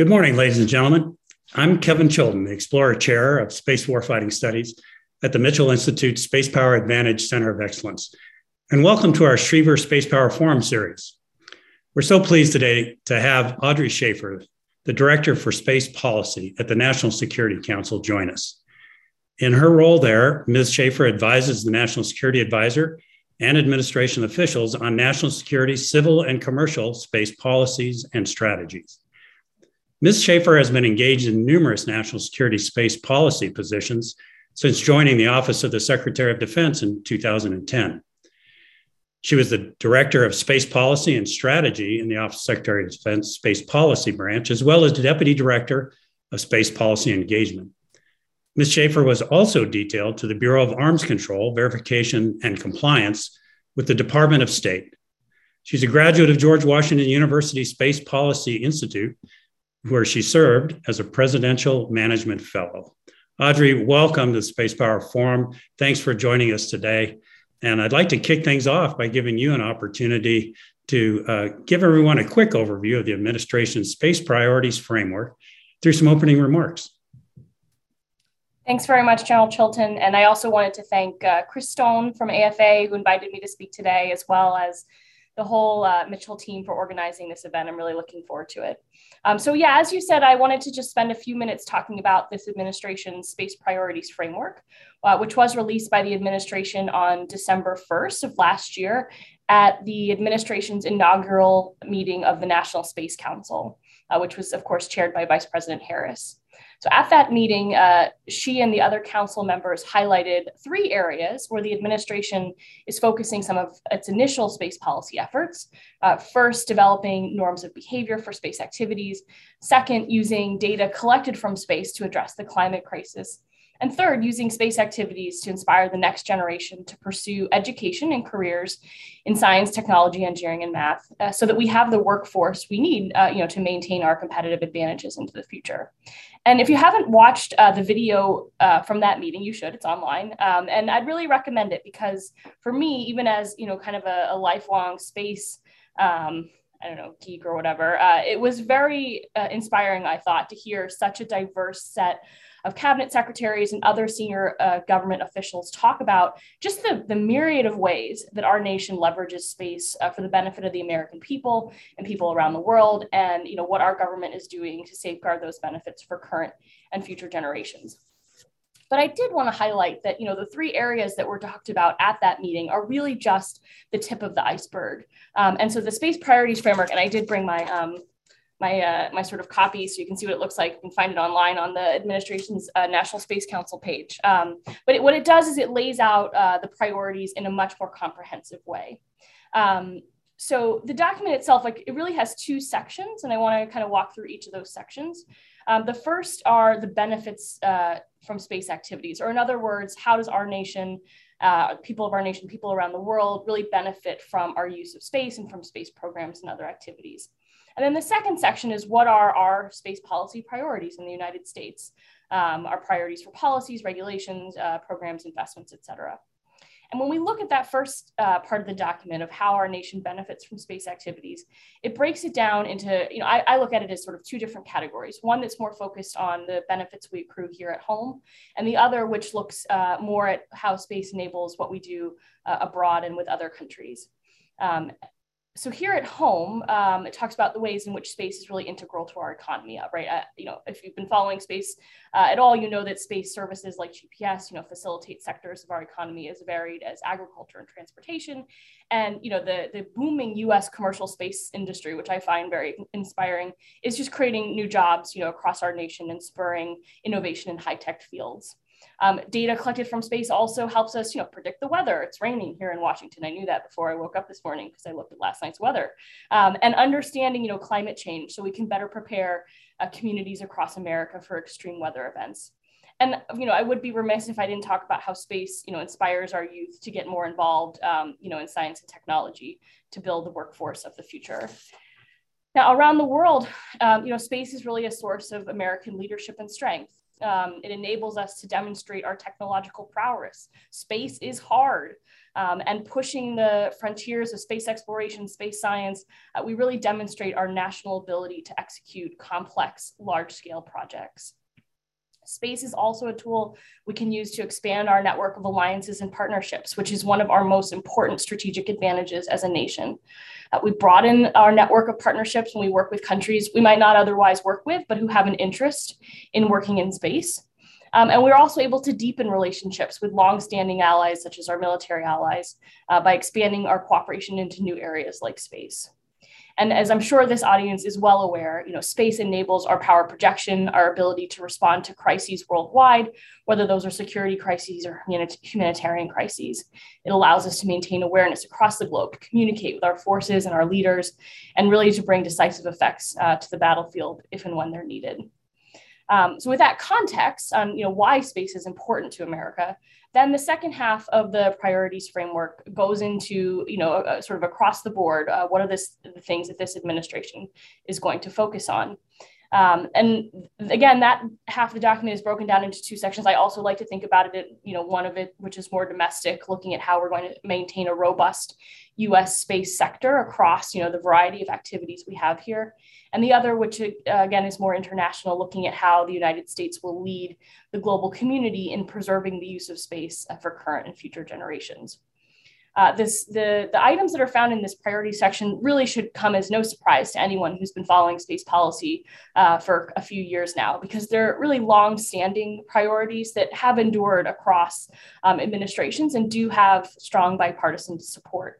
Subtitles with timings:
[0.00, 1.18] Good morning, ladies and gentlemen.
[1.52, 4.80] I'm Kevin Chilton, the Explorer Chair of Space Warfighting Studies
[5.22, 8.14] at the Mitchell Institute Space Power Advantage Center of Excellence.
[8.70, 11.18] And welcome to our Schriever Space Power Forum series.
[11.94, 14.42] We're so pleased today to have Audrey Schaffer,
[14.86, 18.58] the Director for Space Policy at the National Security Council, join us.
[19.38, 20.72] In her role there, Ms.
[20.72, 22.98] Schaffer advises the National Security Advisor
[23.38, 28.99] and administration officials on national security, civil, and commercial space policies and strategies.
[30.02, 30.22] Ms.
[30.22, 34.16] Schaffer has been engaged in numerous national security space policy positions
[34.54, 38.02] since joining the Office of the Secretary of Defense in 2010.
[39.20, 42.90] She was the Director of Space Policy and Strategy in the Office of Secretary of
[42.90, 45.92] Defense Space Policy Branch, as well as Deputy Director
[46.32, 47.70] of Space Policy Engagement.
[48.56, 48.72] Ms.
[48.72, 53.38] Schaffer was also detailed to the Bureau of Arms Control, Verification, and Compliance
[53.76, 54.94] with the Department of State.
[55.62, 59.16] She's a graduate of George Washington University Space Policy Institute
[59.88, 62.94] where she served as a presidential management fellow.
[63.40, 65.54] Audrey, welcome to the Space Power Forum.
[65.78, 67.18] Thanks for joining us today.
[67.62, 70.54] And I'd like to kick things off by giving you an opportunity
[70.88, 75.36] to uh, give everyone a quick overview of the administration's space priorities framework
[75.82, 76.90] through some opening remarks.
[78.66, 79.98] Thanks very much, General Chilton.
[79.98, 83.48] And I also wanted to thank uh, Chris Stone from AFA, who invited me to
[83.48, 84.84] speak today, as well as
[85.36, 87.68] the whole uh, Mitchell team for organizing this event.
[87.68, 88.82] I'm really looking forward to it.
[89.24, 91.98] Um, so yeah, as you said, I wanted to just spend a few minutes talking
[91.98, 94.62] about this administration's space priorities framework,
[95.04, 99.10] uh, which was released by the administration on December 1st of last year
[99.48, 104.88] at the administration's inaugural meeting of the National Space Council, uh, which was of course
[104.88, 106.39] chaired by Vice President Harris.
[106.80, 111.62] So at that meeting, uh, she and the other council members highlighted three areas where
[111.62, 112.54] the administration
[112.86, 115.68] is focusing some of its initial space policy efforts.
[116.00, 119.22] Uh, first, developing norms of behavior for space activities.
[119.60, 123.42] Second, using data collected from space to address the climate crisis.
[123.80, 128.78] And third, using space activities to inspire the next generation to pursue education and careers
[129.24, 133.12] in science, technology, engineering, and math, uh, so that we have the workforce we need,
[133.14, 135.92] uh, you know, to maintain our competitive advantages into the future.
[136.44, 139.74] And if you haven't watched uh, the video uh, from that meeting, you should.
[139.74, 143.78] It's online, um, and I'd really recommend it because for me, even as you know,
[143.78, 145.58] kind of a, a lifelong space.
[145.98, 146.50] Um,
[146.82, 148.00] I don't know, geek or whatever.
[148.00, 152.20] Uh, it was very uh, inspiring, I thought, to hear such a diverse set
[152.64, 157.66] of cabinet secretaries and other senior uh, government officials talk about just the, the myriad
[157.66, 161.72] of ways that our nation leverages space uh, for the benefit of the American people
[161.98, 165.42] and people around the world, and you know what our government is doing to safeguard
[165.42, 166.52] those benefits for current
[166.92, 167.98] and future generations.
[168.90, 171.68] But I did want to highlight that, you know, the three areas that were talked
[171.68, 175.04] about at that meeting are really just the tip of the iceberg.
[175.36, 177.98] Um, and so the space priorities framework, and I did bring my um,
[178.60, 180.74] my uh, my sort of copy so you can see what it looks like.
[180.74, 184.18] You can find it online on the administration's uh, National Space Council page.
[184.24, 187.50] Um, but it, what it does is it lays out uh, the priorities in a
[187.50, 189.00] much more comprehensive way.
[189.54, 190.00] Um,
[190.36, 193.84] so the document itself, like it really has two sections, and I want to kind
[193.84, 195.24] of walk through each of those sections.
[195.66, 200.16] Um, the first are the benefits uh, from space activities, or in other words, how
[200.16, 201.00] does our nation
[201.40, 205.02] uh, people of our nation, people around the world really benefit from our use of
[205.02, 207.30] space and from space programs and other activities.
[207.76, 211.46] And then the second section is what are our space policy priorities in the United
[211.46, 211.92] States?
[212.30, 216.18] Um, our priorities for policies, regulations, uh, programs, investments, et cetera.
[216.90, 219.68] And when we look at that first uh, part of the document of how our
[219.68, 221.44] nation benefits from space activities,
[221.82, 224.24] it breaks it down into, you know, I, I, look at it as sort of
[224.24, 225.18] two different categories.
[225.22, 228.22] One that's more focused on the benefits we accrue here at home,
[228.56, 232.16] and the other which looks uh, more at how space enables what we do
[232.46, 234.08] uh, abroad and with other countries.
[234.60, 234.90] Um,
[235.56, 238.64] so here at home, um, it talks about the ways in which space is really
[238.64, 240.06] integral to our economy, uh, right?
[240.06, 241.76] Uh, you know, if you've been following space
[242.14, 245.70] uh, at all, you know that space services like GPS, you know, facilitate sectors of
[245.72, 248.44] our economy as varied as agriculture and transportation.
[248.92, 253.50] And, you know, the, the booming US commercial space industry, which I find very inspiring,
[253.82, 258.02] is just creating new jobs, you know, across our nation and spurring innovation in high-tech
[258.02, 258.54] fields.
[259.00, 262.02] Um, data collected from space also helps us, you know, predict the weather.
[262.02, 263.24] It's raining here in Washington.
[263.24, 265.60] I knew that before I woke up this morning because I looked at last night's
[265.60, 265.92] weather.
[266.30, 269.44] Um, and understanding, you know, climate change so we can better prepare
[269.78, 272.52] uh, communities across America for extreme weather events.
[273.00, 275.72] And you know, I would be remiss if I didn't talk about how space, you
[275.72, 279.58] know, inspires our youth to get more involved, um, you know, in science and technology
[279.92, 281.48] to build the workforce of the future.
[282.54, 283.48] Now, around the world,
[283.80, 286.92] um, you know, space is really a source of American leadership and strength.
[287.22, 290.48] Um, it enables us to demonstrate our technological prowess.
[290.70, 291.96] Space is hard.
[292.36, 297.48] um, and pushing the frontiers of space exploration, space science, uh, we really demonstrate our
[297.48, 301.34] national ability to execute complex, large scale projects.
[302.30, 303.56] Space is also a tool
[303.86, 307.28] we can use to expand our network of alliances and partnerships, which is one of
[307.28, 309.98] our most important strategic advantages as a nation.
[310.52, 313.96] Uh, we broaden our network of partnerships when we work with countries we might not
[313.96, 316.00] otherwise work with, but who have an interest
[316.32, 317.42] in working in space.
[317.92, 322.04] Um, and we're also able to deepen relationships with longstanding allies, such as our military
[322.04, 322.54] allies,
[322.88, 325.90] uh, by expanding our cooperation into new areas like space.
[326.58, 330.04] And as I'm sure this audience is well aware, you know, space enables our power
[330.04, 333.10] projection, our ability to respond to crises worldwide,
[333.44, 335.02] whether those are security crises or
[335.42, 336.64] humanitarian crises.
[337.04, 340.66] It allows us to maintain awareness across the globe, communicate with our forces and our
[340.66, 341.12] leaders,
[341.56, 345.22] and really to bring decisive effects uh, to the battlefield if and when they're needed.
[346.10, 349.76] Um, so with that context on you know why space is important to America,
[350.12, 354.42] then the second half of the priorities framework goes into you know a sort of
[354.42, 357.48] across the board uh, what are this, the things that this administration
[357.86, 358.96] is going to focus on.
[359.52, 360.30] Um, and
[360.60, 363.26] again, that half the document is broken down into two sections.
[363.26, 365.84] I also like to think about it, you know, one of it, which is more
[365.84, 368.56] domestic, looking at how we're going to maintain a robust
[368.96, 369.38] U.S.
[369.38, 372.74] space sector across, you know, the variety of activities we have here.
[373.12, 376.80] And the other, which uh, again is more international, looking at how the United States
[376.82, 377.36] will lead
[377.72, 381.98] the global community in preserving the use of space for current and future generations.
[382.76, 386.34] Uh, this, the, the items that are found in this priority section really should come
[386.36, 390.54] as no surprise to anyone who's been following space policy uh, for a few years
[390.56, 394.88] now, because they're really long-standing priorities that have endured across
[395.24, 398.59] um, administrations and do have strong bipartisan support.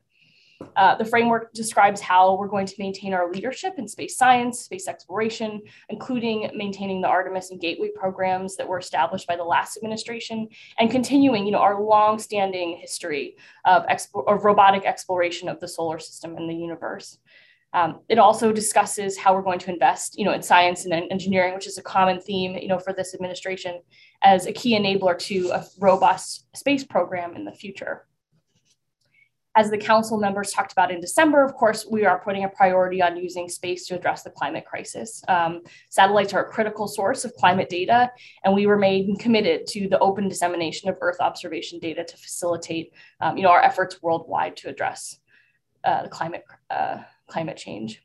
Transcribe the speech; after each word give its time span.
Uh, 0.77 0.95
the 0.95 1.05
framework 1.05 1.53
describes 1.53 2.01
how 2.01 2.37
we're 2.37 2.49
going 2.49 2.67
to 2.67 2.75
maintain 2.79 3.15
our 3.15 3.31
leadership 3.31 3.75
in 3.79 3.89
space 3.89 4.17
science, 4.17 4.61
space 4.61 4.89
exploration, 4.89 5.61
including 5.89 6.51
maintaining 6.55 7.01
the 7.01 7.09
Artemis 7.09 7.51
and 7.51 7.61
Gateway 7.61 7.91
programs 7.95 8.57
that 8.57 8.69
were 8.69 8.79
established 8.79 9.27
by 9.27 9.37
the 9.37 9.45
last 9.45 9.77
administration, 9.77 10.49
and 10.79 10.91
continuing, 10.91 11.47
you 11.47 11.53
know, 11.53 11.59
our 11.59 11.81
long-standing 11.83 12.77
history 12.77 13.37
of, 13.65 13.87
expo- 13.87 14.27
of 14.27 14.45
robotic 14.45 14.85
exploration 14.85 15.49
of 15.49 15.61
the 15.61 15.69
solar 15.69 15.99
system 15.99 16.37
and 16.37 16.49
the 16.49 16.55
universe. 16.55 17.19
Um, 17.73 18.01
it 18.09 18.19
also 18.19 18.53
discusses 18.53 19.17
how 19.17 19.33
we're 19.33 19.43
going 19.43 19.61
to 19.61 19.73
invest, 19.73 20.19
you 20.19 20.25
know, 20.25 20.33
in 20.33 20.43
science 20.43 20.85
and 20.85 20.93
engineering, 20.93 21.55
which 21.55 21.69
is 21.69 21.79
a 21.79 21.83
common 21.83 22.21
theme, 22.21 22.57
you 22.57 22.67
know, 22.67 22.81
for 22.81 22.93
this 22.93 23.15
administration 23.15 23.81
as 24.23 24.47
a 24.47 24.53
key 24.53 24.77
enabler 24.77 25.17
to 25.21 25.51
a 25.51 25.65
robust 25.79 26.47
space 26.57 26.83
program 26.83 27.37
in 27.37 27.45
the 27.45 27.53
future 27.53 28.07
as 29.61 29.71
the 29.71 29.77
council 29.77 30.17
members 30.17 30.53
talked 30.53 30.73
about 30.73 30.91
in 30.91 31.01
December, 31.03 31.45
of 31.45 31.55
course, 31.55 31.87
we 31.91 32.07
are 32.07 32.19
putting 32.19 32.45
a 32.45 32.49
priority 32.49 33.03
on 33.03 33.15
using 33.15 33.47
space 33.47 33.87
to 33.87 33.95
address 33.95 34.23
the 34.23 34.31
climate 34.31 34.65
crisis. 34.65 35.23
Um, 35.29 35.61
satellites 35.91 36.33
are 36.33 36.47
a 36.47 36.51
critical 36.51 36.89
source 36.89 37.27
of 37.27 37.35
climate 37.35 37.69
data, 37.69 38.11
and 38.43 38.55
we 38.55 38.65
remain 38.65 39.17
committed 39.17 39.67
to 39.69 39.87
the 39.87 39.99
open 39.99 40.31
dissemination 40.31 40.89
of 40.89 40.97
Earth 41.03 41.21
observation 41.21 41.79
data 41.79 42.03
to 42.03 42.17
facilitate, 42.17 42.95
um, 43.21 43.37
you 43.37 43.43
know, 43.43 43.51
our 43.51 43.61
efforts 43.61 44.03
worldwide 44.03 44.57
to 44.57 44.71
address 44.71 45.19
uh, 45.85 46.05
the 46.05 46.09
climate 46.09 46.45
uh, 46.71 46.97
climate 47.27 47.59
change. 47.59 48.03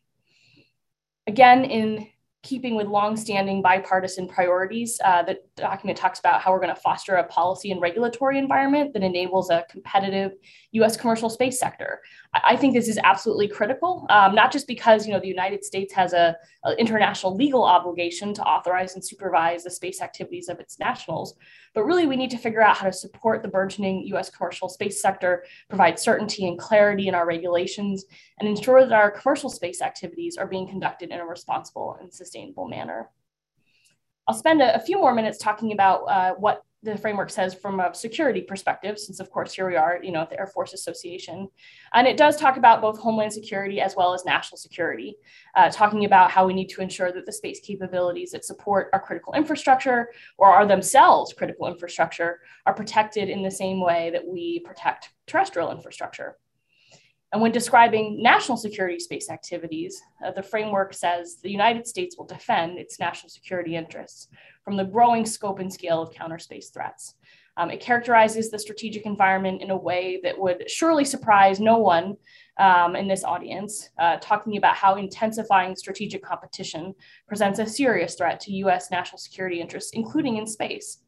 Again, 1.26 1.64
in 1.64 2.10
keeping 2.44 2.76
with 2.76 2.86
longstanding 2.86 3.62
bipartisan 3.62 4.28
priorities. 4.28 5.00
Uh, 5.04 5.24
document 5.56 5.98
talks 5.98 6.20
about 6.20 6.42
how 6.42 6.52
we're 6.52 6.60
going 6.60 6.74
to 6.74 6.82
foster 6.82 7.16
a 7.16 7.24
policy 7.24 7.72
and 7.72 7.82
regulatory 7.82 8.38
environment 8.38 8.92
that 8.94 9.04
enables 9.04 9.50
a 9.50 9.66
competitive 9.70 10.34
U.S. 10.72 10.98
commercial 10.98 11.30
space 11.30 11.58
sector. 11.58 12.02
I 12.34 12.58
think 12.58 12.74
this 12.74 12.90
is 12.90 13.00
absolutely 13.04 13.48
critical, 13.48 14.06
um, 14.10 14.36
not 14.36 14.52
just 14.52 14.68
because 14.68 15.08
you 15.08 15.14
know 15.14 15.20
the 15.20 15.28
United 15.28 15.64
States 15.64 15.94
has 15.94 16.12
a, 16.12 16.36
a, 16.66 16.76
international 16.78 17.36
legal 17.36 17.64
obligation 17.64 18.34
to 18.34 18.44
authorize 18.44 18.96
and 18.96 19.06
supervise 19.06 19.64
the 19.64 19.72
space 19.72 20.02
activities 20.02 20.50
of 20.50 20.60
its 20.60 20.78
nationals, 20.78 21.36
but 21.74 21.84
really 21.84 22.06
we 22.06 22.18
need 22.18 22.32
to 22.32 22.38
figure 22.38 22.62
out 22.62 22.76
how 22.76 22.86
to 22.86 22.94
support 22.94 23.42
the 23.42 23.48
burgeoning 23.48 24.06
U.S. 24.08 24.30
commercial 24.30 24.68
space 24.68 25.02
sector, 25.02 25.46
provide 25.70 25.98
certainty 25.98 26.48
and 26.48 26.60
clarity 26.60 27.08
in 27.08 27.16
our 27.16 27.26
regulations, 27.26 28.04
and 28.40 28.50
ensure 28.50 28.82
that 28.82 28.94
our 28.94 29.10
commercial 29.10 29.50
space 29.50 29.82
activities 29.82 30.36
are 30.36 30.48
being 30.48 30.68
conducted 30.68 31.12
in 31.12 31.20
a 31.20 31.26
responsible 31.26 31.98
and 32.02 32.14
sustainable 32.14 32.68
manner. 32.68 33.10
I'll 34.28 34.36
spend 34.36 34.62
a, 34.62 34.76
a 34.76 34.80
few 34.80 34.98
more 34.98 35.14
minutes 35.14 35.38
talking 35.38 35.72
about 35.72 36.04
uh, 36.04 36.34
what 36.36 36.64
the 36.86 36.98
framework 36.98 37.32
says 37.32 37.54
from 37.54 37.80
a 37.80 37.94
security 37.94 38.42
perspective, 38.42 39.00
since 39.00 39.20
of 39.20 39.32
course 39.32 39.54
here 39.54 39.68
we 39.68 39.76
are, 39.76 40.00
you 40.04 40.12
know, 40.12 40.22
at 40.22 40.30
the 40.30 40.40
Air 40.40 40.48
Force 40.48 40.74
Association. 40.74 41.50
And 41.94 42.08
it 42.08 42.16
does 42.16 42.38
talk 42.38 42.58
about 42.58 42.80
both 42.80 43.00
homeland 43.00 43.34
security 43.34 43.82
as 43.82 43.96
well 43.96 44.14
as 44.14 44.24
national 44.24 44.58
security, 44.58 45.16
uh, 45.56 45.70
talking 45.70 46.06
about 46.06 46.30
how 46.30 46.46
we 46.46 46.54
need 46.54 46.70
to 46.70 46.82
ensure 46.82 47.12
that 47.12 47.26
the 47.26 47.32
space 47.32 47.60
capabilities 47.60 48.32
that 48.32 48.46
support 48.46 48.90
our 48.94 49.00
critical 49.00 49.34
infrastructure 49.34 50.10
or 50.38 50.50
are 50.50 50.68
themselves 50.68 51.34
critical 51.34 51.68
infrastructure 51.68 52.40
are 52.68 52.74
protected 52.74 53.30
in 53.30 53.42
the 53.42 53.52
same 53.52 53.82
way 53.82 54.12
that 54.12 54.26
we 54.26 54.60
protect 54.60 55.10
terrestrial 55.26 55.72
infrastructure. 55.72 56.38
And 57.36 57.42
when 57.42 57.52
describing 57.52 58.24
national 58.24 58.58
security 58.58 58.98
space 58.98 59.30
activities, 59.30 60.02
uh, 60.26 60.32
the 60.32 60.42
framework 60.42 60.94
says 60.94 61.36
the 61.44 61.52
United 61.52 61.86
States 61.86 62.18
will 62.18 62.26
defend 62.26 62.80
its 62.80 62.98
national 62.98 63.30
security 63.30 63.76
interests 63.76 64.30
from 64.64 64.78
the 64.78 64.86
growing 64.86 65.26
scope 65.26 65.60
and 65.60 65.72
scale 65.72 66.02
of 66.02 66.14
counter 66.14 66.40
space 66.40 66.70
threats. 66.70 67.16
Um, 67.58 67.70
it 67.72 67.82
characterizes 67.82 68.50
the 68.50 68.58
strategic 68.58 69.06
environment 69.06 69.62
in 69.62 69.72
a 69.72 69.78
way 69.78 70.22
that 70.24 70.40
would 70.40 70.72
surely 70.72 71.04
surprise 71.04 71.60
no 71.60 71.78
one 71.78 72.16
um, 72.58 72.96
in 72.96 73.06
this 73.06 73.26
audience, 73.26 73.90
uh, 74.00 74.16
talking 74.22 74.56
about 74.56 74.78
how 74.78 74.96
intensifying 74.96 75.76
strategic 75.76 76.24
competition 76.24 76.96
presents 77.28 77.60
a 77.60 77.66
serious 77.66 78.16
threat 78.16 78.40
to 78.40 78.54
US 78.64 78.92
national 78.92 79.18
security 79.18 79.60
interests, 79.60 79.92
including 79.92 80.38
in 80.38 80.48
space, 80.48 81.00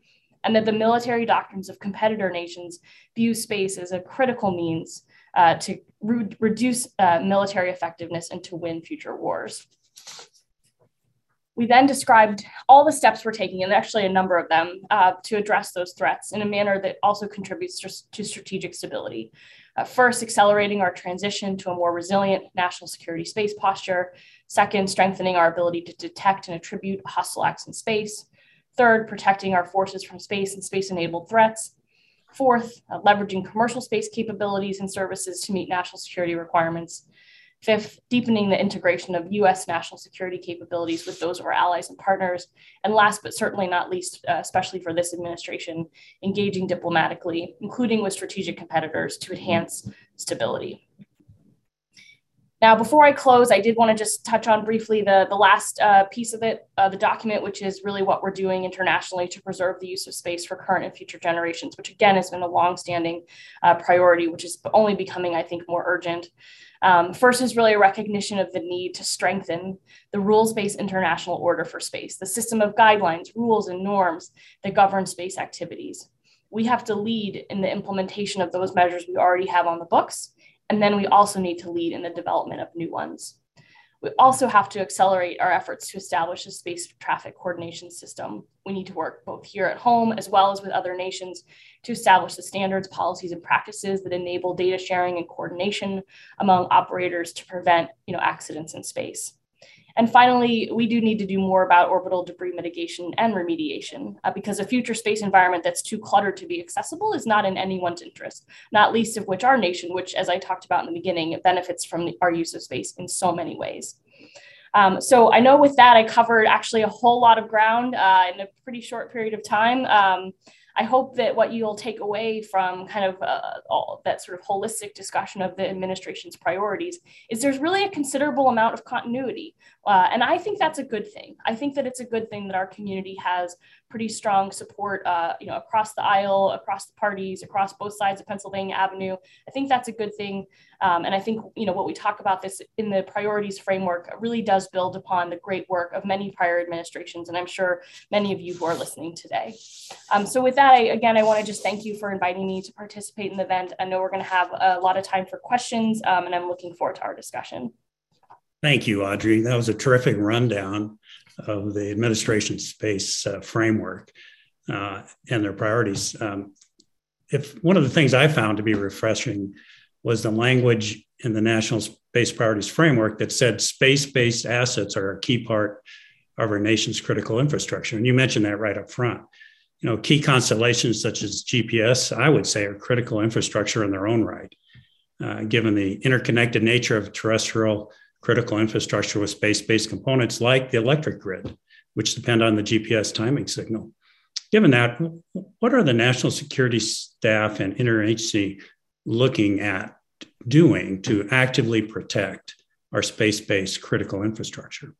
and 0.44 0.54
that 0.58 0.66
the 0.66 0.74
military 0.74 1.26
doctrines 1.26 1.70
of 1.70 1.80
competitor 1.80 2.30
nations 2.30 2.80
view 3.16 3.34
space 3.34 3.78
as 3.78 3.94
a 3.94 4.02
critical 4.02 4.52
means 4.52 5.04
uh, 5.36 5.56
to 5.56 5.80
re- 6.02 6.36
reduce 6.40 6.88
uh, 7.00 7.20
military 7.20 7.70
effectiveness 7.70 8.32
and 8.32 8.44
to 8.44 8.56
win 8.56 8.82
future 8.82 9.16
wars. 9.16 9.68
We 11.56 11.66
then 11.66 11.88
described 11.88 12.46
all 12.70 12.86
the 12.86 12.92
steps 12.92 13.26
we're 13.26 13.32
taking, 13.32 13.64
and 13.64 13.74
actually 13.74 14.06
a 14.06 14.10
number 14.10 14.38
of 14.38 14.48
them, 14.48 14.82
uh, 14.92 15.14
to 15.24 15.38
address 15.38 15.72
those 15.72 15.94
threats 15.94 16.32
in 16.32 16.44
a 16.44 16.46
manner 16.46 16.80
that 16.84 16.98
also 17.02 17.28
contributes 17.28 17.80
to, 18.12 18.24
strategic 18.24 18.76
stability. 18.76 19.32
Uh, 19.76 19.84
first, 19.84 20.22
accelerating 20.22 20.82
our 20.82 20.94
transition 20.94 21.58
to 21.58 21.72
a 21.72 21.76
more 21.76 21.92
resilient 21.92 22.44
national 22.54 22.88
security 22.88 23.26
space 23.26 23.56
posture. 23.56 24.14
Second, 24.48 24.88
strengthening 24.88 25.36
our 25.36 25.52
ability 25.52 25.82
to 25.82 25.96
detect 25.96 26.48
and 26.48 26.56
attribute 26.56 27.02
hostile 27.08 27.44
acts 27.44 27.66
in 27.66 27.74
space. 27.74 28.26
Third, 28.76 29.08
protecting 29.08 29.56
our 29.56 29.66
forces 29.66 30.04
from 30.04 30.20
space 30.20 30.54
and 30.54 30.64
space 30.64 30.92
enabled 30.92 31.28
threats. 31.28 31.74
Fourth, 32.38 32.82
uh, 32.92 33.00
leveraging 33.02 33.50
commercial 33.50 33.82
space 33.82 34.10
capabilities 34.10 34.80
and 34.80 34.92
services 34.92 35.42
to 35.42 35.52
meet 35.52 35.70
national 35.70 35.98
security 35.98 36.36
requirements. 36.36 37.08
Fifth, 37.64 38.00
deepening 38.12 38.50
the 38.50 38.62
integration 38.62 39.16
of 39.16 39.32
US 39.32 39.68
national 39.68 39.98
security 39.98 40.38
capabilities 40.38 41.08
with 41.08 41.20
those 41.20 41.40
of 41.40 41.48
our 41.48 41.52
allies 41.52 41.90
and 41.90 41.98
partners. 41.98 42.48
And 42.84 42.94
last 42.94 43.24
but 43.24 43.34
certainly 43.34 43.66
not 43.66 43.90
least, 43.90 44.24
uh, 44.30 44.34
especially 44.34 44.80
for 44.80 44.94
this 44.94 45.16
administration, 45.16 45.88
engaging 46.24 46.68
diplomatically, 46.68 47.56
including 47.60 48.04
with 48.04 48.14
strategic 48.14 48.56
competitors 48.56 49.18
to 49.18 49.34
enhance 49.34 49.90
stability. 50.16 50.87
Now, 52.60 52.76
before 52.76 53.06
I 53.06 53.12
close, 53.12 53.52
I 53.52 53.62
did 53.62 53.78
want 53.78 53.96
to 53.96 54.04
just 54.04 54.26
touch 54.26 54.48
on 54.48 54.66
briefly 54.66 55.04
the, 55.04 55.28
the 55.30 55.36
last 55.36 55.80
uh, 55.80 56.06
piece 56.06 56.34
of 56.34 56.42
it, 56.42 56.68
uh, 56.76 56.90
the 56.90 56.98
document, 56.98 57.44
which 57.44 57.62
is 57.62 57.82
really 57.84 58.02
what 58.02 58.24
we're 58.24 58.32
doing 58.32 58.64
internationally 58.64 59.28
to 59.28 59.42
preserve 59.44 59.80
the 59.80 59.88
use 59.88 60.08
of 60.08 60.16
space 60.16 60.44
for 60.44 60.56
current 60.56 60.84
and 60.84 60.96
future 60.96 61.20
generations, 61.20 61.78
which 61.78 61.92
again 61.92 62.16
has 62.16 62.32
been 62.32 62.42
a 62.42 62.48
longstanding 62.48 63.24
uh, 63.62 63.76
priority, 63.76 64.28
which 64.28 64.44
is 64.44 64.60
only 64.74 64.96
becoming, 64.96 65.36
I 65.36 65.44
think, 65.44 65.64
more 65.68 65.84
urgent. 65.86 66.30
Um, 66.82 67.14
first 67.14 67.42
is 67.42 67.56
really 67.56 67.74
a 67.74 67.80
recognition 67.80 68.40
of 68.40 68.52
the 68.52 68.60
need 68.60 68.96
to 68.96 69.04
strengthen 69.04 69.78
the 70.12 70.20
rules 70.20 70.54
based 70.54 70.80
international 70.80 71.36
order 71.36 71.64
for 71.64 71.80
space, 71.80 72.18
the 72.18 72.26
system 72.26 72.62
of 72.62 72.76
guidelines, 72.76 73.36
rules, 73.36 73.68
and 73.68 73.84
norms 73.84 74.32
that 74.64 74.74
govern 74.74 75.06
space 75.06 75.38
activities. 75.38 76.10
We 76.50 76.64
have 76.66 76.84
to 76.86 76.96
lead 76.96 77.46
in 77.52 77.62
the 77.62 77.72
implementation 77.72 78.42
of 78.42 78.52
those 78.52 78.74
measures 78.74 79.06
we 79.08 79.18
already 79.18 79.48
have 79.48 79.68
on 79.68 79.78
the 79.78 79.86
books 79.86 80.32
and 80.70 80.82
then 80.82 80.96
we 80.96 81.08
also 81.08 81.40
need 81.40 81.58
to 81.60 81.72
lead 81.72 81.94
in 81.94 82.02
the 82.02 82.10
development 82.10 82.62
of 82.62 82.76
new 82.76 82.92
ones. 82.92 83.36
We 84.02 84.12
also 84.20 84.48
have 84.48 84.70
to 84.70 84.80
accelerate 84.80 85.40
our 85.40 85.52
efforts 85.52 85.88
to 85.90 85.98
establish 85.98 86.46
a 86.46 86.52
space 86.52 86.88
traffic 87.00 87.36
coordination 87.36 87.90
system. 87.90 88.44
We 88.66 88.74
need 88.74 88.86
to 88.88 88.94
work 88.94 89.26
both 89.26 89.44
here 89.44 89.66
at 89.66 89.78
home 89.78 90.14
as 90.14 90.30
well 90.30 90.52
as 90.52 90.62
with 90.62 90.70
other 90.70 90.96
nations 90.96 91.44
to 91.84 91.94
establish 91.94 92.36
the 92.36 92.44
standards, 92.44 92.88
policies, 92.90 93.32
and 93.32 93.42
practices 93.42 94.04
that 94.04 94.14
enable 94.14 94.54
data 94.54 94.78
sharing 94.78 95.18
and 95.18 95.28
coordination 95.28 96.04
among 96.38 96.68
operators 96.70 97.34
to 97.34 97.46
prevent 97.48 97.90
you 98.06 98.14
know, 98.14 98.22
accidents 98.22 98.76
in 98.76 98.84
space. 98.84 99.34
And 99.98 100.10
finally, 100.10 100.70
we 100.72 100.86
do 100.86 101.02
need 101.02 101.18
to 101.20 101.26
do 101.26 101.40
more 101.40 101.66
about 101.66 101.90
orbital 101.90 102.24
debris 102.24 102.54
mitigation 102.54 103.14
and 103.18 103.34
remediation 103.34 104.16
uh, 104.24 104.32
because 104.32 104.60
a 104.60 104.64
future 104.64 104.94
space 104.94 105.22
environment 105.22 105.64
that's 105.64 105.82
too 105.82 105.98
cluttered 105.98 106.38
to 106.38 106.46
be 106.46 106.62
accessible 106.62 107.14
is 107.14 107.26
not 107.26 107.46
in 107.46 107.58
anyone's 107.58 108.04
interest, 108.04 108.46
not 108.72 108.94
least 108.94 109.18
of 109.18 109.26
which 109.26 109.44
our 109.44 109.58
nation, 109.58 109.94
which, 109.94 110.14
as 110.14 110.30
I 110.30 110.38
talked 110.38 110.66
about 110.66 110.82
in 110.82 110.94
the 110.94 111.00
beginning, 111.00 111.40
benefits 111.44 111.84
from 111.84 112.06
the, 112.06 112.16
our 112.22 112.32
use 112.32 112.54
of 112.54 112.62
space 112.62 112.94
in 112.98 113.08
so 113.08 113.32
many 113.32 113.58
ways. 113.58 113.96
Um, 114.74 115.02
so 115.02 115.34
I 115.34 115.40
know 115.40 115.58
with 115.58 115.76
that, 115.78 115.98
I 115.98 116.04
covered 116.04 116.46
actually 116.46 116.84
a 116.84 116.88
whole 116.88 117.20
lot 117.20 117.40
of 117.40 117.48
ground 117.48 117.96
uh, 117.96 118.26
in 118.32 118.42
a 118.42 118.48
pretty 118.64 118.82
short 118.82 119.12
period 119.12 119.34
of 119.34 119.44
time. 119.44 119.86
Um, 119.86 120.32
I 120.78 120.84
hope 120.84 121.16
that 121.16 121.36
what 121.36 121.52
you'll 121.52 121.76
take 121.76 122.00
away 122.02 122.42
from 122.42 122.88
kind 122.88 123.06
of 123.06 123.22
uh, 123.22 123.62
all 123.70 124.02
that 124.06 124.22
sort 124.22 124.40
of 124.40 124.46
holistic 124.46 124.94
discussion 124.94 125.42
of 125.42 125.56
the 125.58 125.68
administration's 125.68 126.36
priorities 126.36 127.00
is 127.32 127.42
there's 127.42 127.58
really 127.58 127.84
a 127.84 127.90
considerable 127.90 128.48
amount 128.50 128.76
of 128.76 128.86
continuity. 128.86 129.56
Uh, 129.86 130.08
and 130.12 130.24
I 130.24 130.38
think 130.38 130.60
that's 130.60 130.78
a 130.78 130.84
good 130.84 131.12
thing. 131.12 131.36
I 131.46 131.56
think 131.56 131.74
that 131.76 131.88
it's 131.88 132.00
a 132.00 132.06
good 132.06 132.30
thing 132.30 132.48
that 132.48 132.56
our 132.56 132.68
community 132.68 133.18
has 133.24 133.56
pretty 133.90 134.08
strong 134.08 134.52
support, 134.52 135.06
uh, 135.06 135.34
you 135.42 135.48
know, 135.48 135.58
across 135.58 135.94
the 135.94 136.04
aisle, 136.04 136.52
across 136.52 136.86
the 136.86 136.94
parties, 136.94 137.42
across 137.42 137.74
both 137.74 137.96
sides 137.98 138.22
of 138.22 138.28
Pennsylvania 138.28 138.76
Avenue. 138.76 139.16
I 139.48 139.52
think 139.52 139.70
that's 139.70 139.88
a 139.88 139.94
good 139.94 140.14
thing. 140.16 140.46
Um, 140.82 141.06
and 141.06 141.16
I 141.16 141.20
think, 141.20 141.44
you 141.56 141.66
know, 141.66 141.74
what 141.74 141.86
we 141.86 141.94
talk 141.94 142.20
about 142.20 142.42
this 142.42 142.62
in 142.78 142.90
the 142.90 143.04
priorities 143.04 143.58
framework 143.58 144.10
really 144.20 144.42
does 144.42 144.68
build 144.68 144.96
upon 144.96 145.30
the 145.30 145.38
great 145.38 145.68
work 145.70 145.92
of 145.94 146.06
many 146.06 146.32
prior 146.32 146.60
administrations. 146.60 147.30
And 147.30 147.38
I'm 147.38 147.48
sure 147.48 147.82
many 148.12 148.32
of 148.34 148.40
you 148.40 148.54
who 148.54 148.66
are 148.66 148.76
listening 148.76 149.16
today. 149.16 149.56
Um, 150.12 150.28
so 150.28 150.42
with 150.42 150.56
that, 150.56 150.74
I, 150.74 150.80
again, 150.90 151.18
I 151.18 151.24
want 151.24 151.40
to 151.40 151.46
just 151.46 151.64
thank 151.64 151.84
you 151.84 151.98
for 151.98 152.12
inviting 152.12 152.46
me 152.46 152.62
to 152.62 152.72
participate 152.74 153.32
in 153.32 153.38
the 153.38 153.44
event. 153.44 153.74
I 153.80 153.86
know 153.86 154.00
we're 154.00 154.12
going 154.12 154.24
to 154.24 154.30
have 154.30 154.50
a 154.54 154.80
lot 154.80 154.98
of 154.98 155.04
time 155.04 155.26
for 155.26 155.38
questions 155.38 156.02
um, 156.06 156.26
and 156.26 156.36
I'm 156.36 156.48
looking 156.48 156.74
forward 156.76 156.98
to 156.98 157.04
our 157.04 157.16
discussion. 157.16 157.74
Thank 158.62 158.88
you, 158.88 159.04
Audrey. 159.04 159.42
That 159.42 159.56
was 159.56 159.70
a 159.70 159.74
terrific 159.74 160.16
rundown 160.18 160.98
of 161.40 161.74
the 161.74 161.92
administration 161.92 162.58
space 162.60 163.26
uh, 163.26 163.40
framework 163.40 164.12
uh, 164.70 165.04
and 165.30 165.44
their 165.44 165.54
priorities. 165.54 166.20
Um, 166.20 166.54
if 167.30 167.62
one 167.64 167.78
of 167.78 167.84
the 167.84 167.90
things 167.90 168.14
I 168.14 168.28
found 168.28 168.58
to 168.58 168.64
be 168.64 168.74
refreshing 168.74 169.54
was 170.08 170.24
the 170.24 170.32
language 170.32 171.06
in 171.20 171.34
the 171.34 171.42
National 171.42 171.82
Space 171.82 172.32
Priorities 172.32 172.70
Framework 172.70 173.20
that 173.20 173.30
said 173.30 173.60
space 173.60 174.06
based 174.06 174.46
assets 174.46 174.96
are 174.96 175.12
a 175.12 175.20
key 175.20 175.44
part 175.44 175.84
of 176.38 176.50
our 176.50 176.60
nation's 176.60 177.02
critical 177.02 177.42
infrastructure. 177.42 177.98
And 177.98 178.06
you 178.06 178.14
mentioned 178.14 178.46
that 178.46 178.58
right 178.58 178.78
up 178.78 178.90
front. 178.90 179.24
You 179.82 179.90
know, 179.90 179.98
key 179.98 180.22
constellations 180.22 181.02
such 181.02 181.24
as 181.24 181.44
GPS, 181.44 182.18
I 182.18 182.30
would 182.30 182.48
say, 182.48 182.64
are 182.64 182.76
critical 182.76 183.20
infrastructure 183.20 183.84
in 183.84 183.92
their 183.92 184.08
own 184.08 184.24
right, 184.24 184.56
uh, 185.22 185.44
given 185.44 185.76
the 185.76 185.96
interconnected 185.96 186.64
nature 186.64 186.96
of 186.96 187.12
terrestrial 187.12 187.92
critical 188.22 188.60
infrastructure 188.60 189.20
with 189.20 189.32
space 189.32 189.62
based 189.62 189.90
components 189.90 190.40
like 190.40 190.72
the 190.72 190.78
electric 190.78 191.20
grid, 191.20 191.58
which 191.96 192.16
depend 192.16 192.42
on 192.42 192.56
the 192.56 192.64
GPS 192.64 193.14
timing 193.14 193.48
signal. 193.48 193.92
Given 194.54 194.72
that, 194.72 195.02
what 195.60 195.74
are 195.74 195.84
the 195.84 195.92
national 195.92 196.32
security 196.32 196.80
staff 196.80 197.60
and 197.60 197.76
interagency 197.76 198.62
looking 199.06 199.60
at 199.60 199.97
doing 200.48 201.02
to 201.04 201.28
actively 201.32 201.82
protect 201.82 202.56
our 202.94 203.02
space 203.02 203.42
based 203.42 203.82
critical 203.82 204.24
infrastructure? 204.24 204.94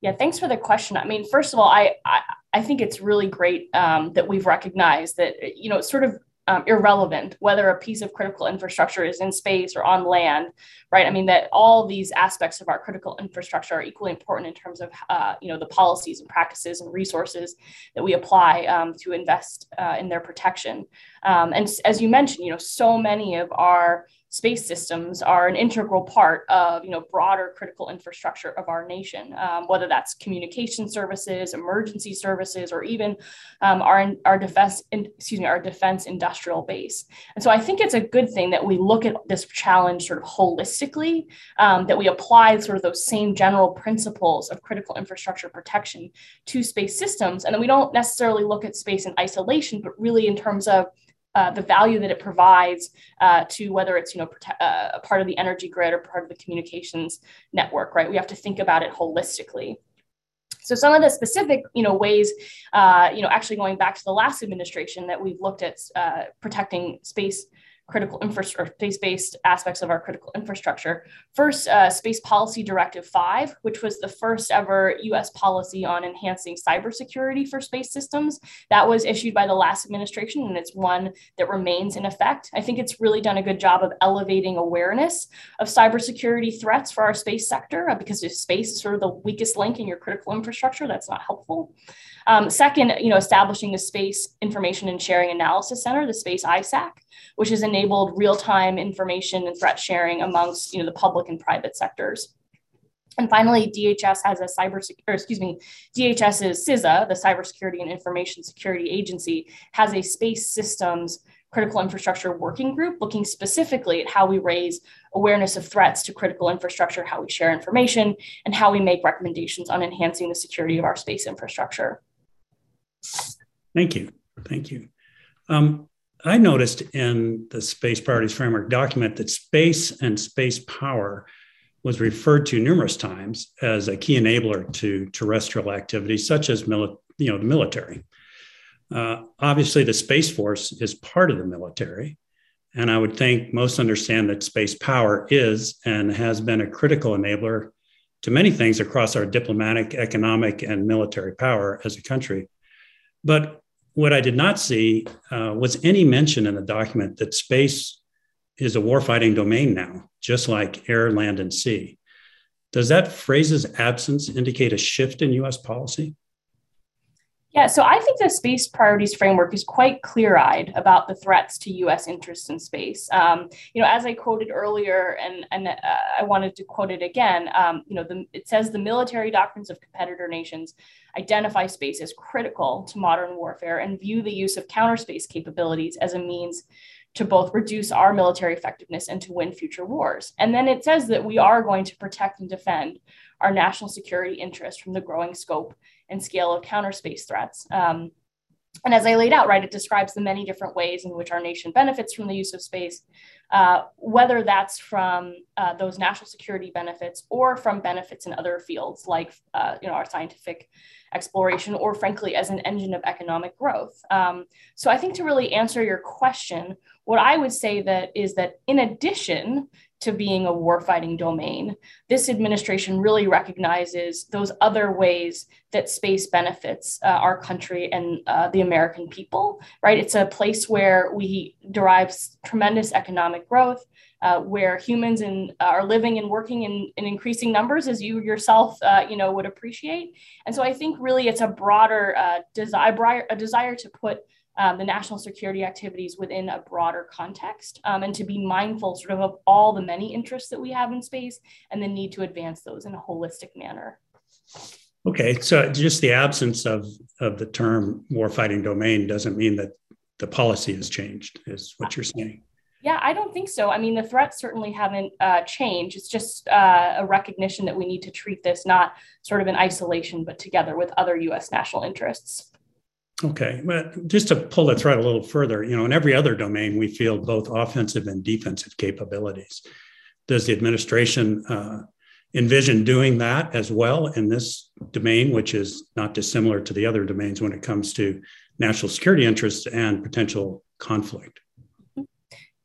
Yeah, 0.00 0.12
thanks 0.12 0.38
for 0.38 0.48
the 0.48 0.56
question. 0.56 0.96
I 0.96 1.04
mean, 1.04 1.28
first 1.28 1.52
of 1.52 1.58
all, 1.58 1.68
I 1.68 1.96
I, 2.04 2.20
I 2.52 2.62
think 2.62 2.80
it's 2.80 3.00
really 3.00 3.26
great 3.26 3.68
um, 3.74 4.12
that 4.14 4.26
we've 4.26 4.46
recognized 4.46 5.18
that 5.18 5.56
you 5.56 5.68
know 5.68 5.80
sort 5.80 6.04
of 6.04 6.18
um, 6.46 6.64
irrelevant 6.66 7.36
whether 7.40 7.68
a 7.68 7.78
piece 7.78 8.02
of 8.02 8.12
critical 8.12 8.46
infrastructure 8.46 9.04
is 9.04 9.20
in 9.20 9.30
space 9.30 9.76
or 9.76 9.84
on 9.84 10.04
land, 10.04 10.48
right? 10.90 11.06
I 11.06 11.10
mean 11.10 11.26
that 11.26 11.48
all 11.52 11.86
these 11.86 12.10
aspects 12.12 12.60
of 12.60 12.68
our 12.68 12.78
critical 12.78 13.16
infrastructure 13.20 13.74
are 13.74 13.82
equally 13.82 14.10
important 14.10 14.48
in 14.48 14.54
terms 14.54 14.80
of 14.80 14.90
uh, 15.08 15.34
you 15.40 15.48
know 15.48 15.58
the 15.58 15.66
policies 15.66 16.20
and 16.20 16.28
practices 16.28 16.80
and 16.80 16.92
resources 16.92 17.56
that 17.94 18.02
we 18.02 18.14
apply 18.14 18.64
um, 18.64 18.94
to 19.02 19.12
invest 19.12 19.68
uh, 19.78 19.96
in 19.98 20.08
their 20.08 20.20
protection. 20.20 20.86
Um, 21.22 21.52
and 21.52 21.68
as 21.84 22.00
you 22.00 22.08
mentioned, 22.08 22.44
you 22.44 22.52
know 22.52 22.58
so 22.58 22.98
many 22.98 23.36
of 23.36 23.48
our 23.52 24.06
space 24.30 24.64
systems 24.64 25.22
are 25.22 25.48
an 25.48 25.56
integral 25.56 26.02
part 26.02 26.44
of 26.48 26.84
you 26.84 26.90
know 26.90 27.02
broader 27.10 27.52
critical 27.56 27.90
infrastructure 27.90 28.50
of 28.52 28.68
our 28.68 28.86
nation. 28.86 29.34
Um, 29.36 29.64
whether 29.66 29.88
that's 29.88 30.14
communication 30.14 30.88
services 30.88 31.52
emergency 31.52 32.14
services 32.14 32.72
or 32.72 32.84
even 32.84 33.16
um, 33.60 33.82
our, 33.82 34.12
our 34.24 34.38
defense 34.38 34.82
excuse 34.92 35.40
me 35.40 35.46
our 35.46 35.60
defense 35.60 36.06
industrial 36.06 36.62
base. 36.62 37.04
And 37.34 37.42
so 37.42 37.50
i 37.50 37.58
think 37.58 37.80
it's 37.80 37.94
a 37.94 38.00
good 38.00 38.30
thing 38.30 38.50
that 38.50 38.64
we 38.64 38.78
look 38.78 39.04
at 39.04 39.16
this 39.28 39.46
challenge 39.46 40.06
sort 40.06 40.22
of 40.22 40.28
holistically 40.28 41.26
um, 41.58 41.86
that 41.86 41.98
we 41.98 42.08
apply 42.08 42.58
sort 42.58 42.76
of 42.76 42.82
those 42.82 43.04
same 43.04 43.34
general 43.34 43.70
principles 43.70 44.48
of 44.50 44.62
critical 44.62 44.94
infrastructure 44.96 45.48
protection 45.48 46.10
to 46.46 46.62
space 46.62 46.96
systems. 46.98 47.44
And 47.44 47.52
then 47.52 47.60
we 47.60 47.66
don't 47.66 47.92
necessarily 47.92 48.44
look 48.44 48.64
at 48.64 48.76
space 48.76 49.06
in 49.06 49.14
isolation 49.18 49.80
but 49.80 49.92
really 49.98 50.28
in 50.28 50.36
terms 50.36 50.68
of 50.68 50.86
uh, 51.34 51.50
the 51.50 51.62
value 51.62 51.98
that 52.00 52.10
it 52.10 52.18
provides 52.18 52.90
uh, 53.20 53.44
to 53.48 53.70
whether 53.70 53.96
it's 53.96 54.14
you 54.14 54.20
know 54.20 54.26
prote- 54.26 54.60
uh, 54.60 54.90
a 54.94 55.00
part 55.00 55.20
of 55.20 55.26
the 55.26 55.36
energy 55.38 55.68
grid 55.68 55.92
or 55.92 55.98
part 55.98 56.24
of 56.24 56.28
the 56.28 56.36
communications 56.36 57.20
network 57.52 57.94
right? 57.94 58.10
We 58.10 58.16
have 58.16 58.26
to 58.28 58.36
think 58.36 58.58
about 58.58 58.82
it 58.82 58.92
holistically. 58.92 59.76
So 60.62 60.74
some 60.74 60.94
of 60.94 61.02
the 61.02 61.08
specific 61.08 61.62
you 61.74 61.82
know 61.82 61.94
ways 61.94 62.32
uh, 62.72 63.10
you 63.14 63.22
know 63.22 63.28
actually 63.28 63.56
going 63.56 63.76
back 63.76 63.94
to 63.96 64.04
the 64.04 64.12
last 64.12 64.42
administration 64.42 65.06
that 65.06 65.20
we've 65.20 65.40
looked 65.40 65.62
at 65.62 65.78
uh, 65.96 66.24
protecting 66.40 66.98
space 67.02 67.46
critical 67.90 68.18
infrastructure, 68.20 68.72
space-based 68.74 69.36
aspects 69.44 69.82
of 69.82 69.90
our 69.90 70.00
critical 70.00 70.30
infrastructure. 70.34 71.04
First, 71.34 71.68
uh, 71.68 71.90
Space 71.90 72.20
Policy 72.20 72.62
Directive 72.62 73.06
5, 73.06 73.56
which 73.62 73.82
was 73.82 73.98
the 73.98 74.08
first 74.08 74.50
ever 74.50 74.96
US 75.02 75.30
policy 75.30 75.84
on 75.84 76.04
enhancing 76.04 76.56
cybersecurity 76.56 77.48
for 77.48 77.60
space 77.60 77.92
systems. 77.92 78.40
That 78.70 78.88
was 78.88 79.04
issued 79.04 79.34
by 79.34 79.46
the 79.46 79.54
last 79.54 79.84
administration, 79.86 80.42
and 80.44 80.56
it's 80.56 80.74
one 80.74 81.12
that 81.38 81.48
remains 81.48 81.96
in 81.96 82.06
effect. 82.06 82.50
I 82.54 82.60
think 82.60 82.78
it's 82.78 83.00
really 83.00 83.20
done 83.20 83.38
a 83.38 83.42
good 83.42 83.60
job 83.60 83.82
of 83.82 83.92
elevating 84.00 84.56
awareness 84.56 85.28
of 85.58 85.68
cybersecurity 85.68 86.60
threats 86.60 86.90
for 86.90 87.04
our 87.04 87.14
space 87.14 87.48
sector, 87.48 87.90
uh, 87.90 87.94
because 87.94 88.22
if 88.22 88.32
space 88.32 88.70
is 88.72 88.80
sort 88.80 88.94
of 88.94 89.00
the 89.00 89.08
weakest 89.08 89.56
link 89.56 89.78
in 89.78 89.86
your 89.86 89.98
critical 89.98 90.32
infrastructure, 90.32 90.86
that's 90.86 91.08
not 91.08 91.22
helpful. 91.26 91.74
Um, 92.26 92.50
second, 92.50 92.94
you 93.00 93.08
know, 93.08 93.16
establishing 93.16 93.72
the 93.72 93.78
Space 93.78 94.36
Information 94.40 94.88
and 94.88 95.00
Sharing 95.00 95.30
Analysis 95.30 95.82
Center, 95.82 96.06
the 96.06 96.14
Space 96.14 96.44
ISAC, 96.44 96.90
which 97.36 97.48
has 97.48 97.62
enabled 97.62 98.14
real-time 98.16 98.78
information 98.78 99.46
and 99.46 99.58
threat 99.58 99.78
sharing 99.78 100.22
amongst 100.22 100.72
you 100.72 100.80
know 100.80 100.86
the 100.86 100.92
public 100.92 101.28
and 101.28 101.40
private 101.40 101.76
sectors. 101.76 102.34
And 103.18 103.28
finally, 103.28 103.72
DHS 103.76 104.18
has 104.24 104.40
a 104.40 104.46
cyber, 104.46 104.80
or 105.06 105.14
excuse 105.14 105.40
me, 105.40 105.58
DHS's 105.96 106.66
CISA, 106.66 107.08
the 107.08 107.14
Cybersecurity 107.14 107.82
and 107.82 107.90
Information 107.90 108.42
Security 108.42 108.88
Agency, 108.88 109.50
has 109.72 109.92
a 109.92 110.00
space 110.00 110.50
systems 110.50 111.20
critical 111.50 111.80
infrastructure 111.80 112.36
working 112.36 112.74
group 112.74 112.98
looking 113.00 113.24
specifically 113.24 114.02
at 114.02 114.08
how 114.08 114.24
we 114.24 114.38
raise 114.38 114.80
awareness 115.14 115.56
of 115.56 115.66
threats 115.66 116.02
to 116.04 116.12
critical 116.12 116.48
infrastructure, 116.48 117.04
how 117.04 117.20
we 117.20 117.30
share 117.30 117.52
information, 117.52 118.14
and 118.44 118.54
how 118.54 118.70
we 118.70 118.80
make 118.80 119.02
recommendations 119.02 119.68
on 119.68 119.82
enhancing 119.82 120.28
the 120.28 120.34
security 120.34 120.78
of 120.78 120.84
our 120.84 120.96
space 120.96 121.26
infrastructure. 121.26 122.00
Thank 123.74 123.94
you. 123.96 124.12
Thank 124.48 124.70
you. 124.70 124.88
Um, 125.48 125.88
I 126.24 126.38
noticed 126.38 126.82
in 126.92 127.46
the 127.50 127.62
Space 127.62 128.00
Priorities 128.00 128.34
Framework 128.34 128.68
document 128.68 129.16
that 129.16 129.30
space 129.30 130.00
and 130.02 130.18
space 130.18 130.58
power 130.58 131.26
was 131.82 132.00
referred 132.00 132.44
to 132.46 132.60
numerous 132.60 132.96
times 132.96 133.52
as 133.62 133.88
a 133.88 133.96
key 133.96 134.18
enabler 134.18 134.70
to 134.74 135.06
terrestrial 135.06 135.72
activities 135.72 136.26
such 136.26 136.50
as 136.50 136.64
mili- 136.64 136.96
you 137.16 137.30
know, 137.32 137.38
the 137.38 137.44
military. 137.44 138.04
Uh, 138.92 139.22
obviously, 139.38 139.84
the 139.84 139.94
Space 139.94 140.30
Force 140.30 140.72
is 140.72 140.94
part 140.94 141.30
of 141.30 141.38
the 141.38 141.46
military. 141.46 142.18
And 142.74 142.90
I 142.90 142.98
would 142.98 143.16
think 143.16 143.52
most 143.52 143.78
understand 143.78 144.30
that 144.30 144.42
space 144.42 144.76
power 144.76 145.26
is 145.30 145.78
and 145.84 146.12
has 146.12 146.40
been 146.40 146.60
a 146.60 146.70
critical 146.70 147.16
enabler 147.16 147.70
to 148.22 148.30
many 148.30 148.50
things 148.50 148.78
across 148.80 149.16
our 149.16 149.26
diplomatic, 149.26 149.94
economic, 149.94 150.62
and 150.62 150.86
military 150.86 151.34
power 151.34 151.80
as 151.84 151.96
a 151.96 152.02
country. 152.02 152.48
But 153.24 153.60
what 153.94 154.12
I 154.12 154.20
did 154.20 154.36
not 154.36 154.58
see 154.58 155.06
uh, 155.30 155.54
was 155.56 155.84
any 155.84 156.04
mention 156.04 156.46
in 156.46 156.54
the 156.54 156.62
document 156.62 157.18
that 157.18 157.34
space 157.34 158.00
is 158.56 158.76
a 158.76 158.80
warfighting 158.80 159.34
domain 159.34 159.74
now, 159.74 160.08
just 160.20 160.48
like 160.48 160.88
air, 160.88 161.10
land, 161.10 161.40
and 161.40 161.52
sea. 161.52 161.98
Does 162.72 162.88
that 162.88 163.10
phrase's 163.10 163.66
absence 163.78 164.28
indicate 164.28 164.72
a 164.72 164.78
shift 164.78 165.22
in 165.22 165.32
US 165.32 165.56
policy? 165.56 166.14
Yeah, 167.52 167.66
so 167.66 167.82
I 167.82 167.98
think 167.98 168.20
the 168.20 168.30
space 168.30 168.68
priorities 168.68 169.14
framework 169.14 169.52
is 169.52 169.64
quite 169.64 170.02
clear 170.02 170.36
eyed 170.36 170.72
about 170.76 171.08
the 171.08 171.16
threats 171.16 171.58
to 171.58 171.72
US 171.84 172.06
interests 172.06 172.48
in 172.48 172.60
space. 172.60 173.08
Um, 173.10 173.48
you 173.74 173.82
know, 173.82 173.88
as 173.88 174.06
I 174.06 174.14
quoted 174.14 174.50
earlier, 174.52 175.18
and, 175.20 175.44
and 175.50 175.66
uh, 175.66 175.74
I 176.20 176.22
wanted 176.22 176.54
to 176.56 176.64
quote 176.64 176.92
it 176.92 177.02
again, 177.02 177.50
um, 177.54 177.82
you 177.88 177.96
know, 177.96 178.04
the, 178.04 178.24
it 178.32 178.46
says 178.46 178.70
the 178.70 178.78
military 178.78 179.32
doctrines 179.32 179.68
of 179.68 179.80
competitor 179.80 180.28
nations 180.28 180.74
identify 181.18 181.66
space 181.66 182.00
as 182.00 182.14
critical 182.16 182.84
to 182.84 182.98
modern 182.98 183.34
warfare 183.36 183.78
and 183.78 183.98
view 183.98 184.22
the 184.22 184.32
use 184.32 184.56
of 184.56 184.68
counter 184.68 184.96
space 184.96 185.26
capabilities 185.26 185.96
as 186.00 186.14
a 186.14 186.18
means 186.20 186.62
to 187.14 187.24
both 187.24 187.52
reduce 187.52 187.90
our 187.90 188.12
military 188.12 188.54
effectiveness 188.54 189.08
and 189.08 189.20
to 189.22 189.32
win 189.32 189.52
future 189.52 189.84
wars. 189.84 190.32
And 190.38 190.54
then 190.54 190.68
it 190.68 190.84
says 190.84 191.08
that 191.08 191.24
we 191.24 191.38
are 191.38 191.62
going 191.62 191.84
to 191.86 191.96
protect 191.96 192.38
and 192.38 192.48
defend 192.48 193.00
our 193.40 193.52
national 193.52 193.88
security 193.88 194.34
interests 194.34 194.80
from 194.80 194.92
the 194.92 195.00
growing 195.00 195.34
scope 195.34 195.74
and 196.10 196.22
scale 196.22 196.52
of 196.52 196.62
counter 196.62 196.92
space 196.92 197.24
threats. 197.24 197.66
Um, 197.70 198.10
and 198.84 198.94
as 198.94 199.04
I 199.04 199.16
laid 199.16 199.32
out, 199.32 199.48
right, 199.48 199.64
it 199.64 199.70
describes 199.70 200.14
the 200.14 200.20
many 200.20 200.44
different 200.44 200.76
ways 200.76 201.04
in 201.04 201.10
which 201.14 201.32
our 201.32 201.40
nation 201.40 201.72
benefits 201.72 202.14
from 202.14 202.28
the 202.28 202.34
use 202.34 202.54
of 202.54 202.62
space, 202.62 203.02
uh, 203.50 203.82
whether 203.96 204.42
that's 204.42 204.78
from 204.78 205.34
uh, 205.56 205.74
those 205.74 205.98
national 205.98 206.28
security 206.28 206.70
benefits 206.72 207.24
or 207.30 207.56
from 207.56 207.80
benefits 207.80 208.26
in 208.26 208.32
other 208.34 208.60
fields 208.60 209.06
like, 209.06 209.32
uh, 209.54 209.74
you 209.82 209.88
know, 209.88 209.94
our 209.94 210.08
scientific 210.08 210.68
exploration, 211.12 211.74
or 211.74 211.94
frankly, 211.94 212.36
as 212.36 212.50
an 212.50 212.60
engine 212.60 212.94
of 212.94 213.02
economic 213.04 213.58
growth. 213.58 214.00
Um, 214.10 214.44
so 214.76 214.90
I 214.90 214.96
think 214.96 215.14
to 215.14 215.24
really 215.24 215.52
answer 215.52 215.82
your 215.82 215.98
question, 215.98 216.76
what 217.04 217.18
I 217.18 217.36
would 217.36 217.52
say 217.52 217.82
that 217.82 218.12
is 218.14 218.34
that 218.36 218.60
in 218.68 218.78
addition 218.78 219.68
to 220.00 220.12
being 220.12 220.46
a 220.46 220.52
warfighting 220.52 221.18
domain, 221.18 221.76
this 222.08 222.28
administration 222.28 222.98
really 222.98 223.26
recognizes 223.26 224.24
those 224.26 224.50
other 224.60 224.92
ways 224.92 225.46
that 225.72 225.88
space 225.88 226.26
benefits 226.26 226.98
uh, 227.04 227.08
our 227.08 227.38
country 227.38 227.92
and 227.92 228.20
uh, 228.26 228.48
the 228.48 228.62
American 228.62 229.08
people, 229.08 229.60
right? 229.82 229.98
It's 229.98 230.14
a 230.14 230.26
place 230.26 230.68
where 230.68 231.12
we 231.14 231.56
derive 231.70 232.14
tremendous 232.44 232.92
economic 232.92 233.48
growth, 233.48 233.84
uh, 234.22 234.40
where 234.40 234.76
humans 234.78 235.20
in, 235.20 235.52
uh, 235.60 235.64
are 235.64 235.84
living 235.84 236.18
and 236.18 236.28
working 236.28 236.64
in, 236.64 236.90
in, 236.96 237.04
increasing 237.06 237.52
numbers, 237.52 237.88
as 237.88 238.02
you 238.02 238.20
yourself, 238.20 238.78
uh, 238.82 239.04
you 239.08 239.16
know, 239.16 239.32
would 239.32 239.46
appreciate. 239.46 240.14
And 240.46 240.54
so 240.54 240.62
I 240.62 240.72
think 240.72 240.96
really 241.00 241.28
it's 241.28 241.40
a 241.40 241.48
broader 241.48 242.14
uh, 242.16 242.40
desire, 242.54 243.26
a 243.30 243.36
desire 243.36 243.74
to 243.76 243.90
put 243.90 244.18
um, 244.60 244.76
the 244.76 244.84
national 244.84 245.18
security 245.18 245.64
activities 245.64 246.16
within 246.18 246.50
a 246.50 246.60
broader 246.60 247.08
context 247.10 247.80
um, 247.84 248.02
and 248.02 248.14
to 248.14 248.24
be 248.24 248.44
mindful 248.44 248.94
sort 248.94 249.12
of 249.12 249.20
of 249.20 249.38
all 249.46 249.72
the 249.72 249.80
many 249.80 250.12
interests 250.12 250.50
that 250.50 250.60
we 250.60 250.70
have 250.70 250.92
in 250.92 251.02
space 251.02 251.40
and 251.70 251.82
the 251.82 251.88
need 251.88 252.12
to 252.12 252.22
advance 252.22 252.60
those 252.60 252.84
in 252.84 252.94
a 252.94 253.00
holistic 253.00 253.48
manner. 253.56 253.98
Okay, 255.06 255.40
so 255.40 255.72
just 255.72 256.02
the 256.02 256.12
absence 256.12 256.66
of, 256.66 256.86
of 257.20 257.38
the 257.38 257.46
term 257.46 258.04
warfighting 258.12 258.62
domain 258.62 259.06
doesn't 259.06 259.34
mean 259.34 259.56
that 259.56 259.70
the 260.18 260.26
policy 260.26 260.74
has 260.74 260.90
changed, 260.90 261.40
is 261.46 261.74
what 261.78 261.96
you're 261.96 262.04
saying. 262.04 262.42
Yeah, 262.82 262.98
I 263.00 263.14
don't 263.14 263.32
think 263.32 263.48
so. 263.48 263.70
I 263.70 263.78
mean, 263.78 263.94
the 263.94 264.02
threats 264.02 264.38
certainly 264.38 264.72
haven't 264.72 265.14
uh, 265.20 265.40
changed. 265.42 265.96
It's 265.96 266.08
just 266.08 266.46
uh, 266.48 266.96
a 266.98 267.06
recognition 267.06 267.64
that 267.64 267.76
we 267.76 267.86
need 267.86 268.02
to 268.02 268.10
treat 268.10 268.42
this 268.42 268.66
not 268.66 268.92
sort 269.22 269.40
of 269.40 269.46
in 269.46 269.56
isolation, 269.56 270.24
but 270.24 270.38
together 270.38 270.76
with 270.76 270.92
other 270.98 271.16
US 271.16 271.50
national 271.50 271.82
interests. 271.82 272.50
Okay, 273.22 273.60
but 273.64 274.06
just 274.08 274.28
to 274.28 274.36
pull 274.36 274.66
the 274.66 274.74
thread 274.74 274.98
a 274.98 275.02
little 275.02 275.22
further, 275.22 275.62
you 275.62 275.76
know, 275.76 275.84
in 275.84 275.92
every 275.92 276.14
other 276.14 276.34
domain, 276.34 276.78
we 276.78 276.88
field 276.88 277.26
both 277.26 277.50
offensive 277.50 278.06
and 278.06 278.24
defensive 278.24 278.76
capabilities. 278.78 279.62
Does 280.26 280.46
the 280.46 280.54
administration 280.54 281.44
uh, 281.46 281.82
envision 282.34 282.84
doing 282.84 283.18
that 283.18 283.54
as 283.54 283.70
well 283.70 284.06
in 284.06 284.28
this 284.28 284.70
domain, 284.92 285.32
which 285.32 285.52
is 285.52 285.90
not 285.96 286.14
dissimilar 286.14 286.60
to 286.60 286.72
the 286.72 286.86
other 286.86 287.04
domains 287.04 287.42
when 287.42 287.52
it 287.52 287.62
comes 287.62 287.92
to 287.94 288.22
national 288.58 288.88
security 288.88 289.26
interests 289.26 289.66
and 289.66 290.02
potential 290.02 290.64
conflict? 290.78 291.40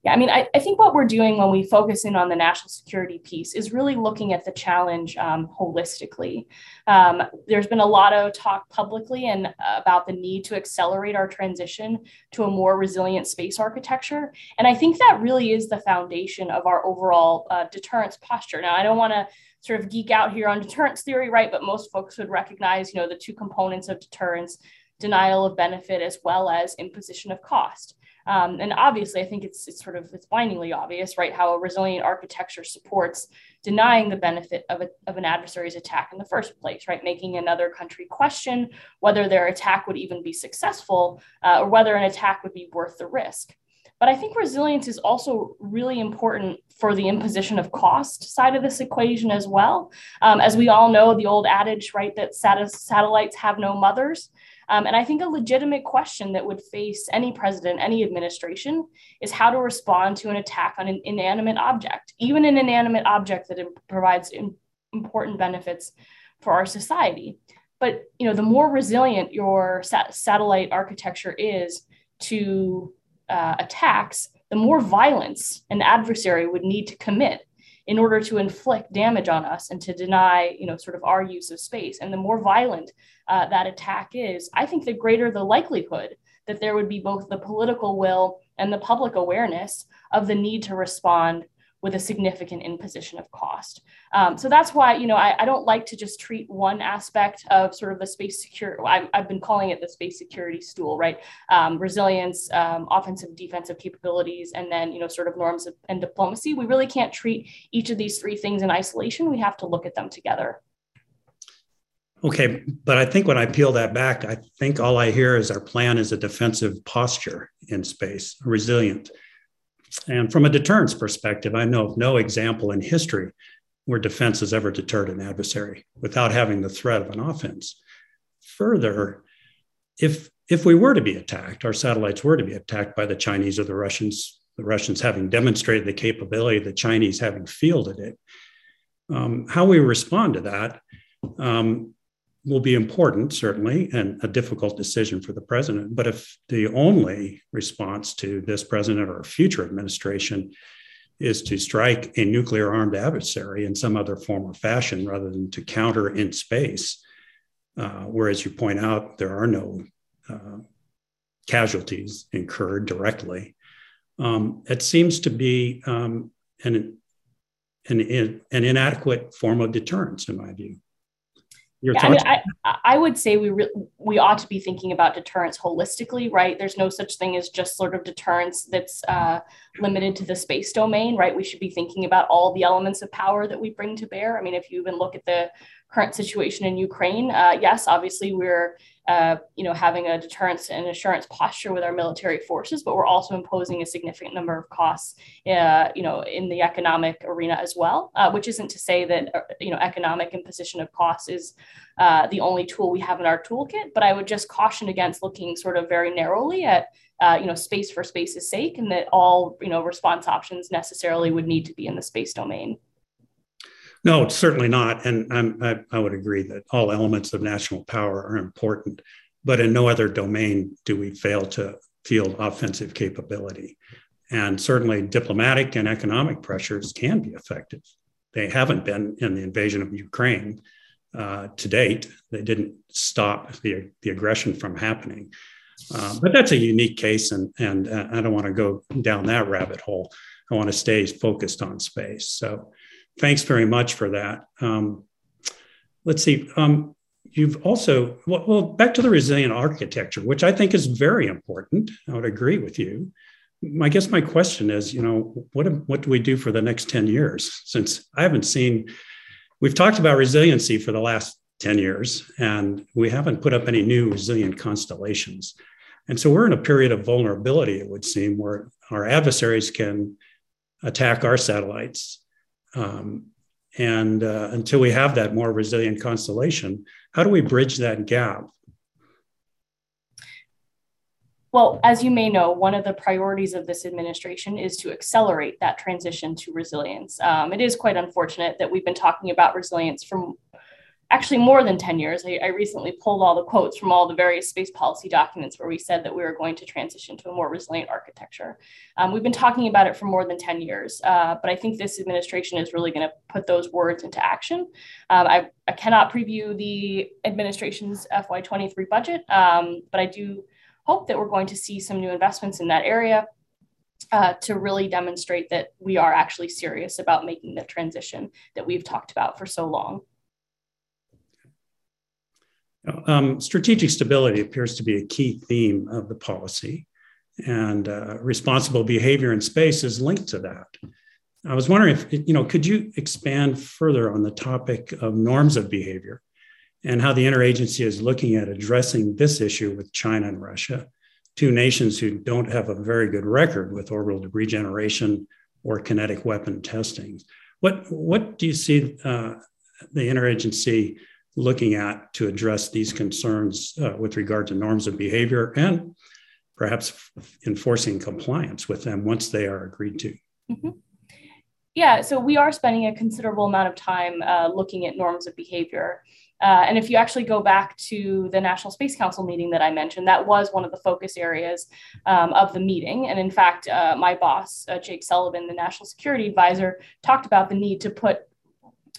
Yeah, 0.05 0.13
I 0.13 0.17
mean, 0.17 0.29
I, 0.29 0.47
I, 0.53 0.59
think 0.59 0.77
what 0.77 0.93
we're 0.93 1.05
doing 1.05 1.37
when 1.37 1.49
we 1.49 1.63
focus 1.63 2.05
in 2.05 2.15
on 2.15 2.29
the 2.29 2.35
national 2.35 2.69
security 2.69 3.17
piece 3.17 3.55
is 3.55 3.73
really 3.73 3.95
looking 3.95 4.33
at 4.33 4.45
the 4.45 4.51
challenge 4.51 5.17
um, 5.17 5.49
holistically. 5.59 6.45
Um, 6.85 7.23
there's 7.47 7.65
been 7.65 7.79
a 7.79 7.85
lot 7.85 8.13
of 8.13 8.31
talk 8.31 8.69
publicly 8.69 9.27
and 9.29 9.47
uh, 9.47 9.51
about 9.81 10.05
the 10.05 10.13
need 10.13 10.43
to 10.45 10.55
accelerate 10.55 11.15
our 11.15 11.27
transition 11.27 11.97
to 12.33 12.43
a 12.43 12.47
more 12.47 12.77
resilient 12.77 13.25
space 13.25 13.59
architecture, 13.59 14.31
and 14.59 14.67
I 14.67 14.75
think 14.75 14.99
that 14.99 15.21
really 15.21 15.53
is 15.53 15.69
the 15.69 15.79
foundation 15.79 16.51
of 16.51 16.67
our 16.67 16.85
overall 16.85 17.47
uh, 17.49 17.65
deterrence 17.71 18.15
posture. 18.21 18.61
Now, 18.61 18.75
I 18.75 18.83
don't 18.83 18.97
want 18.97 19.13
to 19.13 19.27
sort 19.61 19.79
of 19.79 19.89
geek 19.89 20.11
out 20.11 20.31
here 20.31 20.47
on 20.47 20.61
deterrence 20.61 21.01
theory, 21.01 21.31
right? 21.31 21.51
But 21.51 21.63
most 21.63 21.91
folks 21.91 22.19
would 22.19 22.29
recognize, 22.29 22.93
you 22.93 23.01
know, 23.01 23.09
the 23.09 23.17
two 23.17 23.33
components 23.33 23.89
of 23.89 23.99
deterrence: 23.99 24.59
denial 24.99 25.45
of 25.45 25.57
benefit 25.57 26.01
as 26.01 26.19
well 26.23 26.49
as 26.49 26.75
imposition 26.75 27.31
of 27.31 27.41
cost. 27.41 27.95
Um, 28.27 28.59
and 28.59 28.73
obviously, 28.73 29.21
I 29.21 29.25
think 29.25 29.43
it's, 29.43 29.67
it's 29.67 29.83
sort 29.83 29.95
of 29.95 30.09
it's 30.11 30.25
blindingly 30.25 30.73
obvious, 30.73 31.17
right, 31.17 31.31
how 31.31 31.53
a 31.53 31.59
resilient 31.59 32.03
architecture 32.03 32.63
supports 32.63 33.27
denying 33.61 34.09
the 34.09 34.15
benefit 34.15 34.65
of, 34.69 34.81
a, 34.81 34.89
of 35.05 35.17
an 35.17 35.25
adversary's 35.25 35.75
attack 35.75 36.09
in 36.11 36.17
the 36.17 36.25
first 36.25 36.59
place, 36.59 36.85
right, 36.87 37.03
making 37.03 37.37
another 37.37 37.69
country 37.69 38.07
question 38.09 38.69
whether 38.99 39.29
their 39.29 39.47
attack 39.47 39.85
would 39.85 39.97
even 39.97 40.23
be 40.23 40.33
successful 40.33 41.21
uh, 41.43 41.59
or 41.61 41.69
whether 41.69 41.95
an 41.95 42.09
attack 42.09 42.41
would 42.43 42.53
be 42.53 42.67
worth 42.73 42.97
the 42.97 43.05
risk. 43.05 43.55
But 43.99 44.09
I 44.09 44.15
think 44.15 44.35
resilience 44.35 44.87
is 44.87 44.97
also 44.97 45.55
really 45.59 45.99
important 45.99 46.59
for 46.79 46.95
the 46.95 47.07
imposition 47.07 47.57
of 47.57 47.71
cost 47.71 48.35
side 48.35 48.55
of 48.55 48.63
this 48.63 48.81
equation 48.81 49.31
as 49.31 49.47
well. 49.47 49.91
Um, 50.21 50.41
as 50.41 50.57
we 50.57 50.67
all 50.67 50.91
know, 50.91 51.15
the 51.15 51.27
old 51.27 51.45
adage, 51.45 51.93
right, 51.93 52.13
that 52.15 52.35
sat- 52.35 52.71
satellites 52.71 53.37
have 53.37 53.57
no 53.57 53.73
mothers. 53.73 54.31
Um, 54.69 54.87
and 54.87 54.95
I 54.95 55.03
think 55.03 55.21
a 55.21 55.27
legitimate 55.27 55.83
question 55.83 56.33
that 56.33 56.45
would 56.45 56.61
face 56.61 57.07
any 57.11 57.31
president, 57.31 57.79
any 57.79 58.03
administration, 58.03 58.87
is 59.21 59.31
how 59.31 59.49
to 59.49 59.59
respond 59.59 60.17
to 60.17 60.29
an 60.29 60.37
attack 60.37 60.75
on 60.77 60.87
an 60.87 61.01
inanimate 61.03 61.57
object, 61.57 62.13
even 62.19 62.45
an 62.45 62.57
inanimate 62.57 63.05
object 63.05 63.47
that 63.49 63.59
provides 63.87 64.31
important 64.93 65.37
benefits 65.37 65.91
for 66.41 66.53
our 66.53 66.65
society. 66.65 67.37
But 67.79 68.03
you 68.19 68.27
know, 68.27 68.33
the 68.33 68.41
more 68.41 68.71
resilient 68.71 69.33
your 69.33 69.81
sat- 69.83 70.15
satellite 70.15 70.71
architecture 70.71 71.33
is 71.33 71.85
to 72.21 72.93
uh, 73.29 73.55
attacks, 73.59 74.29
the 74.49 74.55
more 74.55 74.79
violence 74.79 75.63
an 75.69 75.81
adversary 75.81 76.47
would 76.47 76.63
need 76.63 76.85
to 76.87 76.97
commit 76.97 77.41
in 77.87 77.99
order 77.99 78.19
to 78.19 78.37
inflict 78.37 78.93
damage 78.93 79.29
on 79.29 79.45
us 79.45 79.69
and 79.69 79.81
to 79.81 79.93
deny, 79.93 80.55
you 80.59 80.65
know, 80.65 80.77
sort 80.77 80.95
of 80.95 81.03
our 81.03 81.21
use 81.21 81.51
of 81.51 81.59
space. 81.59 81.99
And 81.99 82.11
the 82.11 82.17
more 82.17 82.41
violent 82.41 82.91
uh, 83.27 83.47
that 83.49 83.67
attack 83.67 84.11
is, 84.13 84.49
I 84.53 84.65
think 84.65 84.85
the 84.85 84.93
greater 84.93 85.31
the 85.31 85.43
likelihood 85.43 86.15
that 86.47 86.59
there 86.59 86.75
would 86.75 86.89
be 86.89 86.99
both 86.99 87.29
the 87.29 87.37
political 87.37 87.97
will 87.97 88.39
and 88.57 88.71
the 88.71 88.77
public 88.79 89.15
awareness 89.15 89.85
of 90.11 90.27
the 90.27 90.35
need 90.35 90.63
to 90.63 90.75
respond 90.75 91.45
with 91.85 91.93
a 91.93 91.99
significant 91.99 92.63
imposition 92.63 93.19
of 93.19 93.29
cost. 93.29 93.83
Um, 94.11 94.39
so 94.39 94.49
that's 94.49 94.73
why, 94.73 94.95
you 94.95 95.05
know, 95.05 95.17
I, 95.17 95.35
I, 95.37 95.45
don't 95.45 95.65
like 95.65 95.85
to 95.85 95.95
just 95.95 96.19
treat 96.19 96.49
one 96.49 96.81
aspect 96.81 97.45
of 97.51 97.75
sort 97.75 97.93
of 97.93 97.99
the 97.99 98.07
space 98.07 98.41
security. 98.41 98.81
I've, 98.83 99.27
been 99.27 99.39
calling 99.39 99.69
it 99.69 99.79
the 99.81 99.87
space 99.87 100.17
security 100.17 100.61
stool, 100.61 100.97
right? 100.97 101.19
Um, 101.49 101.77
resilience, 101.77 102.51
um, 102.53 102.87
offensive, 102.89 103.35
defensive 103.35 103.77
capabilities, 103.77 104.51
and 104.55 104.71
then, 104.71 104.93
you 104.93 104.99
know, 104.99 105.07
sort 105.07 105.27
of 105.27 105.37
norms 105.37 105.67
and 105.87 106.01
diplomacy. 106.01 106.55
We 106.55 106.65
really 106.65 106.87
can't 106.87 107.13
treat 107.13 107.51
each 107.71 107.91
of 107.91 107.99
these 107.99 108.17
three 108.17 108.35
things 108.35 108.63
in 108.63 108.71
isolation. 108.71 109.29
We 109.29 109.39
have 109.41 109.55
to 109.57 109.67
look 109.67 109.85
at 109.85 109.93
them 109.93 110.09
together. 110.09 110.61
Okay, 112.23 112.63
but 112.83 112.97
I 112.97 113.05
think 113.05 113.27
when 113.27 113.37
I 113.37 113.45
peel 113.45 113.73
that 113.73 113.93
back, 113.93 114.25
I 114.25 114.37
think 114.57 114.79
all 114.79 114.97
I 114.97 115.11
hear 115.11 115.37
is 115.37 115.51
our 115.51 115.59
plan 115.59 115.99
is 115.99 116.11
a 116.11 116.17
defensive 116.17 116.83
posture 116.83 117.51
in 117.67 117.83
space, 117.83 118.37
resilient. 118.43 119.11
And 120.07 120.31
from 120.31 120.45
a 120.45 120.49
deterrence 120.49 120.93
perspective, 120.93 121.55
I 121.55 121.65
know 121.65 121.87
of 121.87 121.97
no 121.97 122.17
example 122.17 122.71
in 122.71 122.81
history 122.81 123.31
where 123.85 123.99
defense 123.99 124.39
has 124.39 124.53
ever 124.53 124.71
deterred 124.71 125.09
an 125.09 125.21
adversary 125.21 125.85
without 126.01 126.31
having 126.31 126.61
the 126.61 126.69
threat 126.69 127.01
of 127.01 127.09
an 127.11 127.19
offense. 127.19 127.79
Further, 128.57 129.23
if 129.99 130.29
if 130.47 130.63
we 130.63 130.75
were 130.75 130.93
to 130.93 131.01
be 131.01 131.15
attacked, 131.15 131.65
our 131.65 131.73
satellites 131.73 132.23
were 132.23 132.37
to 132.37 132.43
be 132.43 132.53
attacked 132.53 132.95
by 132.95 133.07
the 133.07 133.15
Chinese 133.15 133.57
or 133.57 133.63
the 133.63 133.73
Russians, 133.73 134.39
the 134.57 134.63
Russians 134.63 135.01
having 135.01 135.27
demonstrated 135.27 135.87
the 135.87 135.93
capability, 135.93 136.59
the 136.59 136.71
Chinese 136.71 137.19
having 137.19 137.47
fielded 137.47 137.97
it, 137.97 138.19
um, 139.09 139.47
how 139.47 139.65
we 139.65 139.79
respond 139.79 140.35
to 140.35 140.41
that 140.41 140.81
um, 141.39 141.94
will 142.45 142.59
be 142.59 142.75
important, 142.75 143.33
certainly, 143.33 143.89
and 143.91 144.23
a 144.23 144.27
difficult 144.27 144.77
decision 144.77 145.21
for 145.21 145.33
the 145.33 145.41
president. 145.41 145.95
But 145.95 146.07
if 146.07 146.37
the 146.49 146.67
only 146.67 147.41
response 147.51 148.13
to 148.15 148.41
this 148.41 148.63
president 148.63 149.09
or 149.09 149.23
future 149.23 149.65
administration 149.65 150.51
is 151.19 151.41
to 151.43 151.57
strike 151.57 152.17
a 152.17 152.25
nuclear 152.25 152.73
armed 152.73 152.95
adversary 152.95 153.65
in 153.65 153.73
some 153.73 153.97
other 153.97 154.15
form 154.15 154.43
or 154.43 154.53
fashion 154.53 155.07
rather 155.07 155.29
than 155.29 155.49
to 155.51 155.61
counter 155.63 156.09
in 156.09 156.31
space, 156.31 157.03
uh, 157.77 158.03
where, 158.03 158.29
as 158.29 158.45
you 158.45 158.51
point 158.51 158.79
out, 158.79 159.17
there 159.17 159.37
are 159.37 159.47
no 159.47 159.83
uh, 160.29 160.57
casualties 161.47 162.25
incurred 162.31 162.85
directly, 162.85 163.55
um, 164.19 164.63
it 164.69 164.81
seems 164.81 165.21
to 165.21 165.29
be 165.29 165.81
um, 165.85 166.31
an, 166.63 166.97
an, 167.87 168.41
an 168.51 168.63
inadequate 168.63 169.33
form 169.33 169.61
of 169.61 169.71
deterrence, 169.71 170.29
in 170.29 170.37
my 170.37 170.53
view. 170.53 170.77
Yeah, 171.93 171.99
I, 172.01 172.09
mean, 172.09 172.19
I, 172.63 172.77
I, 172.83 172.97
would 172.97 173.17
say 173.17 173.37
we 173.37 173.49
re- 173.51 173.69
we 173.97 174.17
ought 174.17 174.39
to 174.39 174.47
be 174.47 174.59
thinking 174.59 174.91
about 174.91 175.13
deterrence 175.13 175.57
holistically, 175.57 176.31
right? 176.31 176.57
There's 176.57 176.77
no 176.77 176.89
such 176.89 177.17
thing 177.17 177.35
as 177.35 177.49
just 177.49 177.77
sort 177.77 177.93
of 177.93 178.03
deterrence 178.03 178.65
that's 178.65 179.03
uh, 179.07 179.39
limited 179.79 180.15
to 180.17 180.25
the 180.25 180.35
space 180.35 180.71
domain, 180.71 181.15
right? 181.15 181.35
We 181.35 181.43
should 181.43 181.59
be 181.59 181.69
thinking 181.69 182.05
about 182.05 182.27
all 182.29 182.53
the 182.53 182.63
elements 182.63 183.01
of 183.01 183.11
power 183.11 183.47
that 183.47 183.59
we 183.59 183.69
bring 183.69 183.95
to 183.97 184.07
bear. 184.07 184.37
I 184.37 184.41
mean, 184.41 184.55
if 184.55 184.71
you 184.71 184.81
even 184.81 184.97
look 184.97 185.15
at 185.15 185.25
the 185.25 185.51
current 185.91 186.15
situation 186.15 186.65
in 186.65 186.77
Ukraine, 186.77 187.29
uh, 187.29 187.57
yes, 187.61 187.87
obviously 187.87 188.33
we're 188.33 188.77
uh, 189.07 189.35
you 189.55 189.63
know, 189.63 189.73
having 189.73 190.07
a 190.07 190.19
deterrence 190.19 190.69
and 190.69 190.87
assurance 190.87 191.27
posture 191.29 191.71
with 191.71 191.83
our 191.83 191.91
military 191.91 192.39
forces, 192.39 192.81
but 192.81 192.95
we're 192.95 193.05
also 193.05 193.35
imposing 193.35 193.81
a 193.81 193.85
significant 193.85 194.33
number 194.33 194.57
of 194.57 194.67
costs, 194.69 195.15
uh, 195.47 195.89
you 195.95 196.01
know, 196.01 196.21
in 196.21 196.49
the 196.49 196.61
economic 196.61 197.23
arena 197.25 197.53
as 197.53 197.75
well. 197.77 198.11
Uh, 198.15 198.31
which 198.31 198.47
isn't 198.47 198.69
to 198.69 198.79
say 198.79 199.05
that 199.05 199.29
uh, 199.35 199.41
you 199.59 199.69
know 199.69 199.77
economic 199.77 200.33
imposition 200.33 200.81
of 200.81 200.91
costs 200.91 201.29
is 201.29 201.53
uh, 201.99 202.25
the 202.27 202.39
only 202.39 202.65
tool 202.65 202.89
we 202.89 202.99
have 202.99 203.19
in 203.19 203.27
our 203.27 203.41
toolkit. 203.43 203.93
But 203.93 204.03
I 204.03 204.13
would 204.13 204.27
just 204.27 204.47
caution 204.47 204.89
against 204.89 205.21
looking 205.21 205.55
sort 205.55 205.77
of 205.77 205.87
very 205.87 206.13
narrowly 206.13 206.63
at 206.63 206.87
uh, 207.21 207.37
you 207.39 207.45
know 207.45 207.55
space 207.55 207.91
for 207.91 208.03
space's 208.03 208.49
sake, 208.49 208.79
and 208.79 208.91
that 208.91 209.07
all 209.11 209.57
you 209.61 209.69
know 209.69 209.83
response 209.83 210.27
options 210.27 210.71
necessarily 210.71 211.29
would 211.29 211.47
need 211.47 211.65
to 211.65 211.73
be 211.73 211.85
in 211.85 211.95
the 211.95 212.01
space 212.01 212.33
domain. 212.33 212.77
No, 214.05 214.27
certainly 214.27 214.67
not. 214.67 215.05
And 215.05 215.65
I, 215.65 215.79
I 215.91 215.99
would 215.99 216.13
agree 216.13 216.43
that 216.43 216.63
all 216.69 216.91
elements 216.91 217.33
of 217.33 217.41
national 217.41 217.83
power 217.85 218.21
are 218.23 218.37
important, 218.37 219.01
but 219.43 219.59
in 219.59 219.73
no 219.73 219.89
other 219.89 220.07
domain 220.07 220.77
do 220.85 220.95
we 220.95 221.09
fail 221.15 221.41
to 221.47 221.79
field 222.05 222.35
offensive 222.37 222.93
capability. 222.93 223.77
And 224.29 224.61
certainly 224.61 225.01
diplomatic 225.01 225.75
and 225.75 225.87
economic 225.87 226.43
pressures 226.43 226.93
can 226.93 227.21
be 227.21 227.31
effective. 227.31 227.81
They 228.33 228.47
haven't 228.49 228.85
been 228.85 229.15
in 229.19 229.33
the 229.33 229.41
invasion 229.41 229.81
of 229.81 229.93
Ukraine 229.93 230.61
uh, 231.17 231.47
to 231.57 231.67
date. 231.67 232.07
They 232.29 232.43
didn't 232.43 232.75
stop 232.89 233.53
the, 233.61 233.91
the 234.03 234.11
aggression 234.11 234.53
from 234.53 234.77
happening. 234.77 235.33
Uh, 235.93 236.19
but 236.21 236.31
that's 236.31 236.51
a 236.51 236.57
unique 236.57 236.97
case, 236.97 237.31
and, 237.31 237.53
and 237.59 237.87
uh, 237.87 238.07
I 238.11 238.21
don't 238.21 238.33
want 238.33 238.45
to 238.45 238.53
go 238.53 238.83
down 239.01 239.25
that 239.25 239.49
rabbit 239.49 239.81
hole. 239.81 240.11
I 240.51 240.55
want 240.55 240.67
to 240.67 240.73
stay 240.73 241.05
focused 241.05 241.61
on 241.61 241.79
space. 241.79 242.29
So 242.29 242.71
thanks 243.19 243.43
very 243.43 243.65
much 243.65 243.93
for 243.93 244.09
that. 244.09 244.47
Um, 244.61 245.03
let's 246.03 246.23
see. 246.23 246.49
Um, 246.55 246.95
you've 247.31 247.65
also 247.65 248.17
well, 248.25 248.45
well, 248.47 248.61
back 248.61 248.93
to 248.95 249.01
the 249.01 249.09
resilient 249.09 249.53
architecture, 249.53 250.21
which 250.21 250.43
I 250.43 250.51
think 250.51 250.73
is 250.73 250.85
very 250.85 251.27
important. 251.27 251.91
I 252.07 252.13
would 252.13 252.25
agree 252.25 252.57
with 252.57 252.79
you. 252.79 253.11
I 253.81 253.89
guess 253.89 254.09
my 254.09 254.21
question 254.21 254.69
is, 254.69 254.93
you 254.93 255.01
know, 255.01 255.47
what 255.53 255.67
what 255.87 256.01
do 256.01 256.09
we 256.09 256.19
do 256.19 256.37
for 256.37 256.51
the 256.51 256.61
next 256.61 256.89
ten 256.89 257.07
years? 257.07 257.61
Since 257.65 258.07
I 258.15 258.21
haven't 258.23 258.43
seen, 258.43 258.89
we've 259.59 259.75
talked 259.75 259.99
about 259.99 260.17
resiliency 260.17 260.77
for 260.77 260.91
the 260.91 260.99
last 260.99 261.37
ten 261.59 261.77
years, 261.77 262.29
and 262.37 262.85
we 262.95 263.09
haven't 263.09 263.41
put 263.41 263.53
up 263.53 263.67
any 263.67 263.81
new 263.81 264.11
resilient 264.11 264.57
constellations. 264.57 265.55
And 266.07 266.19
so 266.19 266.31
we're 266.31 266.45
in 266.45 266.53
a 266.53 266.57
period 266.57 266.91
of 266.91 267.03
vulnerability, 267.03 267.79
it 267.79 267.89
would 267.89 268.05
seem, 268.05 268.37
where 268.37 268.69
our 268.91 269.07
adversaries 269.07 269.71
can 269.71 270.17
attack 270.83 271.23
our 271.23 271.37
satellites 271.37 272.19
um, 272.75 273.27
and 273.77 274.23
uh, 274.23 274.49
until 274.51 274.79
we 274.79 274.91
have 274.91 275.15
that 275.15 275.33
more 275.33 275.51
resilient 275.51 276.01
constellation, 276.01 276.85
how 277.13 277.23
do 277.23 277.29
we 277.29 277.41
bridge 277.41 277.77
that 277.77 278.05
gap? 278.05 278.47
Well, 281.51 281.79
as 281.85 282.03
you 282.03 282.11
may 282.11 282.29
know, 282.29 282.51
one 282.51 282.73
of 282.73 282.83
the 282.83 282.91
priorities 282.91 283.53
of 283.53 283.65
this 283.65 283.85
administration 283.85 284.57
is 284.57 284.75
to 284.77 284.91
accelerate 284.91 285.57
that 285.61 285.77
transition 285.77 286.35
to 286.35 286.51
resilience. 286.51 287.17
Um, 287.21 287.53
it 287.53 287.61
is 287.61 287.77
quite 287.77 287.95
unfortunate 287.95 288.57
that 288.59 288.69
we've 288.69 288.83
been 288.83 288.93
talking 288.93 289.31
about 289.31 289.55
resilience 289.55 290.03
from 290.03 290.35
actually 291.15 291.37
more 291.37 291.63
than 291.63 291.77
10 291.77 291.97
years. 291.97 292.25
I, 292.25 292.39
I, 292.43 292.47
recently 292.47 292.91
pulled 292.91 293.21
all 293.21 293.35
the 293.35 293.45
quotes 293.45 293.77
from 293.77 293.89
all 293.89 294.05
the 294.05 294.13
various 294.13 294.49
space 294.49 294.69
policy 294.71 295.07
documents 295.07 295.57
where 295.57 295.69
we 295.69 295.77
said 295.77 296.03
that 296.03 296.13
we 296.13 296.21
were 296.21 296.35
going 296.35 296.55
to 296.57 296.65
transition 296.65 297.15
to 297.15 297.29
a 297.29 297.33
more 297.33 297.49
resilient 297.49 297.89
architecture. 297.89 298.59
Um, 298.97 299.13
we've 299.13 299.23
been 299.23 299.31
talking 299.31 299.69
about 299.69 299.87
it 299.87 299.95
for 299.95 300.05
more 300.07 300.27
than 300.27 300.37
10 300.37 300.59
years, 300.61 300.99
uh, 301.05 301.35
but 301.41 301.49
I 301.49 301.55
think 301.55 301.77
this 301.77 302.01
administration 302.01 302.57
is 302.57 302.73
really 302.73 302.91
going 302.91 303.07
to 303.07 303.13
put 303.29 303.47
those 303.47 303.71
words 303.71 304.03
into 304.03 304.23
action. 304.23 304.67
Um, 305.09 305.27
I, 305.27 305.47
I, 305.69 305.71
cannot 305.71 306.11
preview 306.11 306.55
the 306.57 307.09
administration's 307.23 308.05
FY23 308.11 308.89
budget, 308.89 309.21
um, 309.29 309.83
but 309.93 310.01
I 310.01 310.07
do 310.07 310.43
hope 310.83 311.07
that 311.07 311.17
we're 311.17 311.29
going 311.29 311.47
to 311.47 311.55
see 311.55 311.79
some 311.79 312.01
new 312.01 312.09
investments 312.09 312.59
in 312.59 312.67
that 312.67 312.83
area. 312.83 313.25
Uh, 314.11 314.33
to 314.33 314.59
really 314.59 314.87
demonstrate 314.87 315.49
that 315.49 315.69
we 315.79 315.97
are 315.97 316.13
actually 316.13 316.47
serious 316.47 316.99
about 316.99 317.25
making 317.25 317.55
the 317.55 317.63
transition 317.63 318.29
that 318.53 318.67
we've 318.67 318.83
talked 318.83 319.11
about 319.11 319.37
for 319.37 319.47
so 319.47 319.65
long. 319.65 320.01
Um, 323.07 323.41
strategic 323.41 323.89
stability 323.89 324.41
appears 324.41 324.75
to 324.75 324.83
be 324.83 324.97
a 324.97 325.05
key 325.05 325.39
theme 325.39 325.87
of 325.89 326.07
the 326.07 326.15
policy, 326.15 326.87
and 327.45 327.87
uh, 327.87 328.17
responsible 328.21 328.83
behavior 328.83 329.33
in 329.33 329.41
space 329.41 329.83
is 329.83 330.01
linked 330.01 330.27
to 330.29 330.39
that. 330.39 330.67
I 331.47 331.53
was 331.53 331.69
wondering 331.69 331.95
if, 331.95 332.11
you 332.11 332.33
know, 332.33 332.45
could 332.45 332.65
you 332.65 332.91
expand 332.97 333.61
further 333.61 334.11
on 334.11 334.23
the 334.23 334.31
topic 334.31 334.93
of 334.93 335.15
norms 335.15 335.57
of 335.57 335.69
behavior 335.69 336.21
and 336.83 337.01
how 337.01 337.13
the 337.13 337.25
interagency 337.25 337.85
is 337.85 338.01
looking 338.01 338.35
at 338.35 338.49
addressing 338.49 339.15
this 339.15 339.41
issue 339.41 339.75
with 339.75 339.93
China 339.93 340.27
and 340.27 340.41
Russia, 340.41 340.87
two 341.35 341.51
nations 341.51 341.99
who 341.99 342.17
don't 342.17 342.51
have 342.51 342.69
a 342.69 342.75
very 342.75 343.09
good 343.09 343.25
record 343.25 343.73
with 343.73 343.91
orbital 343.91 344.21
debris 344.21 344.47
generation 344.47 345.27
or 345.63 345.79
kinetic 345.79 346.25
weapon 346.25 346.61
testing. 346.61 347.19
What, 347.59 347.91
what 347.91 348.39
do 348.39 348.47
you 348.47 348.53
see 348.53 348.97
uh, 349.03 349.35
the 349.93 350.07
interagency 350.07 350.97
looking 351.35 351.75
at 351.75 352.13
to 352.13 352.27
address 352.27 352.69
these 352.69 352.93
concerns 352.93 353.73
uh, 353.81 353.95
with 353.97 354.17
regard 354.17 354.47
to 354.47 354.55
norms 354.55 354.87
of 354.87 354.97
behavior 354.97 355.53
and 355.55 355.95
perhaps 356.55 357.11
enforcing 357.45 357.99
compliance 357.99 358.69
with 358.69 358.83
them 358.83 359.03
once 359.03 359.29
they 359.29 359.45
are 359.45 359.65
agreed 359.65 359.99
to. 359.99 360.15
Mm-hmm. 360.51 360.69
Yeah, 361.73 361.99
so 361.99 362.19
we 362.19 362.37
are 362.37 362.53
spending 362.53 362.87
a 362.87 362.95
considerable 362.95 363.45
amount 363.45 363.67
of 363.67 363.75
time 363.75 364.21
uh, 364.21 364.49
looking 364.53 364.85
at 364.85 364.95
norms 364.95 365.27
of 365.27 365.35
behavior. 365.35 366.01
Uh, 366.41 366.63
and 366.67 366.77
if 366.77 366.89
you 366.89 366.95
actually 366.95 367.23
go 367.23 367.41
back 367.41 367.75
to 367.77 368.29
the 368.31 368.39
National 368.39 368.71
Space 368.71 368.95
Council 368.95 369.25
meeting 369.25 369.49
that 369.49 369.61
I 369.61 369.71
mentioned, 369.71 370.07
that 370.07 370.25
was 370.25 370.49
one 370.51 370.63
of 370.63 370.71
the 370.71 370.77
focus 370.77 371.17
areas 371.17 371.67
um, 372.05 372.31
of 372.33 372.53
the 372.53 372.59
meeting. 372.61 373.07
And 373.07 373.19
in 373.19 373.29
fact, 373.29 373.67
uh, 373.67 373.95
my 373.97 374.15
boss, 374.15 374.65
uh, 374.69 374.79
Jake 374.79 375.03
Sullivan, 375.03 375.47
the 375.47 375.53
National 375.53 375.85
Security 375.85 376.27
Advisor, 376.27 376.79
talked 377.03 377.25
about 377.25 377.49
the 377.49 377.55
need 377.55 377.81
to 377.81 377.89
put 377.89 378.19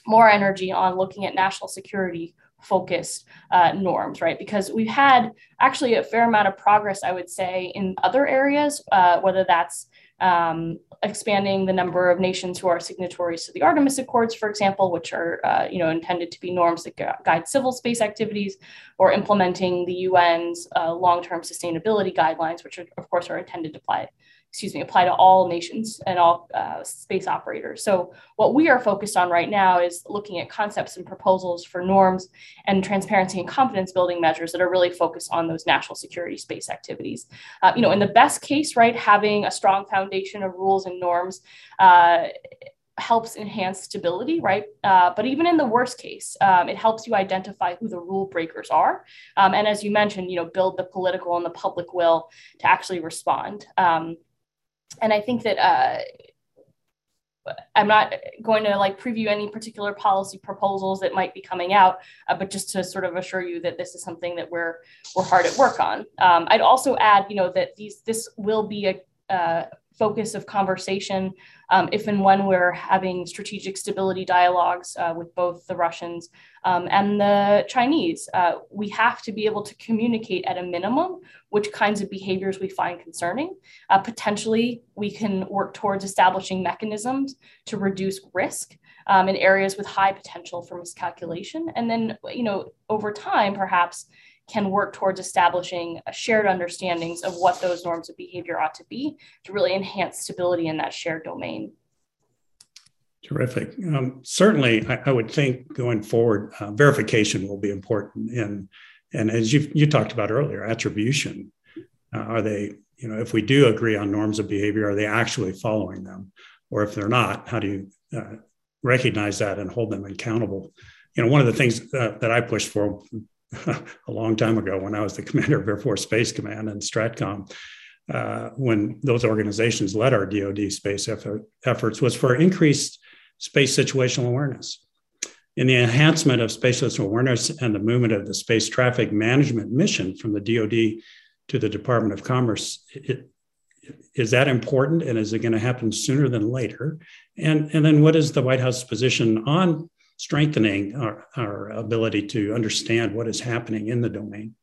more 0.06 0.30
energy 0.30 0.72
on 0.72 0.96
looking 0.96 1.26
at 1.26 1.34
national 1.34 1.68
security 1.68 2.34
focused 2.60 3.26
uh, 3.50 3.72
norms, 3.72 4.20
right? 4.20 4.38
Because 4.38 4.70
we've 4.70 4.88
had 4.88 5.30
actually 5.60 5.94
a 5.94 6.02
fair 6.02 6.26
amount 6.26 6.48
of 6.48 6.56
progress, 6.56 7.02
I 7.04 7.12
would 7.12 7.30
say, 7.30 7.72
in 7.74 7.94
other 8.02 8.26
areas, 8.26 8.82
uh, 8.92 9.20
whether 9.20 9.44
that's 9.46 9.86
um, 10.20 10.78
expanding 11.02 11.66
the 11.66 11.72
number 11.72 12.10
of 12.10 12.18
nations 12.18 12.58
who 12.58 12.68
are 12.68 12.80
signatories 12.80 13.44
to 13.44 13.52
the 13.52 13.62
Artemis 13.62 13.98
Accords, 13.98 14.34
for 14.34 14.48
example, 14.48 14.90
which 14.90 15.12
are 15.12 15.40
uh, 15.44 15.68
you 15.70 15.78
know 15.78 15.90
intended 15.90 16.32
to 16.32 16.40
be 16.40 16.50
norms 16.50 16.84
that 16.84 16.96
guide 16.96 17.46
civil 17.46 17.70
space 17.70 18.00
activities, 18.00 18.56
or 18.98 19.12
implementing 19.12 19.84
the 19.84 20.06
UN's 20.06 20.66
uh, 20.74 20.92
long-term 20.92 21.42
sustainability 21.42 22.14
guidelines, 22.16 22.64
which 22.64 22.78
are, 22.78 22.86
of 22.96 23.08
course 23.10 23.28
are 23.28 23.38
intended 23.38 23.74
to 23.74 23.78
apply 23.78 24.08
excuse 24.56 24.74
me, 24.74 24.80
apply 24.80 25.04
to 25.04 25.12
all 25.12 25.48
nations 25.48 26.00
and 26.06 26.18
all 26.18 26.48
uh, 26.54 26.82
space 26.82 27.26
operators. 27.26 27.84
So 27.84 28.14
what 28.36 28.54
we 28.54 28.70
are 28.70 28.80
focused 28.80 29.14
on 29.14 29.28
right 29.28 29.50
now 29.50 29.80
is 29.80 30.02
looking 30.08 30.40
at 30.40 30.48
concepts 30.48 30.96
and 30.96 31.04
proposals 31.04 31.62
for 31.62 31.84
norms 31.84 32.30
and 32.66 32.82
transparency 32.82 33.38
and 33.38 33.46
confidence 33.46 33.92
building 33.92 34.18
measures 34.18 34.52
that 34.52 34.62
are 34.62 34.70
really 34.70 34.88
focused 34.88 35.30
on 35.30 35.46
those 35.46 35.66
national 35.66 35.94
security 35.94 36.38
space 36.38 36.70
activities. 36.70 37.26
Uh, 37.62 37.74
you 37.76 37.82
know, 37.82 37.90
in 37.90 37.98
the 37.98 38.06
best 38.06 38.40
case, 38.40 38.76
right, 38.76 38.96
having 38.96 39.44
a 39.44 39.50
strong 39.50 39.84
foundation 39.84 40.42
of 40.42 40.54
rules 40.54 40.86
and 40.86 40.98
norms 40.98 41.42
uh, 41.78 42.28
helps 42.98 43.36
enhance 43.36 43.82
stability, 43.82 44.40
right? 44.40 44.64
Uh, 44.82 45.12
but 45.14 45.26
even 45.26 45.46
in 45.46 45.58
the 45.58 45.66
worst 45.66 45.98
case, 45.98 46.34
um, 46.40 46.66
it 46.68 46.78
helps 46.78 47.06
you 47.06 47.14
identify 47.14 47.74
who 47.76 47.88
the 47.88 47.98
rule 47.98 48.24
breakers 48.24 48.70
are, 48.70 49.04
um, 49.36 49.52
and 49.52 49.66
as 49.68 49.84
you 49.84 49.90
mentioned, 49.90 50.30
you 50.30 50.36
know, 50.36 50.46
build 50.46 50.78
the 50.78 50.84
political 50.84 51.36
and 51.36 51.44
the 51.44 51.50
public 51.50 51.92
will 51.92 52.30
to 52.58 52.66
actually 52.66 53.00
respond. 53.00 53.66
Um, 53.76 54.16
and 55.02 55.12
I 55.12 55.20
think 55.20 55.42
that 55.42 55.58
uh, 55.58 55.98
I'm 57.74 57.86
not 57.86 58.14
going 58.42 58.64
to 58.64 58.76
like 58.76 59.00
preview 59.00 59.28
any 59.28 59.48
particular 59.48 59.92
policy 59.92 60.38
proposals 60.38 61.00
that 61.00 61.14
might 61.14 61.34
be 61.34 61.40
coming 61.40 61.72
out, 61.72 61.98
uh, 62.28 62.34
but 62.34 62.50
just 62.50 62.70
to 62.70 62.82
sort 62.82 63.04
of 63.04 63.16
assure 63.16 63.42
you 63.42 63.60
that 63.60 63.78
this 63.78 63.94
is 63.94 64.02
something 64.02 64.34
that 64.36 64.50
we're 64.50 64.76
we're 65.14 65.24
hard 65.24 65.46
at 65.46 65.56
work 65.56 65.78
on. 65.80 66.00
Um, 66.18 66.46
I'd 66.48 66.60
also 66.60 66.96
add, 66.96 67.26
you 67.28 67.36
know, 67.36 67.52
that 67.52 67.76
these 67.76 68.00
this 68.02 68.28
will 68.36 68.66
be 68.66 68.86
a 68.86 69.32
uh, 69.32 69.66
focus 69.98 70.34
of 70.34 70.46
conversation 70.46 71.32
um, 71.70 71.88
if 71.92 72.06
and 72.06 72.22
when 72.22 72.46
we're 72.46 72.72
having 72.72 73.26
strategic 73.26 73.76
stability 73.76 74.24
dialogues 74.24 74.96
uh, 74.98 75.12
with 75.16 75.34
both 75.34 75.66
the 75.66 75.76
Russians 75.76 76.28
um, 76.64 76.86
and 76.90 77.20
the 77.20 77.64
Chinese. 77.68 78.28
Uh, 78.34 78.56
we 78.70 78.88
have 78.90 79.22
to 79.22 79.32
be 79.32 79.46
able 79.46 79.62
to 79.62 79.74
communicate 79.76 80.44
at 80.46 80.58
a 80.58 80.62
minimum 80.62 81.20
which 81.48 81.72
kinds 81.72 82.00
of 82.00 82.10
behaviors 82.10 82.60
we 82.60 82.68
find 82.68 83.00
concerning. 83.00 83.56
Uh, 83.90 83.98
potentially, 83.98 84.82
we 84.94 85.10
can 85.10 85.46
work 85.48 85.74
towards 85.74 86.04
establishing 86.04 86.62
mechanisms 86.62 87.36
to 87.66 87.76
reduce 87.76 88.20
risk. 88.32 88.76
Um, 89.08 89.28
in 89.28 89.36
areas 89.36 89.76
with 89.76 89.86
high 89.86 90.10
potential 90.10 90.62
for 90.64 90.78
miscalculation. 90.78 91.68
And 91.76 91.88
then, 91.88 92.18
you 92.34 92.42
know, 92.42 92.72
over 92.88 93.12
time, 93.12 93.54
perhaps 93.54 94.06
can 94.48 94.70
work 94.70 94.92
towards 94.92 95.18
establishing 95.18 96.00
shared 96.12 96.46
understandings 96.46 97.22
of 97.22 97.34
what 97.34 97.60
those 97.60 97.84
norms 97.84 98.08
of 98.08 98.16
behavior 98.16 98.60
ought 98.60 98.74
to 98.74 98.84
be 98.88 99.16
to 99.44 99.52
really 99.52 99.74
enhance 99.74 100.20
stability 100.20 100.68
in 100.68 100.76
that 100.76 100.92
shared 100.92 101.24
domain. 101.24 101.72
Terrific. 103.24 103.74
Um, 103.84 104.20
certainly, 104.22 104.86
I, 104.86 105.02
I, 105.06 105.12
would 105.12 105.28
think 105.28 105.74
going 105.74 106.00
forward, 106.02 106.52
uh, 106.60 106.70
verification 106.70 107.48
will 107.48 107.56
be 107.56 107.70
important. 107.70 108.30
And, 108.30 108.68
and 109.12 109.32
as 109.32 109.52
you, 109.52 109.68
you 109.74 109.88
talked 109.88 110.12
about 110.12 110.30
earlier, 110.30 110.62
attribution. 110.62 111.50
Uh, 112.14 112.18
are 112.18 112.42
they, 112.42 112.74
you 112.98 113.08
know, 113.08 113.18
if 113.20 113.32
we 113.32 113.42
do 113.42 113.66
agree 113.66 113.96
on 113.96 114.12
norms 114.12 114.38
of 114.38 114.48
behavior, 114.48 114.88
are 114.88 114.94
they 114.94 115.06
actually 115.06 115.52
following 115.52 116.04
them? 116.04 116.30
Or 116.70 116.84
if 116.84 116.94
they're 116.94 117.08
not, 117.08 117.48
how 117.48 117.58
do 117.58 117.66
you 117.66 117.90
uh, 118.16 118.36
recognize 118.84 119.40
that 119.40 119.58
and 119.58 119.72
hold 119.72 119.90
them 119.90 120.04
accountable? 120.04 120.72
You 121.16 121.24
know, 121.24 121.30
one 121.30 121.40
of 121.40 121.48
the 121.48 121.52
things 121.52 121.92
uh, 121.94 122.18
that 122.20 122.30
I 122.30 122.40
pushed 122.42 122.68
for 122.68 123.02
a 124.08 124.12
long 124.12 124.36
time 124.36 124.58
ago 124.58 124.78
when 124.78 124.94
I 124.94 125.00
was 125.00 125.16
the 125.16 125.22
commander 125.22 125.60
of 125.60 125.68
Air 125.68 125.78
Force 125.78 126.02
Space 126.02 126.32
Command 126.32 126.68
and 126.68 126.80
STRATCOM, 126.80 127.52
uh, 128.12 128.50
when 128.56 129.00
those 129.02 129.24
organizations 129.24 129.94
led 129.94 130.14
our 130.14 130.26
DoD 130.26 130.72
space 130.72 131.08
effort, 131.08 131.42
efforts, 131.64 132.00
was 132.00 132.14
for 132.14 132.36
increased 132.36 133.00
space 133.38 133.76
situational 133.76 134.28
awareness. 134.28 134.84
In 135.56 135.66
the 135.66 135.76
enhancement 135.76 136.42
of 136.42 136.52
space 136.52 136.82
situational 136.82 137.06
awareness 137.06 137.50
and 137.50 137.74
the 137.74 137.80
movement 137.80 138.12
of 138.12 138.26
the 138.26 138.34
space 138.34 138.68
traffic 138.68 139.10
management 139.12 139.72
mission 139.72 140.16
from 140.16 140.32
the 140.32 140.40
DoD 140.40 141.02
to 141.48 141.58
the 141.58 141.68
Department 141.68 142.12
of 142.12 142.22
Commerce, 142.22 142.84
it, 142.92 143.28
is 144.14 144.30
that 144.32 144.48
important 144.48 145.02
and 145.02 145.18
is 145.18 145.32
it 145.32 145.40
going 145.40 145.52
to 145.52 145.58
happen 145.58 145.92
sooner 145.92 146.28
than 146.28 146.50
later? 146.50 146.98
And, 147.36 147.70
and 147.72 147.84
then 147.84 148.02
what 148.02 148.16
is 148.16 148.32
the 148.32 148.42
White 148.42 148.60
House 148.60 148.84
position 148.84 149.44
on 149.46 149.88
strengthening 150.16 150.96
our, 150.96 151.26
our 151.36 151.70
ability 151.70 152.26
to 152.26 152.54
understand 152.54 153.14
what 153.14 153.28
is 153.28 153.40
happening 153.40 153.88
in 153.88 154.00
the 154.00 154.08
domain. 154.08 154.54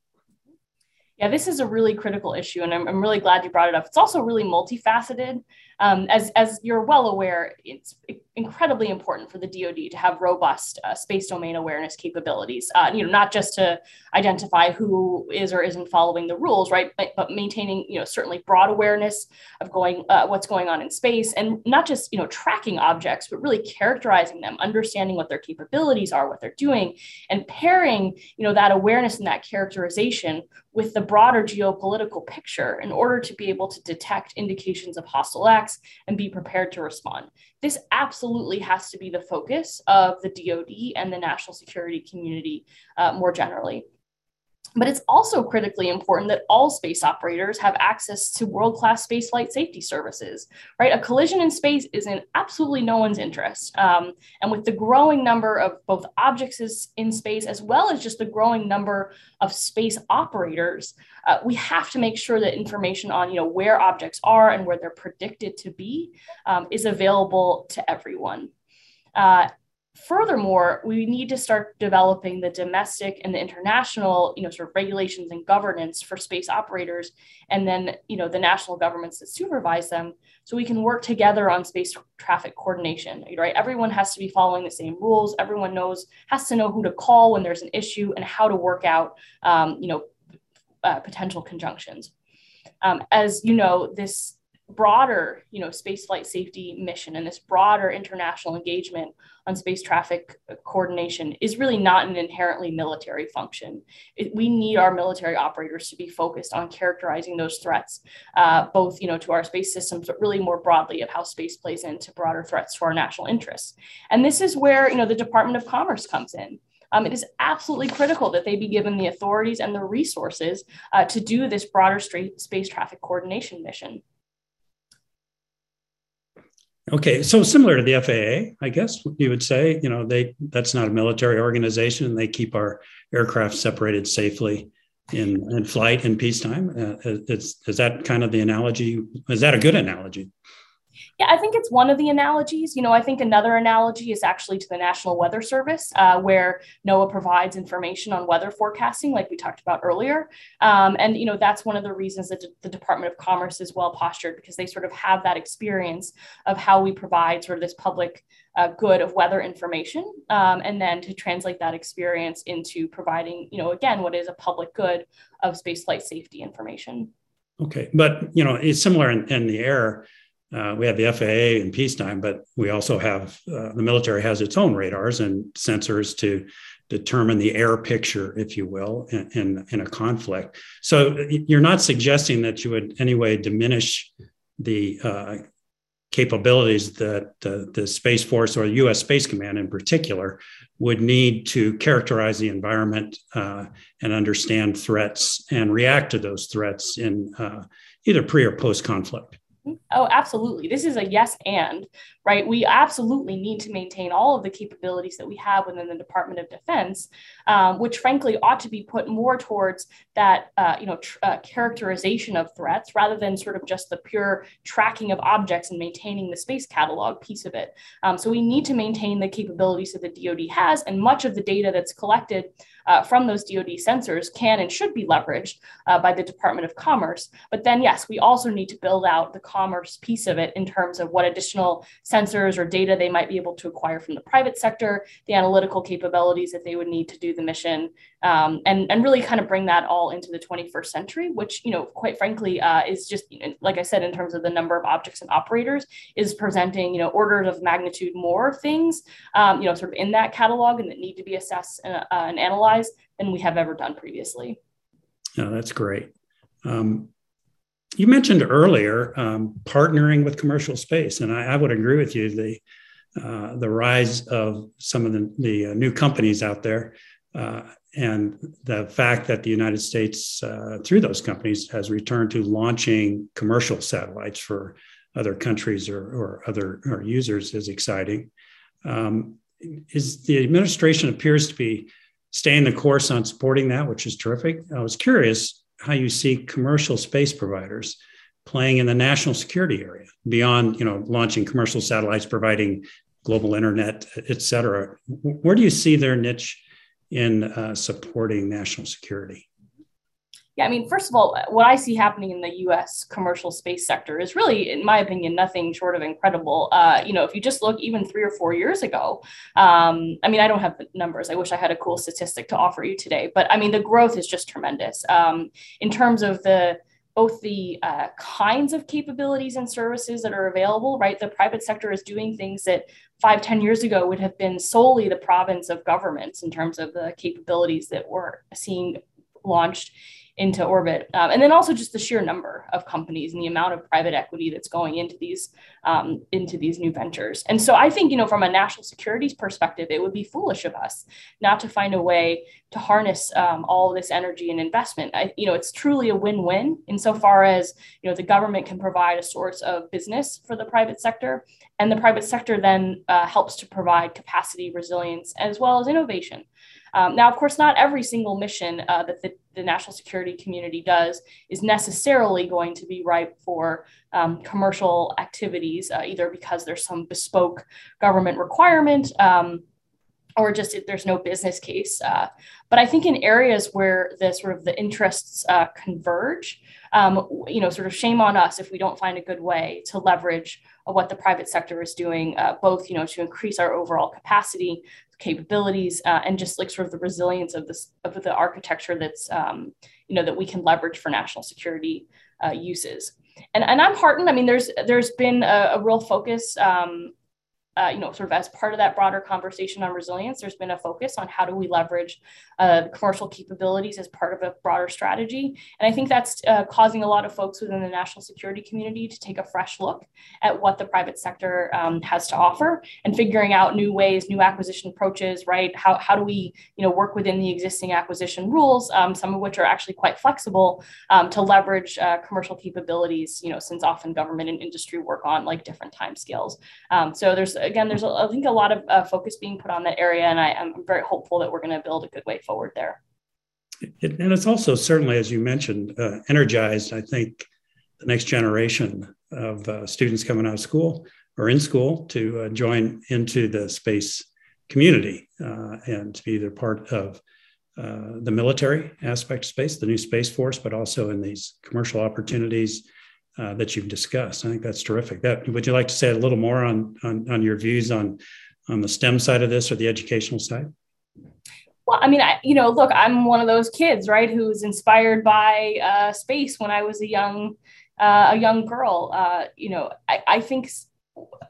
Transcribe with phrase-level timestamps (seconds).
[1.17, 3.75] Yeah, this is a really critical issue, and I'm, I'm really glad you brought it
[3.75, 3.85] up.
[3.85, 5.43] It's also really multifaceted.
[5.79, 7.95] Um, as, as you're well aware, it's
[8.35, 12.71] incredibly important for the DoD to have robust uh, space domain awareness capabilities.
[12.73, 13.79] Uh, you know, not just to
[14.15, 18.39] identify who is or isn't following the rules, right, but, but maintaining you know certainly
[18.47, 19.27] broad awareness
[19.61, 23.27] of going uh, what's going on in space, and not just you know tracking objects,
[23.29, 26.95] but really characterizing them, understanding what their capabilities are, what they're doing,
[27.29, 30.41] and pairing you know that awareness and that characterization
[30.73, 35.47] with the broader geopolitical picture in order to be able to detect indications of hostile
[35.47, 37.27] acts and be prepared to respond.
[37.61, 42.65] This absolutely has to be the focus of the DoD and the national security community
[42.97, 43.85] uh, more generally.
[44.75, 49.29] But it's also critically important that all space operators have access to world class space
[49.29, 50.47] flight safety services,
[50.79, 50.93] right?
[50.93, 53.77] A collision in space is in absolutely no one's interest.
[53.77, 58.17] Um, and with the growing number of both objects in space, as well as just
[58.17, 60.95] the growing number of space operators,
[61.27, 64.65] uh, we have to make sure that information on you know, where objects are and
[64.65, 66.13] where they're predicted to be
[66.47, 68.49] um, is available to everyone.
[69.13, 69.49] Uh,
[69.95, 74.75] furthermore, we need to start developing the domestic and the international, you know, sort of
[74.75, 77.11] regulations and governance for space operators,
[77.49, 80.13] and then, you know, the national governments that supervise them,
[80.45, 83.23] so we can work together on space traffic coordination.
[83.37, 85.35] Right, everyone has to be following the same rules.
[85.37, 88.55] Everyone knows has to know who to call when there's an issue and how to
[88.55, 90.03] work out, um, you know,
[90.83, 92.11] uh, potential conjunctions.
[92.81, 94.37] Um, as you know, this
[94.69, 99.13] broader, you know, space flight safety mission and this broader international engagement
[99.45, 103.81] on space traffic coordination is really not an inherently military function.
[104.15, 108.01] It, we need our military operators to be focused on characterizing those threats,
[108.37, 111.57] uh, both, you know, to our space systems, but really more broadly of how space
[111.57, 113.73] plays into broader threats to our national interests.
[114.11, 116.59] And this is where, you know, the Department of Commerce comes in.
[116.93, 121.03] Um, it is absolutely critical that they be given the authorities and the resources uh,
[121.05, 124.03] to do this broader space traffic coordination mission.
[126.91, 130.73] Okay, so similar to the FAA, I guess you would say, you know, they that's
[130.73, 132.81] not a military organization, and they keep our
[133.13, 134.69] aircraft separated safely
[135.13, 136.69] in, in flight in peacetime.
[136.69, 136.95] Uh,
[137.27, 139.01] is, is that kind of the analogy?
[139.29, 140.29] Is that a good analogy?
[141.19, 142.75] Yeah, I think it's one of the analogies.
[142.75, 146.61] You know, I think another analogy is actually to the National Weather Service, uh, where
[146.87, 150.29] NOAA provides information on weather forecasting, like we talked about earlier.
[150.61, 153.73] Um, and, you know, that's one of the reasons that the Department of Commerce is
[153.75, 156.13] well postured because they sort of have that experience
[156.45, 158.23] of how we provide sort of this public
[158.55, 163.57] uh, good of weather information um, and then to translate that experience into providing, you
[163.57, 165.05] know, again, what is a public good
[165.41, 167.09] of spaceflight safety information.
[167.61, 167.89] Okay.
[167.93, 170.05] But, you know, it's similar in, in the air
[170.53, 174.41] uh, we have the FAA in peacetime, but we also have uh, the military has
[174.41, 176.47] its own radars and sensors to
[176.89, 180.57] determine the air picture, if you will, in, in, in a conflict.
[180.81, 184.11] So you're not suggesting that you would anyway diminish
[184.59, 185.37] the uh,
[186.11, 188.99] capabilities that the Space Force or the U.S.
[188.99, 190.39] Space Command in particular
[190.77, 193.65] would need to characterize the environment uh,
[194.01, 197.63] and understand threats and react to those threats in uh,
[198.05, 199.39] either pre or post conflict.
[199.65, 200.67] Oh, absolutely.
[200.67, 201.87] This is a yes and,
[202.25, 202.45] right?
[202.45, 206.41] We absolutely need to maintain all of the capabilities that we have within the Department
[206.41, 207.07] of Defense,
[207.47, 211.37] um, which frankly ought to be put more towards that, uh, you know, tr- uh,
[211.37, 216.29] characterization of threats rather than sort of just the pure tracking of objects and maintaining
[216.29, 217.73] the space catalog piece of it.
[218.03, 221.35] Um, so we need to maintain the capabilities that the DoD has, and much of
[221.35, 222.45] the data that's collected
[222.85, 226.75] uh, from those DoD sensors can and should be leveraged uh, by the Department of
[226.75, 227.29] Commerce.
[227.51, 230.65] But then, yes, we also need to build out the commerce piece of it in
[230.65, 234.21] terms of what additional sensors or data they might be able to acquire from the
[234.21, 237.89] private sector, the analytical capabilities that they would need to do the mission,
[238.23, 241.71] um, and, and really kind of bring that all into the 21st century, which, you
[241.71, 243.25] know, quite frankly, uh, is just,
[243.61, 246.99] like I said, in terms of the number of objects and operators, is presenting, you
[246.99, 249.03] know, orders of magnitude more things,
[249.35, 251.95] um, you know, sort of in that catalog and that need to be assessed and,
[251.95, 252.72] uh, and analyzed
[253.19, 254.59] than we have ever done previously.
[255.37, 256.13] Oh, that's great.
[256.65, 257.09] Um,
[257.95, 262.29] you mentioned earlier um, partnering with commercial space, and I, I would agree with you.
[262.29, 262.59] The
[263.21, 266.95] uh, the rise of some of the, the uh, new companies out there,
[267.35, 267.61] uh,
[267.95, 273.29] and the fact that the United States, uh, through those companies, has returned to launching
[273.35, 274.75] commercial satellites for
[275.15, 278.31] other countries or, or other or users is exciting.
[278.83, 279.35] Um,
[279.91, 281.91] is the administration appears to be
[282.33, 284.59] staying the course on supporting that, which is terrific.
[284.75, 287.97] I was curious how you see commercial space providers
[288.45, 292.83] playing in the national security area beyond you know launching commercial satellites providing
[293.23, 296.61] global internet et cetera where do you see their niche
[297.11, 299.47] in uh, supporting national security
[300.55, 303.03] yeah, I mean, first of all, what I see happening in the U.S.
[303.03, 306.69] commercial space sector is really, in my opinion, nothing short of incredible.
[306.71, 309.23] Uh, you know, if you just look even three or four years ago,
[309.55, 311.31] um, I mean, I don't have the numbers.
[311.31, 313.79] I wish I had a cool statistic to offer you today, but I mean, the
[313.79, 315.49] growth is just tremendous um,
[315.81, 316.77] in terms of the
[317.15, 320.99] both the uh, kinds of capabilities and services that are available.
[320.99, 322.85] Right, the private sector is doing things that
[323.19, 326.93] five, ten years ago would have been solely the province of governments in terms of
[326.93, 328.97] the capabilities that we're seeing
[329.43, 329.91] launched
[330.37, 331.09] into orbit.
[331.13, 334.15] Um, and then also just the sheer number of companies and the amount of private
[334.15, 335.49] equity that's going into these
[335.83, 337.43] um, into these new ventures.
[337.47, 340.65] And so I think, you know, from a national security perspective, it would be foolish
[340.65, 341.05] of us
[341.41, 345.11] not to find a way to harness um, all this energy and investment.
[345.13, 349.19] I, you know, it's truly a win-win insofar as, you know, the government can provide
[349.19, 351.45] a source of business for the private sector
[351.79, 356.45] and the private sector then uh, helps to provide capacity, resilience, as well as innovation.
[356.93, 360.81] Um, now, of course, not every single mission uh, that the, the, national security community
[360.81, 366.85] does is necessarily going to be ripe for um, commercial activities, uh, either because there's
[366.85, 367.65] some bespoke
[367.99, 369.11] government requirement.
[369.19, 369.63] Um,
[370.35, 372.01] or just if there's no business case.
[372.01, 372.27] Uh,
[372.69, 377.61] but I think in areas where the sort of the interests uh, converge, um, you
[377.61, 380.61] know, sort of shame on us if we don't find a good way to leverage
[380.85, 384.83] what the private sector is doing, uh, both, you know, to increase our overall capacity,
[385.23, 389.29] capabilities uh, and just like sort of the resilience of this of the architecture that's
[389.31, 389.71] um,
[390.07, 392.07] you know that we can leverage for national security
[392.43, 393.13] uh, uses.
[393.53, 394.29] And, and i'm heartened.
[394.29, 397.13] I mean there's there's been a, a real focus um,
[397.75, 400.71] uh, you know, sort of as part of that broader conversation on resilience, there's been
[400.71, 402.21] a focus on how do we leverage
[402.59, 405.57] uh, commercial capabilities as part of a broader strategy.
[405.79, 409.07] And I think that's uh, causing a lot of folks within the national security community
[409.07, 410.05] to take a fresh look
[410.43, 414.41] at what the private sector um, has to offer and figuring out new ways, new
[414.41, 415.75] acquisition approaches, right?
[415.75, 419.41] How, how do we, you know, work within the existing acquisition rules, um, some of
[419.41, 424.13] which are actually quite flexible um, to leverage uh, commercial capabilities, you know, since often
[424.13, 426.59] government and industry work on like different time scales.
[426.91, 429.71] Um, so there's again, there's, a, I think, a lot of uh, focus being put
[429.71, 432.23] on that area, and I, am very hopeful that we're going to build a good
[432.25, 433.01] way forward there.
[433.81, 436.93] It, and it's also certainly, as you mentioned, uh, energized.
[436.93, 437.45] I think
[437.99, 441.05] the next generation of uh, students coming out of school
[441.37, 444.23] or in school to uh, join into the space
[444.69, 447.21] community uh, and to be either part of
[447.77, 452.01] uh, the military aspect of space, the new space force, but also in these commercial
[452.01, 452.87] opportunities
[453.37, 454.45] uh, that you've discussed.
[454.45, 455.21] I think that's terrific.
[455.21, 458.19] That would you like to say a little more on, on, on your views on
[458.69, 460.71] on the STEM side of this or the educational side?
[461.85, 464.63] Well, I mean, I, you know, look, I'm one of those kids, right, who was
[464.63, 467.55] inspired by uh, space when I was a young
[467.99, 469.11] uh, a young girl.
[469.13, 470.71] Uh, you know, I, I think,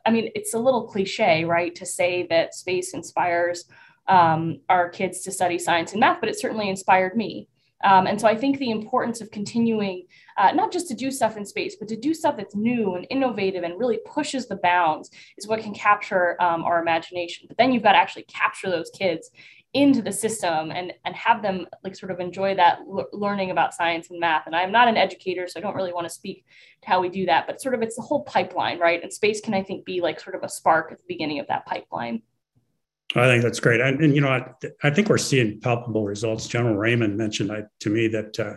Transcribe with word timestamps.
I 0.06 0.12
mean, 0.12 0.32
it's 0.36 0.54
a 0.54 0.60
little 0.60 0.88
cliche, 0.88 1.46
right, 1.46 1.74
to 1.76 1.86
say 1.86 2.28
that 2.30 2.54
space 2.54 2.94
inspires 2.94 3.66
um, 4.08 4.60
our 4.68 4.90
kids 4.90 5.22
to 5.22 5.32
study 5.32 5.58
science 5.58 5.94
and 5.94 6.02
math, 6.02 6.20
but 6.20 6.30
it 6.30 6.40
certainly 6.40 6.68
inspired 6.68 7.16
me. 7.16 7.48
Um, 7.84 8.08
and 8.08 8.20
so 8.20 8.28
I 8.28 8.36
think 8.36 8.58
the 8.58 8.72
importance 8.72 9.22
of 9.22 9.32
continuing 9.32 10.04
uh, 10.38 10.52
not 10.52 10.72
just 10.72 10.88
to 10.88 10.96
do 10.96 11.12
stuff 11.12 11.38
in 11.38 11.46
space, 11.46 11.76
but 11.76 11.88
to 11.90 11.96
do 11.96 12.14
stuff 12.14 12.38
that's 12.38 12.56
new 12.56 12.96
and 12.96 13.06
innovative 13.10 13.64
and 13.64 13.80
really 13.80 14.00
pushes 14.06 14.48
the 14.48 14.56
bounds 14.56 15.12
is 15.38 15.48
what 15.48 15.62
can 15.62 15.74
capture 15.74 16.42
um, 16.42 16.64
our 16.64 16.82
imagination. 16.82 17.46
But 17.48 17.58
then 17.58 17.72
you've 17.72 17.84
got 17.84 17.92
to 17.92 18.00
actually 18.00 18.24
capture 18.24 18.70
those 18.70 18.90
kids 18.90 19.30
into 19.74 20.04
the 20.04 20.12
system 20.12 20.72
and 20.72 20.94
and 21.04 21.16
have 21.16 21.42
them 21.42 21.66
like 21.84 21.96
sort 21.96 22.12
of 22.12 22.20
enjoy 22.20 22.54
that 22.56 22.80
l- 22.88 23.08
learning 23.12 23.50
about 23.50 23.74
science 23.74 24.12
and 24.12 24.20
math. 24.20 24.46
And 24.46 24.56
i'm 24.56 24.72
not 24.72 24.88
an 24.88 24.98
educator 24.98 25.48
so 25.48 25.60
i 25.60 25.64
don't 25.64 25.76
really 25.76 25.92
want 25.92 26.06
to 26.06 26.14
speak 26.14 26.46
to 26.84 26.88
how 26.88 27.02
we 27.02 27.10
do 27.10 27.26
that 27.26 27.48
but 27.48 27.60
sort 27.60 27.74
of 27.74 27.82
it's 27.82 27.96
the 27.96 28.04
whole 28.04 28.24
pipeline 28.24 28.80
right? 28.80 29.02
And 29.02 29.12
space 29.12 29.42
can 29.42 29.56
i 29.56 29.64
think 29.64 29.84
be 29.84 30.00
like 30.00 30.20
sort 30.20 30.36
of 30.36 30.44
a 30.44 30.50
spark 30.50 30.92
at 30.92 31.00
the 31.00 31.06
beginning 31.08 31.40
of 31.40 31.48
that 31.48 31.66
pipeline 31.66 32.22
I 33.16 33.28
think 33.28 33.44
that's 33.44 33.60
great. 33.60 33.80
And, 33.80 34.02
and 34.02 34.16
you 34.16 34.22
know, 34.22 34.30
I, 34.30 34.48
I, 34.82 34.90
think 34.90 35.10
we're 35.10 35.18
seeing 35.18 35.60
palpable 35.60 36.04
results. 36.04 36.48
General 36.48 36.76
Raymond 36.76 37.16
mentioned 37.16 37.52
I, 37.52 37.64
to 37.82 37.90
me 37.90 38.08
that 38.08 38.40
uh, 38.40 38.56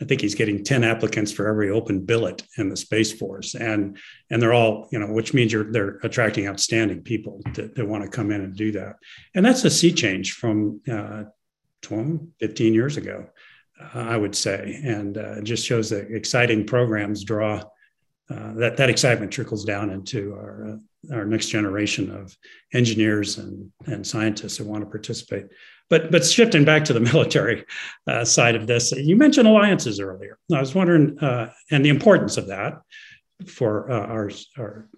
I 0.00 0.04
think 0.04 0.20
he's 0.20 0.34
getting 0.34 0.64
10 0.64 0.84
applicants 0.84 1.32
for 1.32 1.48
every 1.48 1.70
open 1.70 2.04
billet 2.04 2.42
in 2.56 2.68
the 2.68 2.76
Space 2.76 3.12
Force. 3.12 3.54
And, 3.54 3.98
and 4.30 4.40
they're 4.40 4.54
all, 4.54 4.88
you 4.92 4.98
know, 4.98 5.12
which 5.12 5.34
means 5.34 5.52
you're, 5.52 5.70
they're 5.70 5.98
attracting 6.02 6.46
outstanding 6.46 7.02
people 7.02 7.40
that, 7.54 7.74
that 7.74 7.86
want 7.86 8.04
to 8.04 8.10
come 8.10 8.30
in 8.30 8.40
and 8.40 8.56
do 8.56 8.72
that. 8.72 8.96
And 9.34 9.44
that's 9.44 9.64
a 9.64 9.70
sea 9.70 9.92
change 9.92 10.32
from 10.32 10.80
uh, 10.90 11.24
20, 11.82 12.28
15 12.38 12.74
years 12.74 12.96
ago, 12.96 13.26
uh, 13.80 13.98
I 13.98 14.16
would 14.16 14.36
say. 14.36 14.80
And 14.84 15.18
uh, 15.18 15.38
it 15.38 15.44
just 15.44 15.66
shows 15.66 15.90
that 15.90 16.10
exciting 16.10 16.66
programs 16.66 17.24
draw 17.24 17.62
uh, 18.30 18.52
that, 18.54 18.76
that 18.76 18.90
excitement 18.90 19.32
trickles 19.32 19.64
down 19.64 19.90
into 19.90 20.34
our, 20.34 20.68
uh, 20.68 20.76
our 21.12 21.24
next 21.24 21.46
generation 21.48 22.10
of 22.10 22.36
engineers 22.72 23.38
and, 23.38 23.70
and 23.86 24.06
scientists 24.06 24.56
who 24.56 24.64
want 24.64 24.82
to 24.82 24.90
participate. 24.90 25.46
But 25.90 26.10
but 26.10 26.24
shifting 26.24 26.64
back 26.64 26.84
to 26.86 26.92
the 26.92 27.00
military 27.12 27.64
uh, 28.06 28.24
side 28.24 28.56
of 28.56 28.66
this, 28.66 28.92
you 28.92 29.16
mentioned 29.16 29.48
alliances 29.48 30.00
earlier. 30.00 30.38
I 30.52 30.60
was 30.60 30.74
wondering, 30.74 31.18
uh, 31.18 31.50
and 31.70 31.84
the 31.84 31.88
importance 31.88 32.36
of 32.36 32.48
that 32.48 32.80
for 33.46 33.90
uh, 33.90 34.06
our 34.06 34.30
our 34.58 34.88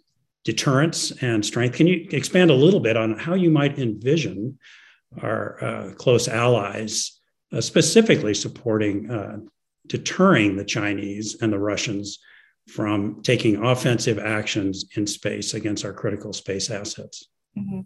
deterrence 0.44 1.12
and 1.22 1.44
strength. 1.44 1.76
Can 1.76 1.86
you 1.86 2.08
expand 2.12 2.50
a 2.50 2.54
little 2.54 2.80
bit 2.80 2.96
on 2.96 3.18
how 3.18 3.34
you 3.34 3.50
might 3.50 3.78
envision 3.78 4.58
our 5.22 5.62
uh, 5.62 5.94
close 5.94 6.28
allies, 6.28 7.20
uh, 7.52 7.60
specifically 7.60 8.34
supporting 8.34 9.10
uh, 9.10 9.38
deterring 9.86 10.56
the 10.56 10.64
Chinese 10.64 11.36
and 11.42 11.52
the 11.52 11.58
Russians 11.58 12.18
from 12.70 13.20
taking 13.22 13.64
offensive 13.64 14.18
actions 14.18 14.84
in 14.96 15.06
space 15.06 15.54
against 15.54 15.84
our 15.84 15.92
critical 15.92 16.32
space 16.32 16.70
assets? 16.70 17.28
Mm-hmm. 17.58 17.80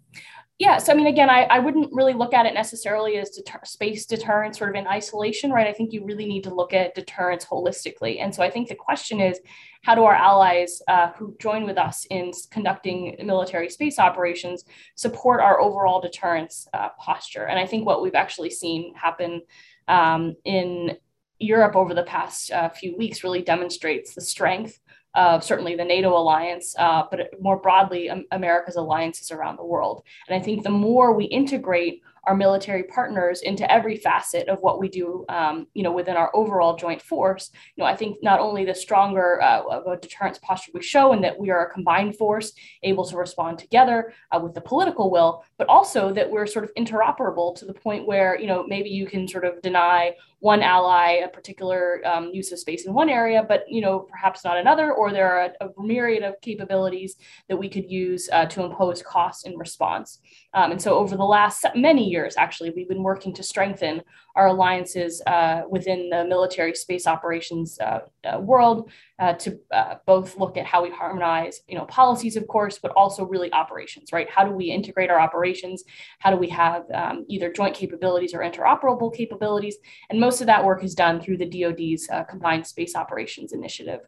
Yeah 0.59 0.77
so 0.77 0.93
i 0.93 0.95
mean 0.95 1.07
again 1.07 1.29
i, 1.29 1.43
I 1.43 1.59
wouldn't 1.59 1.91
really 1.91 2.13
look 2.13 2.33
at 2.33 2.45
it 2.45 2.53
necessarily 2.53 3.17
as 3.17 3.31
deter- 3.31 3.65
space 3.65 4.05
deterrence 4.05 4.59
sort 4.59 4.69
of 4.69 4.75
in 4.75 4.87
isolation 4.87 5.51
right? 5.51 5.67
I 5.67 5.73
think 5.73 5.91
you 5.91 6.05
really 6.05 6.27
need 6.27 6.43
to 6.43 6.53
look 6.53 6.71
at 6.71 6.95
deterrence 6.95 7.45
holistically. 7.45 8.21
And 8.21 8.33
so 8.33 8.43
i 8.43 8.49
think 8.49 8.69
the 8.69 8.75
question 8.75 9.19
is 9.19 9.39
how 9.81 9.95
do 9.95 10.03
our 10.03 10.13
allies 10.13 10.81
uh, 10.87 11.11
who 11.17 11.35
join 11.39 11.65
with 11.65 11.77
us 11.77 12.05
in 12.09 12.31
conducting 12.51 13.15
military 13.23 13.69
space 13.69 13.99
operations 13.99 14.65
support 14.95 15.41
our 15.41 15.59
overall 15.59 15.99
deterrence 15.99 16.67
uh, 16.73 16.89
posture? 16.99 17.45
And 17.47 17.59
i 17.59 17.65
think 17.65 17.85
what 17.85 18.01
we've 18.01 18.15
actually 18.15 18.51
seen 18.51 18.93
happen 18.95 19.41
um, 19.87 20.35
in 20.45 20.97
europe 21.39 21.75
over 21.75 21.93
the 21.93 22.03
past 22.03 22.51
uh, 22.51 22.69
few 22.69 22.95
weeks 22.97 23.23
really 23.23 23.41
demonstrates 23.41 24.13
the 24.15 24.21
strength 24.21 24.79
of 25.15 25.43
certainly 25.43 25.75
the 25.75 25.83
NATO 25.85 26.09
alliance, 26.09 26.75
uh, 26.77 27.03
but 27.09 27.29
more 27.39 27.57
broadly, 27.57 28.09
um, 28.09 28.25
America's 28.31 28.75
alliances 28.75 29.31
around 29.31 29.57
the 29.57 29.63
world. 29.63 30.03
And 30.27 30.39
I 30.39 30.43
think 30.43 30.63
the 30.63 30.69
more 30.69 31.13
we 31.13 31.25
integrate 31.25 32.01
our 32.27 32.35
military 32.35 32.83
partners 32.83 33.41
into 33.41 33.69
every 33.71 33.97
facet 33.97 34.47
of 34.47 34.59
what 34.59 34.79
we 34.79 34.89
do, 34.89 35.25
um, 35.29 35.67
you 35.73 35.83
know, 35.83 35.91
within 35.91 36.15
our 36.15 36.35
overall 36.35 36.75
joint 36.75 37.01
force. 37.01 37.51
You 37.75 37.83
know, 37.83 37.87
I 37.87 37.95
think 37.95 38.17
not 38.21 38.39
only 38.39 38.65
the 38.65 38.75
stronger 38.75 39.41
uh, 39.41 39.63
of 39.69 39.87
a 39.87 39.97
deterrence 39.97 40.39
posture 40.39 40.71
we 40.73 40.81
show, 40.81 41.13
and 41.13 41.23
that 41.23 41.39
we 41.39 41.49
are 41.51 41.67
a 41.67 41.73
combined 41.73 42.17
force 42.17 42.53
able 42.83 43.05
to 43.05 43.17
respond 43.17 43.59
together 43.59 44.13
uh, 44.31 44.39
with 44.39 44.53
the 44.53 44.61
political 44.61 45.11
will, 45.11 45.43
but 45.57 45.67
also 45.67 46.13
that 46.13 46.29
we're 46.29 46.47
sort 46.47 46.65
of 46.65 46.73
interoperable 46.75 47.55
to 47.55 47.65
the 47.65 47.73
point 47.73 48.07
where 48.07 48.39
you 48.39 48.47
know 48.47 48.65
maybe 48.67 48.89
you 48.89 49.05
can 49.05 49.27
sort 49.27 49.45
of 49.45 49.61
deny 49.61 50.13
one 50.39 50.61
ally 50.61 51.21
a 51.23 51.27
particular 51.27 52.01
um, 52.05 52.29
use 52.31 52.51
of 52.51 52.59
space 52.59 52.85
in 52.85 52.93
one 52.93 53.09
area, 53.09 53.43
but 53.47 53.63
you 53.67 53.81
know 53.81 53.99
perhaps 53.99 54.43
not 54.43 54.57
another, 54.57 54.93
or 54.93 55.11
there 55.11 55.31
are 55.31 55.51
a, 55.61 55.65
a 55.65 55.69
myriad 55.81 56.23
of 56.23 56.39
capabilities 56.41 57.15
that 57.49 57.57
we 57.57 57.69
could 57.69 57.89
use 57.89 58.29
uh, 58.31 58.45
to 58.45 58.63
impose 58.63 59.01
costs 59.01 59.45
in 59.45 59.57
response. 59.57 60.19
Um, 60.55 60.71
and 60.71 60.81
so 60.81 60.95
over 60.95 61.17
the 61.17 61.23
last 61.23 61.65
many 61.75 62.09
years, 62.09 62.35
actually, 62.37 62.69
we've 62.69 62.87
been 62.87 63.03
working 63.03 63.33
to 63.33 63.43
strengthen 63.43 64.01
our 64.37 64.47
alliances 64.47 65.21
uh, 65.27 65.63
within 65.69 66.09
the 66.09 66.23
military 66.23 66.73
space 66.73 67.05
operations 67.07 67.77
uh, 67.79 67.99
uh, 68.23 68.39
world 68.39 68.89
uh, 69.19 69.33
to 69.33 69.59
uh, 69.73 69.95
both 70.05 70.37
look 70.37 70.55
at 70.55 70.65
how 70.65 70.81
we 70.81 70.89
harmonize, 70.89 71.59
you 71.67 71.77
know, 71.77 71.83
policies, 71.85 72.37
of 72.37 72.47
course, 72.47 72.79
but 72.79 72.91
also 72.91 73.25
really 73.25 73.51
operations, 73.51 74.13
right? 74.13 74.29
How 74.29 74.45
do 74.45 74.51
we 74.51 74.71
integrate 74.71 75.09
our 75.09 75.19
operations? 75.19 75.83
How 76.19 76.31
do 76.31 76.37
we 76.37 76.47
have 76.49 76.83
um, 76.93 77.25
either 77.27 77.51
joint 77.51 77.75
capabilities 77.75 78.33
or 78.33 78.39
interoperable 78.39 79.13
capabilities? 79.13 79.75
And 80.09 80.21
most 80.21 80.39
of 80.39 80.47
that 80.47 80.63
work 80.63 80.85
is 80.85 80.95
done 80.95 81.19
through 81.19 81.37
the 81.37 81.45
DoD's 81.49 82.09
uh, 82.09 82.23
Combined 82.23 82.65
Space 82.65 82.95
Operations 82.95 83.51
Initiative. 83.51 83.99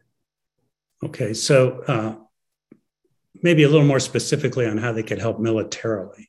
Okay, 1.04 1.34
so 1.34 2.16
maybe 3.42 3.62
a 3.62 3.68
little 3.68 3.86
more 3.86 4.00
specifically 4.00 4.66
on 4.66 4.78
how 4.78 4.92
they 4.92 5.02
could 5.02 5.18
help 5.18 5.38
militarily 5.38 6.27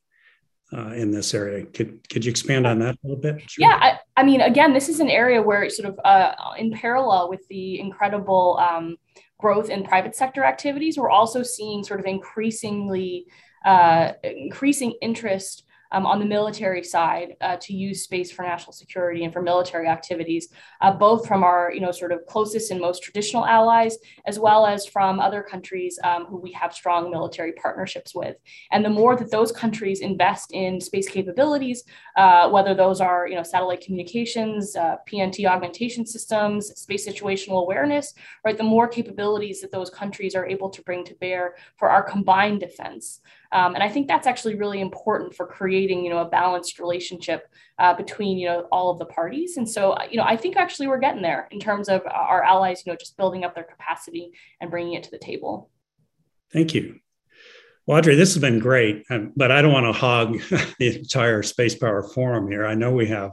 uh, 0.72 0.90
in 0.90 1.10
this 1.10 1.34
area. 1.34 1.64
Could 1.66 2.08
could 2.08 2.24
you 2.24 2.30
expand 2.30 2.66
on 2.66 2.78
that 2.80 2.94
a 2.94 2.98
little 3.06 3.20
bit? 3.20 3.50
Sure. 3.50 3.68
Yeah, 3.68 3.78
I, 3.80 3.98
I, 4.16 4.22
mean, 4.22 4.40
again, 4.40 4.72
this 4.72 4.88
is 4.88 5.00
an 5.00 5.08
area 5.08 5.42
where 5.42 5.68
sort 5.70 5.88
of 5.88 6.00
uh, 6.04 6.32
in 6.58 6.72
parallel 6.72 7.28
with 7.28 7.46
the 7.48 7.80
incredible 7.80 8.58
um, 8.58 8.96
growth 9.38 9.70
in 9.70 9.84
private 9.84 10.14
sector 10.14 10.44
activities, 10.44 10.98
we're 10.98 11.10
also 11.10 11.42
seeing 11.42 11.82
sort 11.82 12.00
of 12.00 12.06
increasingly 12.06 13.26
uh, 13.64 14.12
increasing 14.22 14.94
interest 15.02 15.64
um, 15.92 16.06
on 16.06 16.18
the 16.18 16.24
military 16.24 16.82
side 16.82 17.36
uh, 17.40 17.56
to 17.60 17.74
use 17.74 18.02
space 18.02 18.30
for 18.30 18.42
national 18.42 18.72
security 18.72 19.24
and 19.24 19.32
for 19.32 19.42
military 19.42 19.88
activities, 19.88 20.48
uh, 20.80 20.92
both 20.92 21.26
from 21.26 21.42
our 21.42 21.72
you 21.72 21.80
know 21.80 21.92
sort 21.92 22.12
of 22.12 22.24
closest 22.26 22.70
and 22.70 22.80
most 22.80 23.02
traditional 23.02 23.46
allies, 23.46 23.98
as 24.26 24.38
well 24.38 24.66
as 24.66 24.86
from 24.86 25.20
other 25.20 25.42
countries 25.42 25.98
um, 26.04 26.24
who 26.26 26.36
we 26.36 26.52
have 26.52 26.72
strong 26.74 27.10
military 27.10 27.52
partnerships 27.52 28.14
with. 28.14 28.36
And 28.72 28.84
the 28.84 28.90
more 28.90 29.16
that 29.16 29.30
those 29.30 29.52
countries 29.52 30.00
invest 30.00 30.52
in 30.52 30.80
space 30.80 31.08
capabilities, 31.08 31.84
uh, 32.16 32.48
whether 32.50 32.74
those 32.74 33.00
are 33.00 33.26
you 33.26 33.34
know 33.34 33.42
satellite 33.42 33.80
communications, 33.80 34.76
uh, 34.76 34.96
PNT 35.10 35.46
augmentation 35.46 36.06
systems, 36.06 36.68
space 36.80 37.06
situational 37.06 37.62
awareness, 37.62 38.14
right, 38.44 38.56
the 38.56 38.62
more 38.64 38.88
capabilities 38.88 39.60
that 39.60 39.72
those 39.72 39.90
countries 39.90 40.34
are 40.34 40.46
able 40.46 40.70
to 40.70 40.82
bring 40.82 41.04
to 41.04 41.14
bear 41.14 41.54
for 41.76 41.90
our 41.90 42.02
combined 42.02 42.60
defense. 42.60 43.20
Um, 43.52 43.74
and 43.74 43.82
I 43.82 43.88
think 43.88 44.06
that's 44.06 44.26
actually 44.26 44.54
really 44.54 44.80
important 44.80 45.34
for 45.34 45.46
creating, 45.46 46.04
you 46.04 46.10
know, 46.10 46.18
a 46.18 46.28
balanced 46.28 46.78
relationship 46.78 47.48
uh, 47.78 47.94
between, 47.94 48.38
you 48.38 48.48
know, 48.48 48.68
all 48.70 48.90
of 48.90 48.98
the 48.98 49.06
parties. 49.06 49.56
And 49.56 49.68
so, 49.68 49.96
you 50.10 50.16
know, 50.16 50.24
I 50.24 50.36
think 50.36 50.56
actually 50.56 50.86
we're 50.86 50.98
getting 50.98 51.22
there 51.22 51.48
in 51.50 51.58
terms 51.58 51.88
of 51.88 52.02
our 52.06 52.44
allies, 52.44 52.84
you 52.84 52.92
know, 52.92 52.96
just 52.96 53.16
building 53.16 53.44
up 53.44 53.54
their 53.54 53.64
capacity 53.64 54.32
and 54.60 54.70
bringing 54.70 54.94
it 54.94 55.02
to 55.04 55.10
the 55.10 55.18
table. 55.18 55.70
Thank 56.52 56.74
you. 56.74 57.00
Well, 57.86 57.98
Audrey, 57.98 58.14
this 58.14 58.34
has 58.34 58.40
been 58.40 58.60
great, 58.60 59.04
um, 59.10 59.32
but 59.34 59.50
I 59.50 59.62
don't 59.62 59.72
want 59.72 59.86
to 59.86 59.92
hog 59.92 60.38
the 60.78 60.98
entire 60.98 61.42
Space 61.42 61.74
Power 61.74 62.02
Forum 62.02 62.48
here. 62.48 62.64
I 62.64 62.74
know 62.74 62.92
we 62.92 63.08
have 63.08 63.32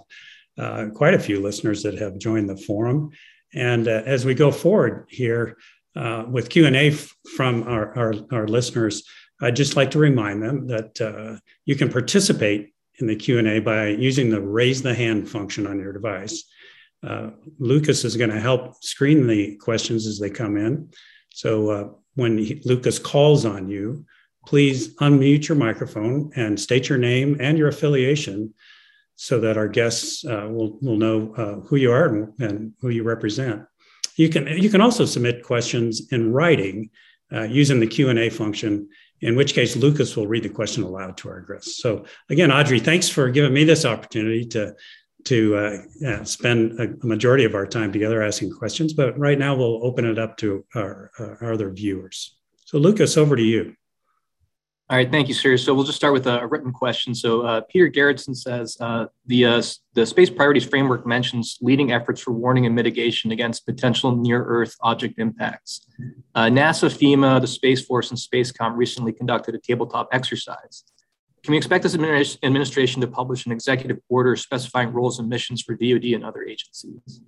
uh, 0.57 0.87
quite 0.95 1.13
a 1.13 1.19
few 1.19 1.39
listeners 1.39 1.83
that 1.83 1.99
have 1.99 2.17
joined 2.17 2.49
the 2.49 2.57
forum. 2.57 3.11
And 3.53 3.87
uh, 3.87 4.03
as 4.05 4.25
we 4.25 4.33
go 4.33 4.51
forward 4.51 5.05
here 5.09 5.57
uh, 5.95 6.25
with 6.27 6.49
Q&A 6.49 6.89
f- 6.89 7.15
from 7.35 7.63
our, 7.63 7.95
our, 7.97 8.13
our 8.31 8.47
listeners, 8.47 9.03
I'd 9.41 9.55
just 9.55 9.75
like 9.75 9.91
to 9.91 9.99
remind 9.99 10.41
them 10.41 10.67
that 10.67 11.01
uh, 11.01 11.39
you 11.65 11.75
can 11.75 11.91
participate 11.91 12.73
in 12.99 13.07
the 13.07 13.15
Q&A 13.15 13.59
by 13.59 13.87
using 13.87 14.29
the 14.29 14.41
raise 14.41 14.81
the 14.81 14.93
hand 14.93 15.29
function 15.29 15.67
on 15.67 15.79
your 15.79 15.93
device. 15.93 16.43
Uh, 17.05 17.29
Lucas 17.59 18.03
is 18.03 18.17
going 18.17 18.31
to 18.31 18.39
help 18.39 18.83
screen 18.83 19.27
the 19.27 19.55
questions 19.57 20.07
as 20.07 20.19
they 20.19 20.29
come 20.29 20.57
in. 20.57 20.89
So 21.29 21.69
uh, 21.69 21.89
when 22.15 22.39
he, 22.39 22.61
Lucas 22.65 22.97
calls 22.97 23.45
on 23.45 23.69
you, 23.69 24.05
please 24.47 24.95
unmute 24.95 25.47
your 25.47 25.57
microphone 25.57 26.31
and 26.35 26.59
state 26.59 26.89
your 26.89 26.97
name 26.97 27.37
and 27.39 27.57
your 27.57 27.67
affiliation 27.67 28.53
so 29.15 29.39
that 29.39 29.57
our 29.57 29.67
guests 29.67 30.25
uh, 30.25 30.47
will, 30.49 30.77
will 30.81 30.97
know 30.97 31.33
uh, 31.35 31.67
who 31.67 31.75
you 31.75 31.91
are 31.91 32.33
and, 32.39 32.73
who 32.81 32.89
you 32.89 33.03
represent. 33.03 33.63
You 34.15 34.29
can, 34.29 34.47
you 34.47 34.69
can 34.69 34.81
also 34.81 35.05
submit 35.05 35.43
questions 35.43 36.11
in 36.11 36.33
writing 36.33 36.89
uh, 37.31 37.43
using 37.43 37.79
the 37.79 37.87
Q&A 37.87 38.29
function 38.29 38.89
in 39.21 39.35
which 39.35 39.53
case 39.53 39.75
Lucas 39.75 40.15
will 40.15 40.27
read 40.27 40.43
the 40.43 40.49
question 40.49 40.83
aloud 40.83 41.17
to 41.17 41.29
our 41.29 41.41
guests. 41.41 41.81
So 41.81 42.05
again, 42.29 42.51
Audrey, 42.51 42.79
thanks 42.79 43.09
for 43.09 43.29
giving 43.29 43.53
me 43.53 43.63
this 43.63 43.85
opportunity 43.85 44.45
to 44.47 44.75
to 45.25 45.55
uh, 45.57 46.23
spend 46.23 46.79
a, 46.79 46.83
a, 46.83 47.05
majority 47.05 47.43
of 47.43 47.53
our 47.53 47.65
time 47.65 47.91
together 47.91 48.21
asking 48.21 48.49
questions. 48.51 48.93
But 48.93 49.17
right 49.19 49.37
now, 49.37 49.55
we'll 49.55 49.85
open 49.85 50.05
it 50.05 50.17
up 50.17 50.37
to 50.37 50.63
our, 50.73 51.11
our 51.19 51.51
other 51.51 51.69
viewers. 51.69 52.37
So, 52.65 52.77
Lucas, 52.77 53.17
over 53.17 53.35
to 53.35 53.43
you. 53.43 53.73
All 54.89 54.95
right, 54.95 55.11
thank 55.11 55.27
you, 55.27 55.33
sir. 55.33 55.57
So 55.57 55.73
we'll 55.73 55.83
just 55.83 55.97
start 55.97 56.13
with 56.13 56.27
a, 56.27 56.47
written 56.47 56.71
question. 56.71 57.13
So 57.13 57.41
uh, 57.41 57.61
Peter 57.61 57.89
Garretson 57.89 58.33
says 58.33 58.77
uh, 58.79 59.07
the 59.25 59.45
uh, 59.45 59.63
the 59.95 60.05
Space 60.05 60.29
Priorities 60.29 60.63
Framework 60.63 61.05
mentions 61.05 61.57
leading 61.59 61.91
efforts 61.91 62.21
for 62.21 62.31
warning 62.31 62.65
and 62.65 62.73
mitigation 62.73 63.31
against 63.31 63.65
potential 63.65 64.15
near-Earth 64.15 64.77
object 64.81 65.19
impacts. 65.19 65.85
Uh, 66.35 66.45
NASA, 66.45 66.89
FEMA, 66.89 67.41
the 67.41 67.47
Space 67.47 67.85
Force, 67.85 68.11
and 68.11 68.17
SpaceCom 68.17 68.77
recently 68.77 69.11
conducted 69.11 69.55
a 69.55 69.59
tabletop 69.59 70.07
exercise. 70.13 70.85
Can 71.43 71.51
we 71.51 71.57
expect 71.57 71.83
this 71.83 71.95
administration 71.95 73.01
to 73.01 73.07
publish 73.07 73.45
an 73.45 73.51
executive 73.51 73.97
order 74.07 74.37
specifying 74.37 74.93
roles 74.93 75.19
and 75.19 75.27
missions 75.27 75.61
for 75.61 75.75
DoD 75.75 76.05
and 76.13 76.23
other 76.23 76.43
agencies? 76.43 77.21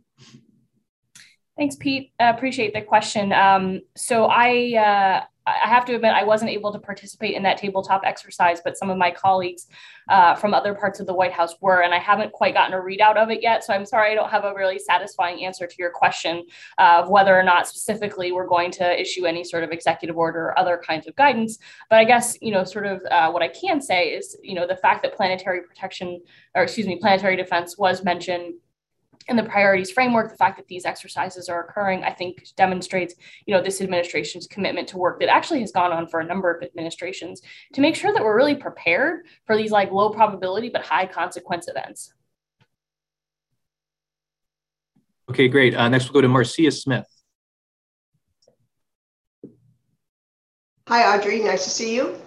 Thanks, 1.58 1.76
Pete. 1.76 2.14
I 2.22 2.30
appreciate 2.30 2.74
the 2.74 2.82
question. 2.82 3.34
Um, 3.34 3.82
so 3.98 4.28
I, 4.28 4.76
uh, 4.78 5.26
I 5.64 5.68
have 5.68 5.86
to 5.86 5.96
admit, 5.96 6.14
I 6.14 6.24
wasn't 6.24 6.52
able 6.52 6.72
to 6.72 6.80
participate 6.80 7.36
in 7.36 7.44
that 7.44 7.58
tabletop 7.58 8.02
exercise, 8.06 8.62
but 8.64 8.78
some 8.78 8.90
of 8.90 8.98
my 8.98 9.12
colleagues 9.12 9.68
uh, 10.10 10.36
from 10.36 10.54
other 10.54 10.74
parts 10.74 11.00
of 11.00 11.08
the 11.08 11.14
White 11.14 11.34
House 11.34 11.56
were, 11.62 11.82
and 11.82 11.94
I 11.94 12.00
haven't 12.00 12.32
quite 12.32 12.54
gotten 12.54 12.74
a 12.74 12.82
readout 12.82 13.18
of 13.18 13.30
it 13.30 13.42
yet. 13.42 13.64
So 13.64 13.74
I'm 13.74 13.86
sorry 13.86 14.12
I 14.12 14.16
don't 14.16 14.30
have 14.30 14.44
a 14.44 14.54
really 14.54 14.80
satisfying 14.80 15.46
answer 15.46 15.68
to 15.68 15.76
your 15.78 15.92
question 15.92 16.46
uh, 16.78 17.02
of 17.04 17.10
whether 17.10 17.38
or 17.38 17.44
not 17.44 17.68
specifically 17.68 18.32
we're 18.32 18.48
going 18.48 18.72
to 18.72 19.00
issue 19.00 19.26
any 19.26 19.44
sort 19.44 19.64
of 19.64 19.72
executive 19.72 20.18
order 20.18 20.46
or 20.46 20.60
other 20.60 20.82
kinds 20.86 21.08
of 21.08 21.16
guidance. 21.16 21.58
But 21.90 22.00
I 22.00 22.06
guess, 22.06 22.38
you 22.42 22.52
know, 22.52 22.64
sort 22.64 22.86
of 22.86 23.02
uh, 23.12 23.32
what 23.32 23.44
I 23.44 23.50
can 23.50 23.82
say 23.82 24.10
is, 24.10 24.38
you 24.44 24.56
know, 24.56 24.68
the 24.68 24.78
fact 24.78 25.04
that 25.04 25.16
planetary 25.16 25.62
protection, 25.62 26.22
or 26.56 26.64
excuse 26.64 26.88
me, 26.88 26.98
planetary 27.00 27.36
defense 27.36 27.78
was 27.78 28.04
mentioned 28.04 28.54
and 29.30 29.38
the 29.38 29.44
priorities 29.44 29.92
framework, 29.92 30.30
the 30.30 30.38
fact 30.38 30.58
that 30.58 30.68
these 30.68 30.86
exercises 30.86 31.48
are 31.48 31.64
occurring, 31.64 32.04
I 32.04 32.12
think 32.12 32.48
demonstrates, 32.58 33.16
you 33.46 33.54
know, 33.54 33.62
this 33.62 33.80
administration's 33.80 34.48
commitment 34.48 34.88
to 34.90 34.98
work 34.98 35.20
that 35.20 35.30
actually 35.30 35.62
has 35.62 35.72
gone 35.72 35.92
on 35.92 36.08
for 36.08 36.20
a 36.20 36.26
number 36.26 36.52
of 36.52 36.64
administrations 36.64 37.42
to 37.74 37.82
make 37.82 37.96
sure 37.96 38.12
that 38.12 38.24
we're 38.24 38.36
really 38.36 38.56
prepared 38.56 39.26
for 39.46 39.56
these 39.56 39.72
like 39.72 39.92
low 39.92 40.10
probability 40.10 40.70
but 40.70 40.82
high 40.82 41.06
consequence 41.06 41.68
events. 41.68 42.14
Okay, 45.30 45.48
great. 45.48 45.76
Uh, 45.76 45.88
next, 45.88 46.06
we'll 46.06 46.14
go 46.14 46.22
to 46.22 46.28
Marcia 46.28 46.72
Smith. 46.72 47.06
Hi, 50.88 51.16
Audrey. 51.16 51.40
Nice 51.42 51.66
to 51.66 51.70
see 51.70 51.96
you. 51.96 52.20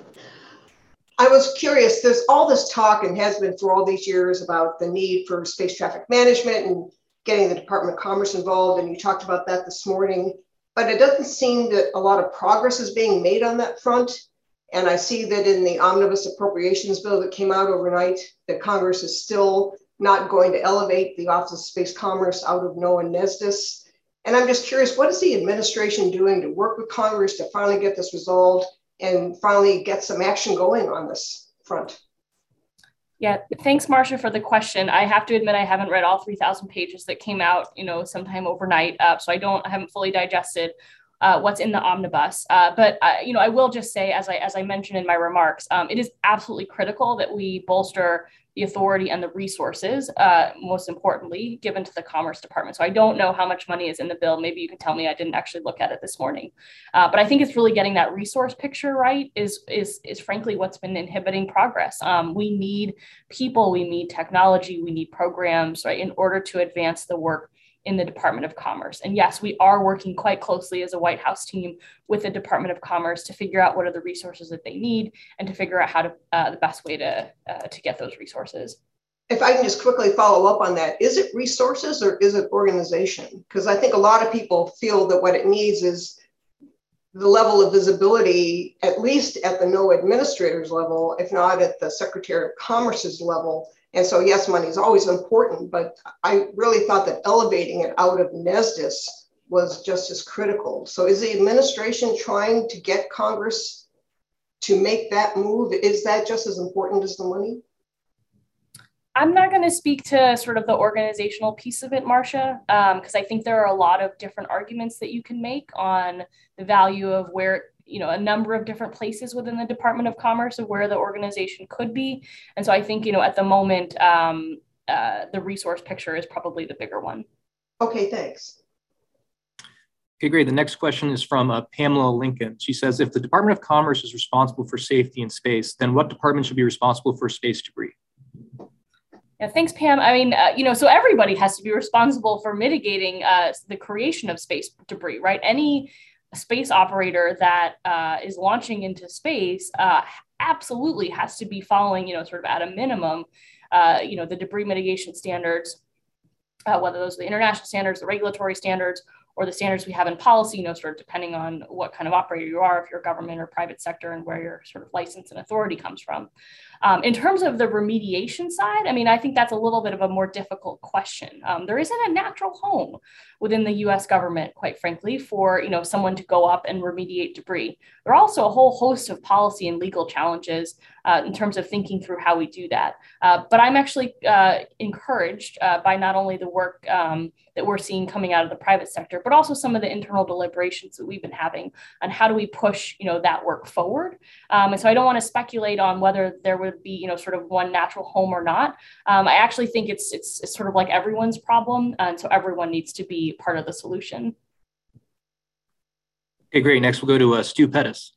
I 1.22 1.28
was 1.28 1.54
curious, 1.56 2.02
there's 2.02 2.24
all 2.28 2.48
this 2.48 2.68
talk 2.68 3.04
and 3.04 3.16
has 3.16 3.38
been 3.38 3.56
for 3.56 3.72
all 3.72 3.84
these 3.84 4.08
years 4.08 4.42
about 4.42 4.80
the 4.80 4.88
need 4.88 5.24
for 5.28 5.44
space 5.44 5.76
traffic 5.76 6.02
management 6.08 6.66
and 6.66 6.90
getting 7.24 7.48
the 7.48 7.54
Department 7.54 7.96
of 7.96 8.02
Commerce 8.02 8.34
involved. 8.34 8.82
And 8.82 8.90
you 8.90 8.98
talked 8.98 9.22
about 9.22 9.46
that 9.46 9.64
this 9.64 9.86
morning, 9.86 10.36
but 10.74 10.88
it 10.88 10.98
doesn't 10.98 11.26
seem 11.26 11.70
that 11.70 11.92
a 11.94 12.00
lot 12.00 12.18
of 12.18 12.32
progress 12.32 12.80
is 12.80 12.90
being 12.90 13.22
made 13.22 13.44
on 13.44 13.58
that 13.58 13.80
front. 13.80 14.18
And 14.72 14.88
I 14.88 14.96
see 14.96 15.24
that 15.26 15.46
in 15.46 15.62
the 15.62 15.78
omnibus 15.78 16.26
appropriations 16.26 16.98
bill 16.98 17.20
that 17.20 17.30
came 17.30 17.52
out 17.52 17.68
overnight, 17.68 18.18
that 18.48 18.60
Congress 18.60 19.04
is 19.04 19.22
still 19.22 19.76
not 20.00 20.28
going 20.28 20.50
to 20.50 20.62
elevate 20.62 21.16
the 21.16 21.28
Office 21.28 21.52
of 21.52 21.60
Space 21.60 21.96
Commerce 21.96 22.42
out 22.44 22.66
of 22.66 22.74
NOAA 22.74 23.06
and 23.06 23.14
NESDIS. 23.14 23.84
And 24.24 24.34
I'm 24.34 24.48
just 24.48 24.66
curious, 24.66 24.98
what 24.98 25.10
is 25.10 25.20
the 25.20 25.36
administration 25.36 26.10
doing 26.10 26.40
to 26.40 26.48
work 26.48 26.78
with 26.78 26.88
Congress 26.88 27.36
to 27.36 27.48
finally 27.52 27.78
get 27.78 27.94
this 27.94 28.12
resolved 28.12 28.66
and 29.03 29.38
finally 29.40 29.82
get 29.82 30.03
some 30.05 30.22
action 30.22 30.55
going 30.55 30.88
on 30.88 31.09
this 31.09 31.50
front. 31.64 32.00
Yeah, 33.18 33.38
thanks, 33.62 33.88
Marcia, 33.88 34.18
for 34.18 34.30
the 34.30 34.40
question. 34.40 34.88
I 34.88 35.05
have 35.05 35.26
to 35.26 35.36
admit 35.36 35.55
I 35.55 35.64
haven't 35.64 35.90
read 35.90 36.03
all 36.03 36.24
3,000 36.24 36.66
pages 36.68 37.05
that 37.05 37.20
came 37.20 37.40
out, 37.40 37.68
you 37.76 37.84
know, 37.84 38.03
sometime 38.05 38.48
overnight, 38.48 38.96
uh, 38.98 39.18
so 39.18 39.30
I 39.30 39.36
don't 39.36 39.64
I 39.64 39.70
haven't 39.70 39.92
fully 39.92 40.11
digested 40.11 40.72
uh, 41.20 41.40
what's 41.40 41.61
in 41.61 41.70
the 41.70 41.80
omnibus. 41.80 42.44
Uh, 42.50 42.72
but 42.76 42.98
uh, 43.00 43.18
you 43.24 43.32
know, 43.32 43.38
I 43.38 43.48
will 43.48 43.68
just 43.68 43.92
say, 43.92 44.11
as 44.11 44.28
I 44.28 44.34
as 44.34 44.57
I 44.57 44.62
mentioned 44.62 44.98
in 44.98 45.07
my 45.07 45.14
remarks, 45.14 45.68
um, 45.70 45.88
it 45.88 45.98
is 45.98 46.11
absolutely 46.24 46.66
critical 46.66 47.16
that 47.16 47.32
we 47.32 47.64
bolster 47.66 48.28
the 48.57 48.64
authority 48.64 49.11
and 49.11 49.22
the 49.22 49.30
resources, 49.30 50.11
uh, 50.18 50.50
most 50.61 50.88
importantly, 50.88 51.59
given 51.62 51.84
to 51.84 51.94
the 51.94 52.03
Commerce 52.03 52.40
Department. 52.40 52.76
So 52.76 52.84
I 52.84 52.90
don't 52.90 53.16
know 53.16 53.32
how 53.32 53.46
much 53.46 53.68
money 53.68 53.88
is 53.88 53.98
in 53.98 54.09
the 54.09 54.14
bill. 54.16 54.40
Maybe 54.40 54.61
you 54.61 54.68
can 54.68 54.78
tell 54.78 54.94
me. 54.94 55.09
I 55.09 55.14
didn't 55.14 55.34
actually 55.34 55.62
look 55.64 55.80
at 55.80 55.90
it 55.90 56.00
this 56.03 56.18
morning, 56.18 56.50
uh, 56.94 57.11
but 57.11 57.18
I 57.18 57.26
think 57.26 57.40
it's 57.40 57.57
really 57.57 57.72
getting 57.72 57.94
that 57.94 58.12
resource 58.12 58.55
picture 58.55 58.94
right. 58.94 59.30
Is 59.34 59.61
is 59.68 60.00
is 60.05 60.20
frankly 60.20 60.57
what's 60.57 60.78
been 60.78 60.96
inhibiting 60.96 61.48
progress. 61.48 61.98
Um, 62.03 62.34
we 62.34 62.57
need 62.57 62.94
people, 63.30 63.70
we 63.70 63.88
need 63.88 64.09
technology, 64.09 64.82
we 64.82 64.90
need 64.90 65.11
programs, 65.12 65.84
right, 65.84 65.98
in 65.98 66.12
order 66.16 66.40
to 66.40 66.61
advance 66.61 67.07
the 67.07 67.16
work 67.16 67.50
in 67.84 67.96
the 67.96 68.04
Department 68.04 68.44
of 68.44 68.54
Commerce. 68.54 69.00
And 69.00 69.16
yes, 69.16 69.42
we 69.42 69.56
are 69.58 69.84
working 69.84 70.14
quite 70.14 70.40
closely 70.40 70.82
as 70.82 70.92
a 70.92 70.98
White 70.98 71.18
House 71.18 71.44
team 71.44 71.78
with 72.08 72.22
the 72.22 72.30
Department 72.30 72.72
of 72.72 72.80
Commerce 72.80 73.24
to 73.24 73.32
figure 73.32 73.60
out 73.60 73.76
what 73.76 73.86
are 73.86 73.92
the 73.92 74.00
resources 74.00 74.48
that 74.50 74.64
they 74.64 74.76
need 74.76 75.12
and 75.38 75.48
to 75.48 75.54
figure 75.54 75.80
out 75.80 75.88
how 75.88 76.02
to 76.02 76.12
uh, 76.32 76.50
the 76.50 76.56
best 76.58 76.84
way 76.84 76.96
to 76.96 77.30
uh, 77.48 77.58
to 77.58 77.82
get 77.82 77.98
those 77.98 78.16
resources. 78.18 78.76
If 79.30 79.42
I 79.42 79.54
can 79.54 79.64
just 79.64 79.82
quickly 79.82 80.10
follow 80.10 80.46
up 80.46 80.60
on 80.60 80.74
that, 80.74 81.00
is 81.00 81.16
it 81.16 81.34
resources 81.34 82.02
or 82.02 82.18
is 82.18 82.34
it 82.34 82.50
organization? 82.52 83.44
Because 83.48 83.66
I 83.66 83.76
think 83.76 83.94
a 83.94 83.98
lot 83.98 84.24
of 84.24 84.32
people 84.32 84.68
feel 84.78 85.06
that 85.08 85.22
what 85.22 85.34
it 85.34 85.46
needs 85.46 85.82
is 85.82 86.18
the 87.14 87.28
level 87.28 87.66
of 87.66 87.72
visibility, 87.72 88.76
at 88.82 89.00
least 89.00 89.36
at 89.38 89.58
the 89.58 89.66
NOAA 89.66 89.98
administrators 89.98 90.70
level, 90.70 91.16
if 91.18 91.32
not 91.32 91.60
at 91.60 91.78
the 91.78 91.90
Secretary 91.90 92.46
of 92.46 92.56
Commerce's 92.58 93.20
level, 93.20 93.70
and 93.95 94.07
so, 94.07 94.20
yes, 94.20 94.49
money 94.49 94.68
is 94.68 94.78
always 94.78 95.07
important, 95.07 95.70
but 95.70 95.99
I 96.22 96.47
really 96.55 96.86
thought 96.86 97.07
that 97.07 97.20
elevating 97.26 97.82
it 97.82 97.95
out 97.99 98.20
of 98.20 98.32
NESDIS 98.32 99.07
was 99.51 99.82
just 99.84 100.11
as 100.11 100.22
critical. 100.22 100.86
So, 100.86 101.07
is 101.07 101.20
the 101.20 101.32
administration 101.32 102.16
trying 102.18 102.68
to 102.68 102.80
get 102.80 103.11
Congress 103.11 103.88
to 104.62 104.80
make 104.80 105.11
that 105.11 105.36
move? 105.36 105.72
Is 105.74 106.05
that 106.05 106.26
just 106.26 106.47
as 106.47 106.59
important 106.59 107.05
as 107.05 107.16
the 107.16 107.24
money? 107.24 107.61
I'm 109.14 109.34
not 109.34 109.51
going 109.51 109.62
to 109.62 109.70
speak 109.70 110.05
to 110.05 110.38
sort 110.38 110.57
of 110.57 110.66
the 110.66 110.74
organizational 110.74 111.53
piece 111.53 111.82
of 111.82 111.93
it, 111.93 112.07
Marcia, 112.07 112.61
because 112.66 113.14
um, 113.14 113.20
I 113.20 113.22
think 113.22 113.45
there 113.45 113.61
are 113.61 113.74
a 113.74 113.78
lot 113.78 114.03
of 114.03 114.16
different 114.16 114.49
arguments 114.49 114.99
that 115.01 115.12
you 115.12 115.22
can 115.22 115.43
make 115.43 115.68
on 115.76 116.22
the 116.57 116.64
value 116.64 117.12
of 117.12 117.28
where 117.32 117.64
you 117.84 117.98
know 117.98 118.10
a 118.10 118.18
number 118.18 118.54
of 118.54 118.64
different 118.64 118.92
places 118.92 119.34
within 119.34 119.56
the 119.56 119.66
department 119.66 120.08
of 120.08 120.16
commerce 120.16 120.58
of 120.58 120.68
where 120.68 120.88
the 120.88 120.96
organization 120.96 121.66
could 121.68 121.92
be 121.92 122.24
and 122.56 122.64
so 122.64 122.72
i 122.72 122.82
think 122.82 123.04
you 123.04 123.12
know 123.12 123.22
at 123.22 123.36
the 123.36 123.42
moment 123.42 124.00
um, 124.00 124.58
uh, 124.88 125.26
the 125.32 125.40
resource 125.40 125.80
picture 125.84 126.16
is 126.16 126.26
probably 126.26 126.64
the 126.64 126.76
bigger 126.78 127.00
one 127.00 127.24
okay 127.80 128.10
thanks 128.10 128.62
Okay, 130.22 130.28
great. 130.28 130.46
The 130.46 130.52
next 130.52 130.76
question 130.76 131.10
is 131.10 131.20
from 131.20 131.50
uh, 131.50 131.62
Pamela 131.76 132.08
Lincoln. 132.08 132.56
She 132.60 132.72
says, 132.72 133.00
if 133.00 133.10
the 133.10 133.18
Department 133.18 133.58
of 133.58 133.60
Commerce 133.60 134.04
is 134.04 134.14
responsible 134.14 134.64
for 134.64 134.78
safety 134.78 135.20
in 135.20 135.28
space, 135.28 135.74
then 135.74 135.94
what 135.94 136.08
department 136.08 136.46
should 136.46 136.54
be 136.54 136.62
responsible 136.62 137.16
for 137.16 137.28
space 137.28 137.60
debris? 137.60 137.90
Yeah, 139.40 139.48
thanks, 139.48 139.72
Pam. 139.72 139.98
I 139.98 140.12
mean, 140.12 140.32
uh, 140.32 140.52
you 140.56 140.62
know, 140.62 140.74
so 140.74 140.86
everybody 140.86 141.34
has 141.34 141.56
to 141.56 141.64
be 141.64 141.72
responsible 141.72 142.38
for 142.40 142.54
mitigating 142.54 143.24
uh, 143.24 143.52
the 143.66 143.76
creation 143.76 144.30
of 144.30 144.38
space 144.38 144.70
debris, 144.86 145.18
right? 145.18 145.40
Any 145.42 145.90
space 146.34 146.70
operator 146.70 147.36
that 147.40 147.74
uh, 147.84 148.16
is 148.24 148.36
launching 148.36 148.82
into 148.82 149.08
space 149.08 149.70
uh, 149.78 150.02
absolutely 150.40 151.08
has 151.08 151.36
to 151.36 151.46
be 151.46 151.60
following, 151.60 152.08
you 152.08 152.14
know, 152.14 152.24
sort 152.24 152.44
of 152.44 152.50
at 152.50 152.62
a 152.62 152.70
minimum, 152.70 153.24
uh, 153.70 154.00
you 154.02 154.16
know, 154.16 154.26
the 154.26 154.36
debris 154.36 154.64
mitigation 154.64 155.14
standards, 155.14 155.82
uh, 156.66 156.78
whether 156.78 156.98
those 156.98 157.16
are 157.16 157.22
the 157.22 157.26
international 157.26 157.66
standards, 157.66 158.00
the 158.00 158.06
regulatory 158.06 158.54
standards, 158.54 159.02
or 159.34 159.46
the 159.46 159.52
standards 159.52 159.86
we 159.86 159.92
have 159.92 160.06
in 160.06 160.16
policy, 160.16 160.58
you 160.58 160.64
know, 160.64 160.74
sort 160.74 160.94
of 160.94 160.98
depending 160.98 161.34
on 161.34 161.64
what 161.68 161.92
kind 161.92 162.06
of 162.06 162.12
operator 162.12 162.46
you 162.46 162.60
are, 162.60 162.84
if 162.84 162.90
you're 162.90 163.00
government 163.00 163.40
or 163.40 163.46
private 163.46 163.80
sector 163.80 164.12
and 164.12 164.26
where 164.26 164.42
your 164.42 164.62
sort 164.64 164.84
of 164.84 164.90
license 164.92 165.30
and 165.30 165.40
authority 165.40 165.74
comes 165.74 166.02
from. 166.02 166.28
Um, 166.82 167.02
in 167.02 167.14
terms 167.14 167.42
of 167.42 167.58
the 167.58 167.66
remediation 167.66 168.50
side, 168.50 168.86
I 168.86 168.92
mean, 168.92 169.08
I 169.08 169.16
think 169.16 169.34
that's 169.34 169.52
a 169.52 169.56
little 169.56 169.82
bit 169.82 169.94
of 169.94 170.02
a 170.02 170.08
more 170.08 170.26
difficult 170.26 170.80
question. 170.80 171.40
Um, 171.46 171.64
there 171.64 171.78
isn't 171.78 172.08
a 172.08 172.12
natural 172.12 172.52
home 172.60 172.98
within 173.40 173.64
the 173.64 173.72
U.S. 173.72 174.06
government, 174.06 174.54
quite 174.54 174.78
frankly, 174.80 175.18
for 175.18 175.62
you 175.62 175.70
know 175.70 175.82
someone 175.82 176.16
to 176.16 176.24
go 176.24 176.44
up 176.44 176.64
and 176.68 176.82
remediate 176.82 177.34
debris. 177.34 177.78
There 178.04 178.12
are 178.12 178.20
also 178.20 178.46
a 178.46 178.50
whole 178.50 178.72
host 178.76 179.10
of 179.10 179.22
policy 179.22 179.68
and 179.68 179.78
legal 179.78 180.06
challenges 180.06 180.74
uh, 181.04 181.22
in 181.24 181.32
terms 181.32 181.56
of 181.56 181.68
thinking 181.68 182.02
through 182.02 182.18
how 182.18 182.36
we 182.36 182.46
do 182.46 182.68
that. 182.68 182.94
Uh, 183.22 183.44
but 183.50 183.60
I'm 183.60 183.76
actually 183.76 184.14
uh, 184.26 184.60
encouraged 184.78 185.58
uh, 185.60 185.78
by 185.82 185.96
not 185.96 186.16
only 186.16 186.36
the 186.36 186.48
work 186.48 186.84
um, 186.88 187.32
that 187.55 187.64
we're 187.64 187.78
seeing 187.78 188.07
coming 188.07 188.32
out 188.32 188.42
of 188.44 188.50
the 188.50 188.57
private 188.57 188.88
sector, 188.88 189.20
but 189.22 189.32
also 189.32 189.55
some 189.55 189.76
of 189.76 189.82
the 189.82 189.90
internal 189.90 190.24
deliberations 190.24 190.96
that 190.96 191.07
we've 191.07 191.22
been 191.22 191.30
having 191.30 191.70
on 192.03 192.11
how 192.11 192.26
do 192.26 192.34
we 192.34 192.46
push 192.46 192.96
you 192.98 193.07
know 193.07 193.20
that 193.20 193.44
work 193.44 193.66
forward. 193.66 194.18
Um, 194.50 194.72
and 194.72 194.80
so 194.80 194.88
I 194.88 194.94
don't 194.94 195.05
want 195.05 195.20
to 195.20 195.26
speculate 195.26 195.78
on 195.78 196.00
whether 196.00 196.38
there 196.42 196.57
would 196.57 196.72
would 196.72 196.82
be 196.82 196.90
you 196.90 197.07
know 197.07 197.16
sort 197.16 197.36
of 197.36 197.48
one 197.48 197.72
natural 197.72 198.05
home 198.05 198.32
or 198.32 198.42
not 198.42 198.76
um, 199.07 199.28
i 199.28 199.34
actually 199.34 199.66
think 199.66 199.88
it's, 199.88 200.12
it's, 200.12 200.40
it's 200.42 200.55
sort 200.55 200.68
of 200.68 200.74
like 200.74 200.88
everyone's 200.88 201.38
problem 201.38 201.94
and 201.98 202.18
so 202.18 202.28
everyone 202.28 202.70
needs 202.70 202.92
to 202.92 203.05
be 203.05 203.36
part 203.38 203.59
of 203.59 203.66
the 203.66 203.72
solution 203.72 204.34
okay 206.50 206.61
great 206.61 206.82
next 206.82 207.03
we'll 207.03 207.09
go 207.09 207.18
to 207.18 207.34
uh, 207.34 207.42
stu 207.42 207.68
pettis 207.68 208.14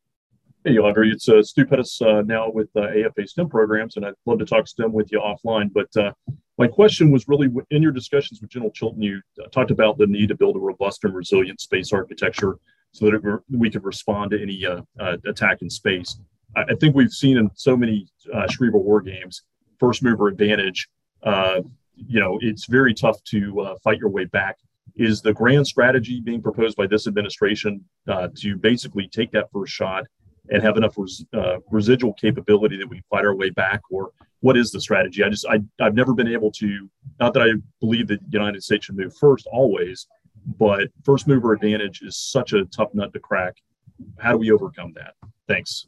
Hey, 0.68 0.80
Audrey, 0.80 1.12
it's 1.12 1.30
uh, 1.30 1.44
Stu 1.44 1.64
Pettis 1.64 2.02
uh, 2.02 2.24
now 2.26 2.50
with 2.50 2.70
uh, 2.76 2.88
AFA 2.88 3.28
STEM 3.28 3.50
programs, 3.50 3.98
and 3.98 4.06
I'd 4.08 4.16
love 4.26 4.40
to 4.40 4.48
talk 4.48 4.68
STEM 4.68 4.92
with 4.92 5.12
you 5.12 5.20
offline. 5.20 5.72
But 5.72 5.96
uh, 5.96 6.12
my 6.58 6.68
question 6.68 7.12
was 7.12 7.28
really 7.28 7.49
in 7.72 7.84
your 7.84 7.91
discussions 7.91 8.41
with 8.41 8.49
General 8.49 8.72
Chilton, 8.72 9.01
you 9.01 9.22
uh, 9.43 9.47
talked 9.49 9.72
about 9.72 9.97
the 9.97 10.08
need 10.08 10.30
to 10.30 10.36
build 10.36 10.56
a 10.56 10.60
robust 10.60 11.03
and 11.03 11.14
resilient 11.14 11.60
space 11.60 11.91
architecture 11.91 12.58
so 12.91 13.12
that 13.12 13.41
we 13.49 13.70
could 13.70 13.84
respond 13.84 14.32
to 14.32 14.41
any 14.41 14.66
uh, 14.66 14.82
attack 15.28 15.62
in 15.62 15.70
space. 15.70 16.18
I 16.56 16.74
think 16.80 16.95
we've 16.95 17.12
seen 17.12 17.38
in 17.38 17.49
so 17.56 17.76
many 17.76 18.08
uh, 18.34 18.47
war 18.62 19.01
games, 19.01 19.43
first 19.80 20.01
mover 20.01 20.30
advantage. 20.30 20.88
Uh, 21.22 21.62
you 21.95 22.20
know, 22.20 22.38
it's 22.41 22.66
very 22.66 22.93
tough 22.93 23.22
to 23.26 23.60
uh, 23.60 23.76
fight 23.84 23.99
your 23.99 24.10
way 24.10 24.26
back. 24.26 24.58
Is 24.95 25.22
the 25.22 25.34
grand 25.34 25.68
strategy 25.68 26.22
being 26.22 26.41
proposed 26.41 26.78
by 26.78 26.88
this 26.88 27.06
administration 27.08 27.84
uh, 28.08 28.30
to 28.38 28.56
basically 28.56 29.10
take 29.10 29.32
that 29.32 29.51
first 29.51 29.74
shot 29.74 30.06
and 30.50 30.62
have 30.62 30.78
enough 30.78 30.96
res, 30.98 31.26
uh, 31.34 31.58
residual 31.72 32.14
capability 32.14 32.78
that 32.78 32.88
we 32.88 33.02
fight 33.10 33.26
our 33.26 33.36
way 33.36 33.50
back, 33.50 33.82
or 33.89 34.12
what 34.41 34.58
is 34.58 34.72
the 34.72 34.82
strategy? 34.82 35.24
I 35.24 35.30
just 35.30 35.46
I 35.48 35.60
I've 35.82 35.96
never 35.96 36.14
been 36.14 36.28
able 36.28 36.52
to. 36.54 36.89
Not 37.20 37.34
that 37.34 37.43
I 37.43 37.54
believe 37.80 38.08
that 38.08 38.20
the 38.22 38.38
United 38.38 38.64
States 38.64 38.86
should 38.86 38.98
move 38.98 39.16
first 39.18 39.48
always, 39.52 40.08
but 40.58 40.89
first 41.04 41.28
mover 41.28 41.54
advantage 41.54 42.02
is 42.02 42.18
such 42.18 42.54
a 42.54 42.66
tough 42.66 42.93
nut 42.93 43.14
to 43.14 43.20
crack. 43.20 43.56
How 44.20 44.32
do 44.34 44.38
we 44.38 44.52
overcome 44.52 44.93
that? 44.96 45.14
Thanks. 45.48 45.88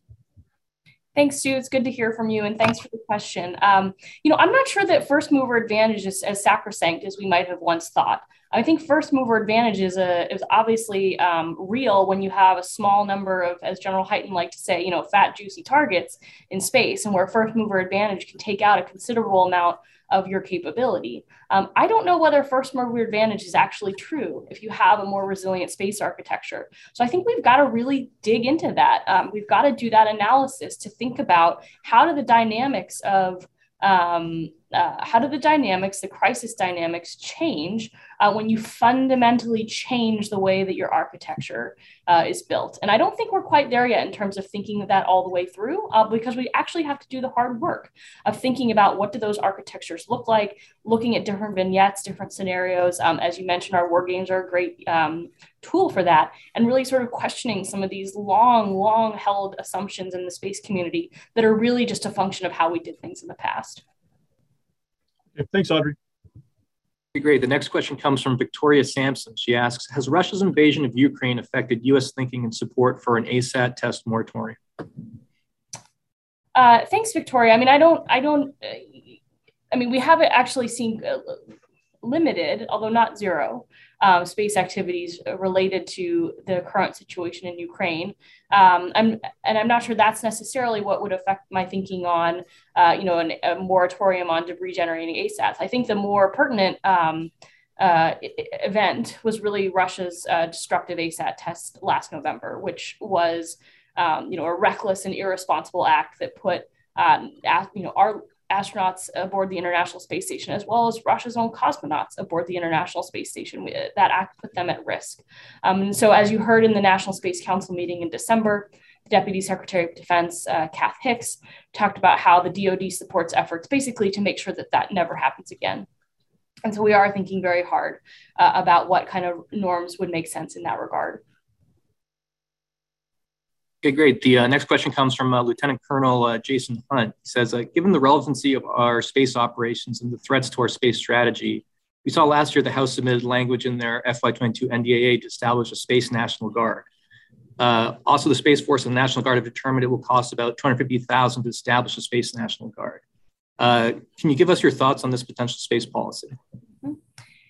Thanks, 1.15 1.41
Sue. 1.41 1.55
It's 1.55 1.67
good 1.67 1.83
to 1.85 1.91
hear 1.91 2.13
from 2.13 2.29
you, 2.29 2.43
and 2.43 2.57
thanks 2.59 2.79
for 2.79 2.89
the 2.89 2.99
question. 3.07 3.57
Um, 3.63 3.95
you 4.23 4.29
know, 4.29 4.37
I'm 4.37 4.51
not 4.51 4.67
sure 4.67 4.85
that 4.85 5.07
first 5.07 5.31
mover 5.31 5.57
advantage 5.57 6.05
is 6.05 6.21
as 6.21 6.43
sacrosanct 6.43 7.03
as 7.05 7.17
we 7.19 7.27
might 7.27 7.47
have 7.47 7.59
once 7.59 7.89
thought. 7.89 8.21
I 8.51 8.63
think 8.63 8.81
first 8.81 9.11
mover 9.11 9.37
advantage 9.37 9.79
is 9.79 9.97
a 9.97 10.33
is 10.33 10.43
obviously 10.49 11.19
um, 11.19 11.55
real 11.59 12.05
when 12.07 12.21
you 12.21 12.29
have 12.29 12.57
a 12.57 12.63
small 12.63 13.05
number 13.05 13.41
of, 13.41 13.59
as 13.63 13.79
General 13.79 14.05
Hyten 14.05 14.31
liked 14.31 14.53
to 14.53 14.59
say, 14.59 14.83
you 14.83 14.91
know, 14.91 15.03
fat 15.03 15.35
juicy 15.35 15.63
targets 15.63 16.17
in 16.49 16.61
space, 16.61 17.05
and 17.05 17.13
where 17.13 17.27
first 17.27 17.55
mover 17.55 17.79
advantage 17.79 18.27
can 18.27 18.37
take 18.37 18.61
out 18.61 18.79
a 18.79 18.83
considerable 18.83 19.45
amount 19.45 19.77
of 20.09 20.27
your 20.27 20.39
capability. 20.39 21.25
Um, 21.49 21.69
I 21.75 21.87
don't 21.87 22.05
know 22.05 22.17
whether 22.17 22.43
first 22.43 22.73
mover 22.73 22.99
advantage 22.99 23.43
is 23.43 23.55
actually 23.55 23.93
true 23.93 24.47
if 24.49 24.63
you 24.63 24.69
have 24.69 24.99
a 24.99 25.05
more 25.05 25.25
resilient 25.25 25.71
space 25.71 25.99
architecture. 25.99 26.69
So 26.93 27.03
I 27.03 27.07
think 27.07 27.27
we've 27.27 27.43
got 27.43 27.57
to 27.57 27.65
really 27.65 28.11
dig 28.21 28.45
into 28.45 28.71
that. 28.73 29.03
Um, 29.07 29.31
we've 29.33 29.47
got 29.47 29.63
to 29.63 29.73
do 29.73 29.89
that 29.89 30.07
analysis 30.07 30.77
to 30.77 30.89
think 30.89 31.19
about 31.19 31.63
how 31.83 32.05
do 32.05 32.15
the 32.15 32.23
dynamics 32.23 33.01
of 33.01 33.45
um, 33.81 34.51
uh, 34.73 34.95
how 34.99 35.19
do 35.19 35.27
the 35.29 35.37
dynamics, 35.37 36.01
the 36.01 36.07
crisis 36.07 36.53
dynamics, 36.53 37.15
change 37.15 37.91
uh, 38.19 38.33
when 38.33 38.49
you 38.49 38.57
fundamentally 38.57 39.65
change 39.65 40.29
the 40.29 40.39
way 40.39 40.63
that 40.63 40.75
your 40.75 40.93
architecture 40.93 41.77
uh, 42.07 42.25
is 42.27 42.43
built? 42.43 42.77
And 42.81 42.91
I 42.91 42.97
don't 42.97 43.15
think 43.15 43.31
we're 43.31 43.43
quite 43.43 43.69
there 43.69 43.87
yet 43.87 44.05
in 44.05 44.11
terms 44.11 44.37
of 44.37 44.45
thinking 44.47 44.85
that 44.87 45.05
all 45.05 45.23
the 45.23 45.29
way 45.29 45.45
through, 45.45 45.87
uh, 45.89 46.07
because 46.09 46.35
we 46.35 46.49
actually 46.53 46.83
have 46.83 46.99
to 46.99 47.07
do 47.07 47.21
the 47.21 47.29
hard 47.29 47.61
work 47.61 47.91
of 48.25 48.39
thinking 48.39 48.71
about 48.71 48.97
what 48.97 49.11
do 49.11 49.19
those 49.19 49.37
architectures 49.37 50.07
look 50.09 50.27
like, 50.27 50.59
looking 50.83 51.15
at 51.15 51.25
different 51.25 51.55
vignettes, 51.55 52.03
different 52.03 52.33
scenarios. 52.33 52.99
Um, 52.99 53.19
as 53.19 53.37
you 53.37 53.45
mentioned, 53.45 53.75
our 53.75 53.89
war 53.89 54.05
games 54.05 54.29
are 54.29 54.45
a 54.45 54.49
great 54.49 54.83
um, 54.87 55.29
tool 55.61 55.89
for 55.89 56.03
that, 56.03 56.33
and 56.55 56.67
really 56.67 56.83
sort 56.83 57.03
of 57.03 57.11
questioning 57.11 57.63
some 57.63 57.83
of 57.83 57.89
these 57.89 58.15
long, 58.15 58.75
long 58.75 59.17
held 59.17 59.55
assumptions 59.59 60.13
in 60.13 60.25
the 60.25 60.31
space 60.31 60.59
community 60.59 61.11
that 61.35 61.45
are 61.45 61.55
really 61.55 61.85
just 61.85 62.05
a 62.05 62.11
function 62.11 62.45
of 62.45 62.51
how 62.51 62.69
we 62.69 62.79
did 62.79 62.99
things 62.99 63.21
in 63.21 63.27
the 63.27 63.33
past. 63.35 63.83
Okay, 65.37 65.47
thanks, 65.51 65.71
Audrey. 65.71 65.95
Great. 67.19 67.41
The 67.41 67.47
next 67.47 67.69
question 67.69 67.97
comes 67.97 68.21
from 68.21 68.37
Victoria 68.37 68.83
Samson. 68.83 69.35
She 69.35 69.55
asks 69.55 69.89
Has 69.89 70.07
Russia's 70.07 70.43
invasion 70.43 70.85
of 70.85 70.95
Ukraine 70.95 71.39
affected 71.39 71.79
U.S. 71.83 72.11
thinking 72.11 72.43
and 72.43 72.53
support 72.53 73.03
for 73.03 73.17
an 73.17 73.25
ASAT 73.25 73.75
test 73.75 74.05
moratorium? 74.05 74.57
Uh, 76.53 76.85
thanks, 76.85 77.13
Victoria. 77.13 77.53
I 77.53 77.57
mean, 77.57 77.69
I 77.69 77.79
don't, 77.79 78.05
I 78.09 78.19
don't, 78.19 78.53
uh, 78.63 78.67
I 79.73 79.75
mean, 79.75 79.89
we 79.89 79.99
haven't 79.99 80.31
actually 80.31 80.67
seen 80.67 81.03
uh, 81.03 81.17
limited, 82.03 82.67
although 82.69 82.89
not 82.89 83.17
zero, 83.17 83.65
um, 84.01 84.25
space 84.25 84.57
activities 84.57 85.19
related 85.39 85.87
to 85.87 86.33
the 86.45 86.61
current 86.67 86.95
situation 86.95 87.47
in 87.47 87.57
Ukraine. 87.57 88.13
Um, 88.51 88.91
I'm, 88.95 89.19
and 89.43 89.57
I'm 89.57 89.67
not 89.67 89.83
sure 89.83 89.95
that's 89.95 90.23
necessarily 90.23 90.81
what 90.81 91.01
would 91.01 91.13
affect 91.13 91.51
my 91.51 91.65
thinking 91.65 92.05
on, 92.05 92.43
uh, 92.75 92.95
you 92.97 93.05
know, 93.05 93.19
an, 93.19 93.33
a 93.43 93.55
moratorium 93.55 94.29
on 94.29 94.45
debris 94.45 94.73
generating 94.73 95.15
ASATs. 95.15 95.55
I 95.59 95.67
think 95.67 95.87
the 95.87 95.95
more 95.95 96.31
pertinent 96.31 96.77
um, 96.83 97.31
uh, 97.79 98.13
event 98.21 99.19
was 99.23 99.41
really 99.41 99.69
Russia's 99.69 100.25
uh, 100.29 100.47
destructive 100.47 100.97
ASAT 100.99 101.33
test 101.37 101.79
last 101.81 102.11
November, 102.11 102.59
which 102.59 102.97
was, 103.01 103.57
um, 103.95 104.31
you 104.31 104.37
know, 104.37 104.45
a 104.45 104.59
reckless 104.59 105.05
and 105.05 105.13
irresponsible 105.13 105.85
act 105.85 106.19
that 106.19 106.35
put, 106.35 106.63
um, 106.95 107.33
you 107.73 107.83
know, 107.83 107.93
our 107.95 108.23
astronauts 108.51 109.09
aboard 109.15 109.49
the 109.49 109.57
International 109.57 109.99
Space 109.99 110.25
Station, 110.25 110.53
as 110.53 110.65
well 110.65 110.87
as 110.87 110.99
Russia's 111.05 111.37
own 111.37 111.51
cosmonauts 111.51 112.17
aboard 112.17 112.47
the 112.47 112.55
International 112.55 113.03
Space 113.03 113.29
Station. 113.29 113.65
That 113.65 114.11
act 114.11 114.39
put 114.39 114.53
them 114.53 114.69
at 114.69 114.85
risk. 114.85 115.19
Um, 115.63 115.81
and 115.81 115.95
so, 115.95 116.11
as 116.11 116.31
you 116.31 116.39
heard 116.39 116.63
in 116.63 116.73
the 116.73 116.81
National 116.81 117.13
Space 117.13 117.43
Council 117.43 117.75
meeting 117.75 118.01
in 118.01 118.09
December, 118.09 118.71
the 119.03 119.09
Deputy 119.09 119.41
Secretary 119.41 119.85
of 119.85 119.95
Defense, 119.95 120.47
uh, 120.47 120.67
Kath 120.73 120.97
Hicks, 121.01 121.37
talked 121.73 121.97
about 121.97 122.19
how 122.19 122.41
the 122.41 122.49
DoD 122.49 122.91
supports 122.91 123.33
efforts 123.33 123.67
basically 123.67 124.11
to 124.11 124.21
make 124.21 124.39
sure 124.39 124.53
that 124.53 124.71
that 124.71 124.91
never 124.91 125.15
happens 125.15 125.51
again. 125.51 125.87
And 126.63 126.73
so, 126.73 126.81
we 126.81 126.93
are 126.93 127.11
thinking 127.11 127.41
very 127.41 127.63
hard 127.63 127.99
uh, 128.39 128.51
about 128.55 128.89
what 128.89 129.07
kind 129.07 129.25
of 129.25 129.45
norms 129.51 129.97
would 129.99 130.09
make 130.09 130.27
sense 130.27 130.55
in 130.55 130.63
that 130.63 130.79
regard. 130.79 131.23
Okay, 133.83 133.91
great. 133.91 134.21
The 134.21 134.39
uh, 134.39 134.47
next 134.47 134.65
question 134.65 134.91
comes 134.91 135.13
from 135.13 135.31
uh, 135.35 135.43
Lieutenant 135.43 135.79
Colonel 135.87 136.23
uh, 136.23 136.39
Jason 136.39 136.83
Hunt. 136.91 137.13
He 137.23 137.29
says, 137.29 137.53
uh, 137.53 137.61
given 137.75 137.91
the 137.91 137.99
relevancy 137.99 138.55
of 138.55 138.65
our 138.65 139.03
space 139.03 139.35
operations 139.35 140.01
and 140.01 140.11
the 140.11 140.17
threats 140.17 140.49
to 140.51 140.61
our 140.63 140.67
space 140.67 140.97
strategy, 140.97 141.63
we 142.03 142.11
saw 142.11 142.23
last 142.23 142.55
year 142.55 142.63
the 142.63 142.71
House 142.71 142.93
submitted 142.93 143.23
language 143.23 143.67
in 143.67 143.77
their 143.77 144.01
FY22 144.07 144.63
NDAA 144.63 145.21
to 145.21 145.27
establish 145.27 145.71
a 145.71 145.75
Space 145.75 146.11
National 146.11 146.49
Guard. 146.49 146.85
Uh, 147.59 147.95
also, 148.03 148.29
the 148.29 148.35
Space 148.35 148.61
Force 148.61 148.87
and 148.87 148.95
the 148.95 148.99
National 148.99 149.23
Guard 149.23 149.35
have 149.35 149.45
determined 149.45 149.83
it 149.83 149.87
will 149.87 149.99
cost 149.99 150.33
about 150.33 150.57
250000 150.57 151.43
to 151.43 151.49
establish 151.49 151.97
a 151.97 152.01
Space 152.01 152.33
National 152.33 152.69
Guard. 152.69 153.01
Uh, 153.59 153.91
can 154.19 154.31
you 154.31 154.35
give 154.35 154.49
us 154.49 154.63
your 154.63 154.71
thoughts 154.71 155.03
on 155.03 155.11
this 155.11 155.23
potential 155.23 155.57
space 155.57 155.85
policy? 155.85 156.29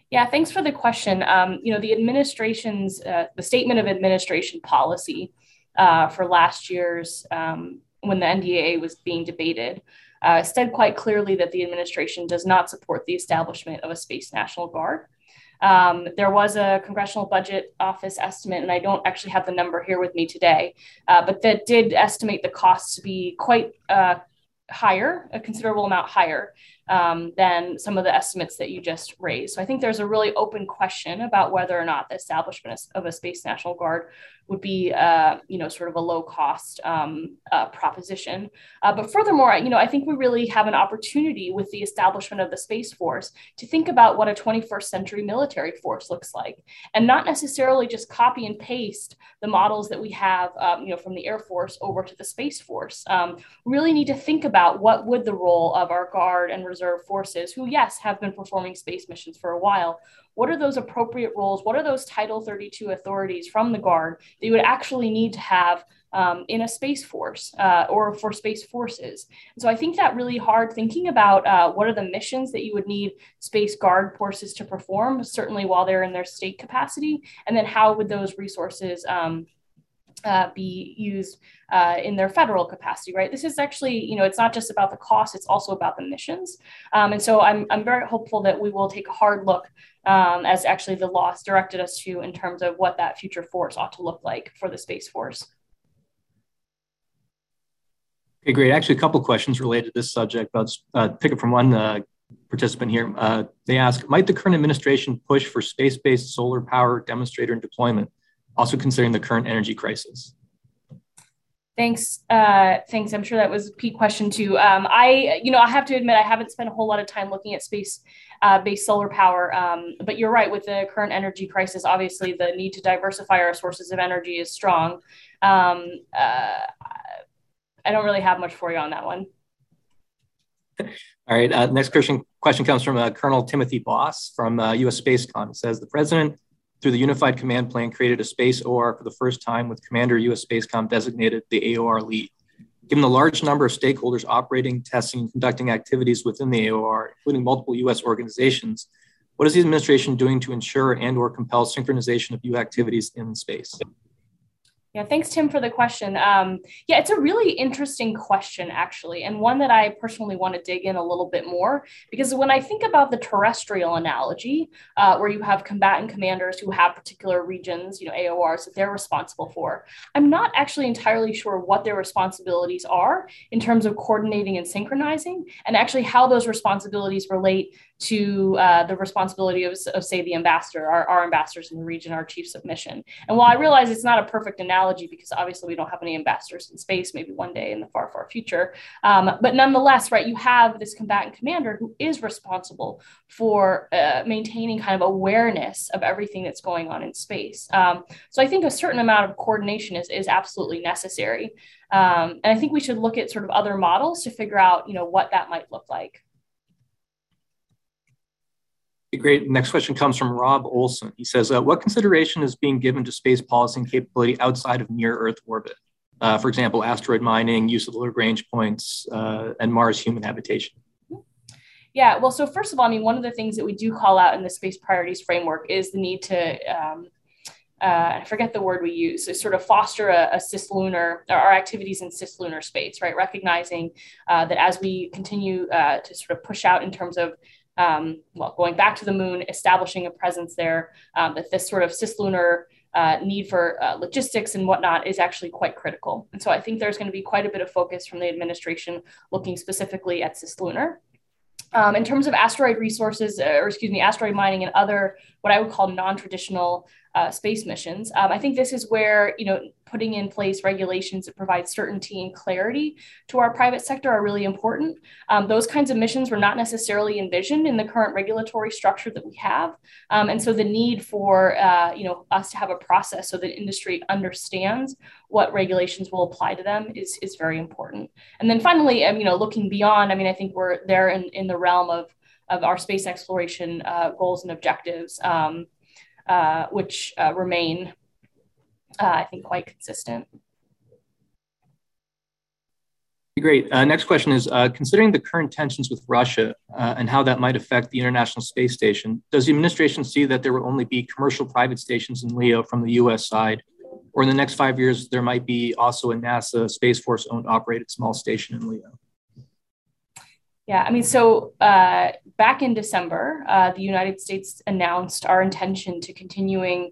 Yeah, 0.09 0.25
thanks 0.25 0.51
for 0.51 0.61
the 0.61 0.71
question. 0.71 1.23
Um, 1.23 1.59
you 1.61 1.73
know, 1.73 1.80
the 1.80 1.93
administration's, 1.93 2.99
the 2.99 3.41
statement 3.41 3.80
of 3.80 3.88
administration 3.88 4.59
policy 4.59 5.32
uh, 5.78 6.07
for 6.09 6.25
last 6.25 6.69
year's 6.69 7.25
um, 7.32 7.80
when 8.01 8.19
the 8.19 8.25
NDAA 8.25 8.80
was 8.80 8.95
being 8.95 9.23
debated, 9.23 9.82
uh, 10.21 10.43
said 10.43 10.73
quite 10.73 10.95
clearly 10.95 11.36
that 11.36 11.51
the 11.51 11.63
administration 11.63 12.28
does 12.28 12.45
not 12.45 12.69
support 12.69 13.05
the 13.05 13.13
establishment 13.13 13.82
of 13.84 13.91
a 13.91 13.95
space 13.95 14.34
national 14.34 14.67
guard. 14.67 15.05
Um, 15.61 16.07
there 16.17 16.30
was 16.30 16.55
a 16.55 16.82
congressional 16.86 17.25
budget 17.25 17.75
office 17.80 18.17
estimate, 18.19 18.61
and 18.61 18.71
I 18.71 18.80
don't 18.80 19.05
actually 19.07 19.32
have 19.32 19.45
the 19.45 19.51
number 19.51 19.82
here 19.84 19.99
with 19.99 20.13
me 20.13 20.28
today, 20.28 20.75
uh, 21.07 21.25
but 21.25 21.41
that 21.41 21.65
did 21.65 21.93
estimate 21.93 22.43
the 22.43 22.49
costs 22.49 22.95
to 22.95 23.01
be 23.01 23.36
quite 23.39 23.71
uh, 23.89 24.15
higher, 24.69 25.30
a 25.34 25.39
considerable 25.39 25.86
amount 25.86 26.09
higher 26.09 26.53
um, 26.90 27.34
than 27.38 27.78
some 27.78 27.98
of 27.98 28.04
the 28.04 28.14
estimates 28.14 28.58
that 28.58 28.70
you 28.70 28.82
just 28.82 29.16
raised. 29.20 29.56
So 29.56 29.62
I 29.62 29.66
think 29.66 29.82
there's 29.82 30.00
a 30.00 30.08
really 30.08 30.34
open 30.36 30.66
question 30.66 31.22
about 31.22 31.52
whether 31.52 31.78
or 31.80 31.86
not 31.86 32.10
the 32.10 32.16
establishment 32.16 32.80
of 32.96 33.06
a 33.06 33.12
Space 33.12 33.46
National 33.46 33.76
Guard 33.76 34.10
would 34.48 34.62
be, 34.62 34.94
uh, 34.94 35.38
you 35.48 35.58
know, 35.58 35.68
sort 35.68 35.90
of 35.90 35.96
a 35.96 36.00
low 36.00 36.22
cost 36.22 36.80
um, 36.86 37.38
uh, 37.52 37.66
proposition. 37.68 38.50
Uh, 38.82 38.94
but 38.94 39.12
furthermore, 39.12 39.54
you 39.56 39.70
know, 39.70 39.78
I 39.78 39.88
think 39.88 40.08
we 40.08 40.16
really 40.16 40.48
have 40.48 40.68
an 40.68 40.74
opportunity 40.74 41.52
with 41.52 41.70
the 41.72 41.82
establishment 41.82 42.42
of 42.42 42.50
the 42.50 42.58
Space 42.58 42.94
Force 42.94 43.32
to 43.58 43.68
think 43.68 43.90
about 43.90 44.18
what 44.18 44.30
a 44.30 44.34
21st 44.34 44.84
century 44.84 45.22
military 45.22 45.72
force 45.72 46.10
looks 46.10 46.34
like, 46.34 46.64
and 46.94 47.06
not 47.06 47.26
necessarily 47.26 47.88
just 47.88 48.10
copy 48.10 48.46
and 48.46 48.58
paste 48.58 49.18
the 49.42 49.48
models 49.48 49.90
that 49.90 50.02
we 50.02 50.12
have, 50.12 50.52
um, 50.58 50.84
you 50.84 50.90
know, 50.90 50.98
from 50.98 51.14
the 51.14 51.28
Air 51.28 51.40
Force 51.40 51.78
over 51.82 52.04
to 52.04 52.16
the 52.16 52.24
Space 52.24 52.62
Force. 52.62 53.04
Um, 53.08 53.38
really 53.66 53.92
need 53.92 54.08
to 54.08 54.16
think 54.16 54.46
about 54.46 54.80
what 54.80 55.06
would 55.06 55.26
the 55.26 55.36
role 55.36 55.76
of 55.76 55.92
our 55.92 56.10
Guard 56.12 56.52
and 56.52 56.66
Reserve 56.78 57.05
forces, 57.05 57.53
who 57.53 57.65
yes 57.65 57.97
have 57.97 58.21
been 58.21 58.32
performing 58.32 58.75
space 58.75 59.09
missions 59.09 59.36
for 59.36 59.51
a 59.51 59.59
while, 59.59 59.99
what 60.36 60.51
are 60.51 60.59
those 60.59 60.78
appropriate 60.78 61.32
roles? 61.36 61.63
What 61.63 61.75
are 61.75 61.82
those 61.82 62.05
Title 62.05 62.41
32 62.41 62.91
authorities 62.91 63.47
from 63.47 63.71
the 63.71 63.80
Guard 63.80 64.21
that 64.39 64.45
you 64.45 64.51
would 64.51 64.61
actually 64.61 65.09
need 65.09 65.34
to 65.34 65.39
have 65.39 65.84
um, 66.13 66.45
in 66.49 66.61
a 66.61 66.67
space 66.67 67.03
force 67.03 67.51
uh, 67.57 67.88
or 67.89 68.13
for 68.13 68.32
space 68.32 68.63
forces? 68.63 69.25
And 69.55 69.61
so 69.63 69.67
I 69.67 69.75
think 69.75 69.95
that 69.95 70.15
really 70.15 70.38
hard 70.38 70.71
thinking 70.71 71.07
about 71.07 71.47
uh, 71.47 71.71
what 71.71 71.88
are 71.88 71.95
the 71.95 72.03
missions 72.11 72.51
that 72.51 72.63
you 72.63 72.75
would 72.75 72.86
need 72.86 73.13
space 73.39 73.75
guard 73.75 74.15
forces 74.15 74.53
to 74.53 74.63
perform, 74.63 75.23
certainly 75.23 75.65
while 75.65 75.88
they're 75.88 76.03
in 76.03 76.13
their 76.13 76.25
state 76.25 76.59
capacity, 76.59 77.23
and 77.47 77.57
then 77.57 77.65
how 77.65 77.93
would 77.93 78.07
those 78.07 78.38
resources 78.38 79.03
um, 79.09 79.47
uh, 80.24 80.49
be 80.55 80.95
used 80.97 81.38
uh, 81.72 81.95
in 82.03 82.15
their 82.15 82.30
federal 82.30 82.65
capacity, 82.65 83.13
right? 83.13 83.32
This 83.32 83.43
is 83.43 83.59
actually, 83.59 84.03
you 84.03 84.15
know, 84.15 84.24
it's 84.24 84.38
not 84.38 84.53
just 84.53 84.72
about 84.72 84.91
the 84.91 84.97
cost, 84.97 85.36
it's 85.36 85.45
also 85.47 85.72
about 85.72 85.97
the 85.97 86.03
missions. 86.03 86.57
Um, 86.93 87.13
and 87.13 87.22
so 87.22 87.41
I'm, 87.41 87.65
I'm 87.70 87.84
very 87.84 88.05
hopeful 88.05 88.41
that 88.43 88.59
we 88.59 88.70
will 88.70 88.89
take 88.89 89.07
a 89.07 89.11
hard 89.11 89.45
look 89.45 89.70
um, 90.05 90.45
as 90.45 90.65
actually 90.65 90.95
the 90.95 91.07
laws 91.07 91.43
directed 91.43 91.80
us 91.80 91.97
to 91.99 92.22
in 92.22 92.34
terms 92.34 92.61
of 92.61 92.76
what 92.78 92.97
that 92.97 93.20
future 93.20 93.43
force 93.43 93.78
ought 93.78 93.93
to 93.93 94.01
look 94.01 94.22
like 94.24 94.53
for 94.59 94.70
the 94.70 94.78
Space 94.78 95.07
Force. 95.07 95.45
Okay, 98.43 98.53
great. 98.53 98.72
Actually, 98.72 98.95
a 98.95 98.99
couple 98.99 99.20
questions 99.22 99.59
related 99.59 99.88
to 99.88 99.91
this 99.93 100.13
subject. 100.13 100.51
I'll 100.53 100.63
just 100.63 100.84
uh, 100.93 101.09
pick 101.09 101.34
it 101.34 101.39
from 101.39 101.51
one 101.51 101.74
uh, 101.74 101.99
participant 102.49 102.91
here. 102.91 103.13
Uh, 103.18 103.43
they 103.65 103.78
ask, 103.78 104.07
might 104.09 104.26
the 104.26 104.34
current 104.34 104.55
administration 104.55 105.20
push 105.28 105.45
for 105.45 105.61
space-based 105.61 106.34
solar 106.34 106.61
power 106.61 107.03
demonstrator 107.05 107.51
and 107.51 107.61
deployment, 107.61 108.09
also 108.58 108.78
considering 108.78 109.12
the 109.12 109.20
current 109.20 109.47
energy 109.47 109.74
crisis? 109.74 110.34
Thanks. 111.78 112.24
Uh, 112.28 112.78
thanks. 112.89 113.14
I'm 113.14 113.24
sure 113.24 113.38
that 113.38 113.51
was 113.51 113.70
a 113.70 113.72
Pete 113.74 113.95
question 113.95 114.32
too. 114.32 114.58
Um, 114.58 114.88
I, 114.89 115.39
you 115.43 115.51
know, 115.51 115.60
I 115.60 115.70
have 115.70 115.86
to 115.86 115.95
admit 115.95 116.16
I 116.16 116.24
haven't 116.24 116.51
spent 116.51 116.70
a 116.70 116.72
whole 116.72 116.88
lot 116.88 116.99
of 116.99 117.05
time 117.05 117.30
looking 117.30 117.53
at 117.53 117.62
space 117.62 118.01
uh, 118.41 118.60
based 118.60 118.86
solar 118.86 119.10
power. 119.10 119.53
Um, 119.53 119.93
but 120.03 120.18
you're 120.18 120.32
right, 120.32 120.49
with 120.49 120.64
the 120.64 120.88
current 120.91 121.14
energy 121.14 121.45
crisis, 121.45 121.86
obviously 121.86 122.34
the 122.34 122.53
need 122.55 122.74
to 122.74 122.82
diversify 122.82 123.39
our 123.39 123.53
sources 123.53 123.91
of 123.91 123.99
energy 123.99 124.38
is 124.39 124.51
strong. 124.51 125.01
Um, 125.43 125.86
uh, 126.18 126.62
I 127.86 127.91
don't 127.91 128.05
really 128.05 128.22
have 128.22 128.39
much 128.39 128.55
for 128.55 128.72
you 128.72 128.78
on 128.78 128.89
that 128.89 129.05
one. 129.05 129.28
All 130.80 130.88
right. 131.38 131.51
Uh, 131.51 131.68
next 131.68 131.89
question, 131.89 132.24
question 132.41 132.66
comes 132.66 132.84
from 132.84 132.97
uh, 132.97 133.10
Colonel 133.12 133.43
Timothy 133.43 133.80
Boss 133.80 134.32
from 134.36 134.60
uh, 134.60 134.74
U.S. 134.74 134.99
Spacecom. 134.99 135.49
It 135.49 135.55
says 135.55 135.80
the 135.80 135.88
president, 135.88 136.38
through 136.82 136.91
the 136.91 136.97
Unified 136.97 137.38
Command 137.38 137.69
Plan, 137.69 137.91
created 137.91 138.19
a 138.19 138.23
space 138.23 138.61
AOR 138.61 138.97
for 138.97 139.03
the 139.03 139.11
first 139.11 139.41
time 139.41 139.67
with 139.67 139.86
Commander 139.86 140.17
U.S. 140.17 140.45
Spacecom 140.45 140.89
designated 140.89 141.43
the 141.49 141.75
AOR 141.75 142.01
lead. 142.01 142.30
Given 142.88 143.01
the 143.01 143.09
large 143.09 143.43
number 143.43 143.65
of 143.65 143.71
stakeholders 143.71 144.23
operating, 144.28 144.82
testing, 144.82 145.21
and 145.21 145.32
conducting 145.32 145.71
activities 145.71 146.23
within 146.23 146.49
the 146.49 146.67
AOR, 146.67 147.09
including 147.17 147.43
multiple 147.43 147.75
U.S. 147.75 148.03
organizations, 148.03 148.88
what 149.36 149.45
is 149.45 149.53
the 149.53 149.59
administration 149.59 150.15
doing 150.15 150.39
to 150.41 150.51
ensure 150.51 150.93
and 150.93 151.17
or 151.17 151.30
compel 151.30 151.65
synchronization 151.65 152.32
of 152.32 152.39
U 152.43 152.55
activities 152.55 153.11
in 153.15 153.36
space? 153.36 153.78
Yeah, 154.98 155.06
thanks, 155.06 155.30
Tim, 155.30 155.48
for 155.48 155.62
the 155.62 155.70
question. 155.70 156.18
Um, 156.18 156.58
yeah, 156.88 156.98
it's 156.98 157.12
a 157.12 157.20
really 157.20 157.52
interesting 157.52 158.16
question, 158.16 158.72
actually, 158.72 159.26
and 159.26 159.39
one 159.39 159.60
that 159.60 159.70
I 159.70 159.89
personally 160.02 160.36
want 160.36 160.56
to 160.56 160.62
dig 160.64 160.86
in 160.86 160.95
a 160.95 161.04
little 161.04 161.30
bit 161.30 161.45
more 161.45 161.86
because 162.10 162.34
when 162.34 162.50
I 162.50 162.60
think 162.60 162.82
about 162.82 163.12
the 163.12 163.18
terrestrial 163.18 163.98
analogy, 163.98 164.72
uh, 164.98 165.20
where 165.20 165.30
you 165.30 165.43
have 165.43 165.64
combatant 165.64 166.10
commanders 166.10 166.58
who 166.58 166.72
have 166.72 166.95
particular 166.95 167.45
regions, 167.45 168.02
you 168.02 168.08
know, 168.08 168.14
AORs 168.16 168.66
that 168.66 168.74
they're 168.74 168.91
responsible 168.91 169.52
for, 169.54 169.86
I'm 170.16 170.32
not 170.32 170.50
actually 170.56 170.88
entirely 170.88 171.32
sure 171.32 171.60
what 171.60 171.84
their 171.84 171.95
responsibilities 171.95 172.84
are 172.84 173.30
in 173.52 173.60
terms 173.60 173.86
of 173.86 173.95
coordinating 173.98 174.58
and 174.58 174.68
synchronizing, 174.68 175.45
and 175.68 175.78
actually 175.78 176.06
how 176.06 176.26
those 176.26 176.48
responsibilities 176.48 177.28
relate 177.30 177.78
to 178.00 178.58
uh, 178.58 178.86
the 178.86 178.95
responsibility 178.95 179.64
of, 179.64 179.78
of, 179.93 180.04
say, 180.04 180.22
the 180.22 180.36
ambassador, 180.36 180.89
our, 180.89 181.08
our 181.10 181.24
ambassadors 181.24 181.72
in 181.72 181.80
the 181.80 181.84
region, 181.84 182.14
our 182.14 182.24
chiefs 182.26 182.54
of 182.54 182.64
mission. 182.64 183.04
And 183.28 183.38
while 183.38 183.50
I 183.50 183.56
realize 183.56 183.89
it's 183.89 184.04
not 184.04 184.20
a 184.20 184.32
perfect 184.32 184.60
analogy 184.60 185.08
because 185.08 185.32
obviously 185.32 185.68
we 185.68 185.76
don't 185.76 185.89
have 185.89 186.02
any 186.02 186.16
ambassadors 186.16 186.70
in 186.70 186.78
space, 186.78 187.14
maybe 187.14 187.32
one 187.32 187.54
day 187.54 187.72
in 187.72 187.80
the 187.80 187.88
far, 187.88 188.12
far 188.12 188.28
future, 188.30 188.76
um, 189.04 189.32
but 189.41 189.56
nonetheless, 189.56 190.12
right, 190.12 190.28
you 190.28 190.36
have 190.36 190.80
this 190.80 190.93
combatant 190.93 191.36
commander 191.36 191.78
who 191.80 191.95
is 191.98 192.22
responsible 192.22 193.02
for 193.28 193.88
uh, 193.91 194.24
maintaining 194.26 194.80
kind 194.80 195.02
of 195.02 195.08
awareness 195.08 195.89
of 195.93 196.04
everything 196.04 196.43
that's 196.43 196.62
going 196.62 196.89
on 196.89 197.02
in 197.04 197.14
space. 197.14 197.68
Um, 197.74 198.04
so 198.30 198.41
I 198.41 198.48
think 198.48 198.64
a 198.64 198.72
certain 198.72 199.00
amount 199.00 199.30
of 199.30 199.38
coordination 199.38 199.95
is, 199.95 200.10
is 200.10 200.28
absolutely 200.28 200.80
necessary. 200.80 201.52
Um, 201.91 202.41
and 202.43 202.58
I 202.58 202.60
think 202.60 202.72
we 202.74 202.80
should 202.80 202.98
look 202.98 203.18
at 203.18 203.32
sort 203.32 203.45
of 203.45 203.52
other 203.52 203.78
models 203.78 204.24
to 204.24 204.30
figure 204.30 204.60
out, 204.60 204.88
you 204.88 204.93
know, 204.93 205.06
what 205.06 205.32
that 205.32 205.50
might 205.50 205.72
look 205.72 205.86
like. 205.89 206.24
Great. 209.18 209.49
Next 209.49 209.72
question 209.72 209.95
comes 209.95 210.18
from 210.18 210.30
Rob 210.30 210.65
Olson. 210.65 211.11
He 211.18 211.26
says, 211.26 211.51
uh, 211.51 211.61
What 211.61 211.82
consideration 211.82 212.43
is 212.43 212.55
being 212.55 212.80
given 212.80 213.03
to 213.03 213.11
space 213.11 213.41
policy 213.41 213.82
and 213.82 213.91
capability 213.91 214.39
outside 214.39 214.82
of 214.82 214.89
near 214.89 215.15
Earth 215.18 215.38
orbit? 215.45 215.74
Uh, 216.20 216.38
for 216.38 216.49
example, 216.49 216.84
asteroid 216.84 217.22
mining, 217.22 217.70
use 217.70 217.88
of 217.88 217.93
the 217.93 217.99
Lagrange 217.99 218.49
points, 218.49 219.07
uh, 219.11 219.53
and 219.59 219.72
Mars 219.72 219.99
human 219.99 220.24
habitation. 220.24 220.80
Yeah, 221.93 222.18
well, 222.18 222.32
so 222.32 222.45
first 222.45 222.74
of 222.74 222.80
all, 222.80 222.86
I 222.86 222.89
mean, 222.89 223.03
one 223.03 223.18
of 223.18 223.24
the 223.24 223.32
things 223.32 223.55
that 223.55 223.65
we 223.65 223.74
do 223.74 223.91
call 223.91 224.18
out 224.18 224.36
in 224.36 224.43
the 224.43 224.49
space 224.49 224.78
priorities 224.78 225.22
framework 225.22 225.65
is 225.70 225.91
the 225.91 225.99
need 225.99 226.22
to, 226.24 226.57
um, 226.65 227.07
uh, 227.82 228.20
I 228.22 228.24
forget 228.24 228.53
the 228.53 228.61
word 228.61 228.82
we 228.84 228.91
use, 228.91 229.26
so 229.26 229.34
sort 229.34 229.53
of 229.53 229.65
foster 229.65 230.09
a, 230.09 230.30
a 230.34 230.38
cislunar, 230.38 231.22
our 231.30 231.51
activities 231.51 232.01
in 232.01 232.09
cislunar 232.09 232.63
space, 232.63 233.01
right? 233.01 233.15
Recognizing 233.15 233.91
uh, 234.28 234.45
that 234.45 234.59
as 234.59 234.80
we 234.80 235.09
continue 235.09 235.68
uh, 235.70 235.99
to 235.99 236.15
sort 236.15 236.38
of 236.38 236.43
push 236.43 236.65
out 236.65 236.84
in 236.84 236.91
terms 236.91 237.18
of 237.18 237.34
um, 237.78 238.21
well, 238.34 238.53
going 238.57 238.75
back 238.75 238.95
to 238.97 239.05
the 239.05 239.13
moon, 239.13 239.43
establishing 239.47 240.05
a 240.05 240.11
presence 240.11 240.55
there, 240.55 240.91
um, 241.15 241.36
that 241.36 241.51
this 241.51 241.67
sort 241.69 241.84
of 241.84 241.91
cislunar 241.91 242.63
uh, 242.93 243.17
need 243.23 243.47
for 243.47 243.82
uh, 243.84 243.95
logistics 243.95 244.55
and 244.55 244.65
whatnot 244.67 245.05
is 245.05 245.19
actually 245.19 245.49
quite 245.49 245.75
critical. 245.75 246.28
And 246.34 246.41
so 246.41 246.49
I 246.49 246.59
think 246.59 246.80
there's 246.80 246.97
going 246.97 247.07
to 247.07 247.11
be 247.11 247.21
quite 247.21 247.45
a 247.45 247.49
bit 247.49 247.61
of 247.61 247.69
focus 247.69 248.07
from 248.07 248.19
the 248.19 248.28
administration 248.28 249.03
looking 249.32 249.55
specifically 249.57 250.23
at 250.23 250.36
cislunar. 250.36 250.95
Um, 251.73 251.95
in 251.95 252.05
terms 252.05 252.28
of 252.28 252.34
asteroid 252.34 252.78
resources, 252.78 253.39
uh, 253.39 253.59
or 253.61 253.67
excuse 253.67 253.91
me, 253.91 253.99
asteroid 253.99 254.34
mining 254.34 254.63
and 254.63 254.71
other 254.73 255.17
what 255.41 255.53
I 255.53 255.59
would 255.59 255.71
call 255.71 255.89
non-traditional 255.89 256.88
uh, 257.18 257.32
space 257.32 257.65
missions. 257.65 258.11
Um, 258.15 258.32
I 258.32 258.38
think 258.38 258.55
this 258.55 258.72
is 258.72 258.91
where 258.91 259.34
you 259.39 259.45
know 259.47 259.59
putting 259.86 260.13
in 260.13 260.30
place 260.30 260.63
regulations 260.63 261.26
that 261.26 261.36
provide 261.36 261.68
certainty 261.68 262.22
and 262.22 262.34
clarity 262.36 262.97
to 263.30 263.39
our 263.39 263.53
private 263.53 263.82
sector 263.82 264.11
are 264.11 264.22
really 264.22 264.43
important. 264.43 264.99
Um, 265.30 265.47
those 265.47 265.65
kinds 265.65 265.89
of 265.89 265.97
missions 265.97 266.30
were 266.30 266.38
not 266.38 266.57
necessarily 266.57 267.18
envisioned 267.18 267.65
in 267.65 267.76
the 267.76 267.86
current 267.86 268.13
regulatory 268.13 268.70
structure 268.70 269.09
that 269.09 269.26
we 269.26 269.34
have, 269.36 269.76
um, 270.11 270.30
and 270.30 270.39
so 270.39 270.53
the 270.53 270.63
need 270.63 271.03
for 271.03 271.57
uh, 271.57 271.91
you 271.93 272.03
know 272.03 272.26
us 272.30 272.51
to 272.51 272.57
have 272.57 272.70
a 272.70 272.76
process 272.76 273.30
so 273.32 273.38
that 273.38 273.57
industry 273.57 274.03
understands 274.09 274.95
what 275.30 275.51
regulations 275.53 276.11
will 276.11 276.24
apply 276.30 276.53
to 276.53 276.61
them 276.61 276.91
is 276.93 277.18
is 277.24 277.36
very 277.36 277.57
important. 277.57 278.11
And 278.39 278.47
then 278.47 278.59
finally, 278.59 279.05
um, 279.05 279.18
you 279.18 279.24
know, 279.24 279.36
looking 279.36 279.70
beyond, 279.70 280.11
I 280.11 280.15
mean, 280.15 280.28
I 280.28 280.34
think 280.34 280.53
we're 280.53 280.86
there 280.86 281.09
in 281.09 281.24
in 281.39 281.47
the 281.47 281.57
realm 281.57 281.89
of 281.89 282.05
of 282.49 282.63
our 282.63 282.78
space 282.78 283.07
exploration 283.07 283.82
uh, 283.86 284.11
goals 284.11 284.43
and 284.43 284.51
objectives. 284.51 285.20
Um, 285.24 285.65
uh, 286.28 286.67
which 286.71 287.13
uh, 287.17 287.34
remain, 287.34 287.93
uh, 288.99 289.05
I 289.05 289.23
think, 289.25 289.45
quite 289.45 289.65
consistent. 289.65 290.28
Great. 293.39 293.71
Uh, 293.71 293.86
next 293.86 294.05
question 294.05 294.32
is 294.32 294.47
uh, 294.47 294.67
considering 294.69 295.11
the 295.11 295.19
current 295.19 295.51
tensions 295.51 295.91
with 295.91 296.01
Russia 296.07 296.55
and 296.75 297.07
how 297.07 297.21
that 297.21 297.39
might 297.39 297.55
affect 297.55 297.91
the 297.91 297.99
International 297.99 298.41
Space 298.41 298.73
Station, 298.73 299.21
does 299.32 299.45
the 299.45 299.51
administration 299.51 300.03
see 300.03 300.25
that 300.25 300.41
there 300.41 300.53
will 300.53 300.65
only 300.65 300.86
be 300.86 301.03
commercial 301.03 301.45
private 301.45 301.78
stations 301.78 302.23
in 302.23 302.30
LEO 302.30 302.63
from 302.63 302.82
the 302.84 302.93
US 302.93 303.28
side? 303.28 303.61
Or 304.13 304.23
in 304.23 304.30
the 304.30 304.36
next 304.36 304.55
five 304.55 304.80
years, 304.80 305.09
there 305.09 305.21
might 305.21 305.45
be 305.45 305.75
also 305.78 306.09
a 306.09 306.15
NASA 306.15 306.67
Space 306.67 306.99
Force 306.99 307.28
owned 307.30 307.45
operated 307.47 307.91
small 307.91 308.15
station 308.15 308.55
in 308.55 308.67
LEO? 308.67 308.97
Yeah, 310.68 310.84
I 310.84 310.91
mean, 310.91 311.03
so 311.03 311.53
uh, 311.61 312.11
back 312.38 312.61
in 312.61 312.74
December, 312.74 313.45
uh, 313.47 313.72
the 313.72 313.82
United 313.82 314.20
States 314.20 314.61
announced 314.68 315.26
our 315.26 315.41
intention 315.41 316.01
to 316.01 316.13
continuing 316.13 316.91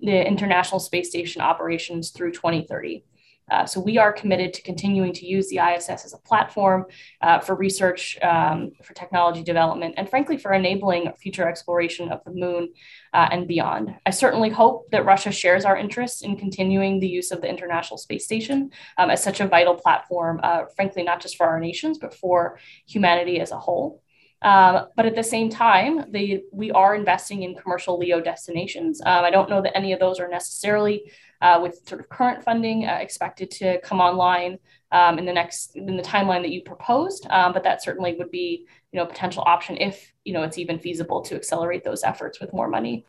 the 0.00 0.26
International 0.26 0.78
Space 0.78 1.08
Station 1.08 1.40
operations 1.40 2.10
through 2.10 2.32
2030. 2.32 3.04
Uh, 3.50 3.64
so 3.64 3.80
we 3.80 3.96
are 3.96 4.12
committed 4.12 4.52
to 4.54 4.62
continuing 4.62 5.12
to 5.12 5.26
use 5.26 5.48
the 5.48 5.58
ISS 5.58 6.04
as 6.04 6.12
a 6.12 6.18
platform 6.18 6.84
uh, 7.22 7.38
for 7.38 7.54
research, 7.54 8.18
um, 8.22 8.72
for 8.82 8.92
technology 8.94 9.42
development, 9.42 9.94
and 9.96 10.10
frankly, 10.10 10.36
for 10.36 10.52
enabling 10.52 11.12
future 11.20 11.48
exploration 11.48 12.10
of 12.10 12.22
the 12.24 12.32
moon 12.32 12.72
uh, 13.14 13.28
and 13.30 13.46
beyond. 13.46 13.94
I 14.04 14.10
certainly 14.10 14.50
hope 14.50 14.90
that 14.90 15.04
Russia 15.04 15.30
shares 15.30 15.64
our 15.64 15.76
interest 15.76 16.24
in 16.24 16.36
continuing 16.36 16.98
the 16.98 17.08
use 17.08 17.30
of 17.30 17.40
the 17.40 17.48
International 17.48 17.98
Space 17.98 18.24
Station 18.24 18.70
um, 18.98 19.10
as 19.10 19.22
such 19.22 19.40
a 19.40 19.46
vital 19.46 19.74
platform, 19.74 20.40
uh, 20.42 20.64
frankly, 20.74 21.02
not 21.02 21.20
just 21.20 21.36
for 21.36 21.46
our 21.46 21.60
nations, 21.60 21.98
but 21.98 22.14
for 22.14 22.58
humanity 22.86 23.40
as 23.40 23.52
a 23.52 23.58
whole. 23.58 24.02
Um, 24.42 24.88
but 24.96 25.06
at 25.06 25.16
the 25.16 25.22
same 25.22 25.48
time, 25.48 26.04
we 26.52 26.70
are 26.72 26.94
investing 26.94 27.42
in 27.42 27.54
commercial 27.54 27.98
LEO 27.98 28.20
destinations. 28.20 29.00
Um, 29.00 29.24
I 29.24 29.30
don't 29.30 29.48
know 29.48 29.62
that 29.62 29.76
any 29.76 29.92
of 29.92 30.00
those 30.00 30.20
are 30.20 30.28
necessarily 30.28 31.10
uh, 31.42 31.58
with 31.62 31.80
sort 31.86 32.00
of 32.00 32.08
current 32.08 32.42
funding 32.42 32.86
uh, 32.86 32.98
expected 33.00 33.50
to 33.50 33.80
come 33.80 34.00
online 34.00 34.58
um, 34.92 35.18
in 35.18 35.24
the 35.24 35.32
next 35.32 35.76
in 35.76 35.96
the 35.96 36.02
timeline 36.02 36.42
that 36.42 36.50
you 36.50 36.62
proposed. 36.62 37.26
Um, 37.30 37.52
but 37.52 37.62
that 37.64 37.82
certainly 37.82 38.14
would 38.18 38.30
be 38.30 38.66
you 38.92 38.98
know 38.98 39.04
a 39.04 39.08
potential 39.08 39.42
option 39.46 39.76
if 39.76 40.12
you 40.24 40.32
know 40.32 40.42
it's 40.42 40.58
even 40.58 40.78
feasible 40.78 41.20
to 41.22 41.34
accelerate 41.34 41.84
those 41.84 42.02
efforts 42.04 42.40
with 42.40 42.52
more 42.52 42.68
money. 42.68 43.04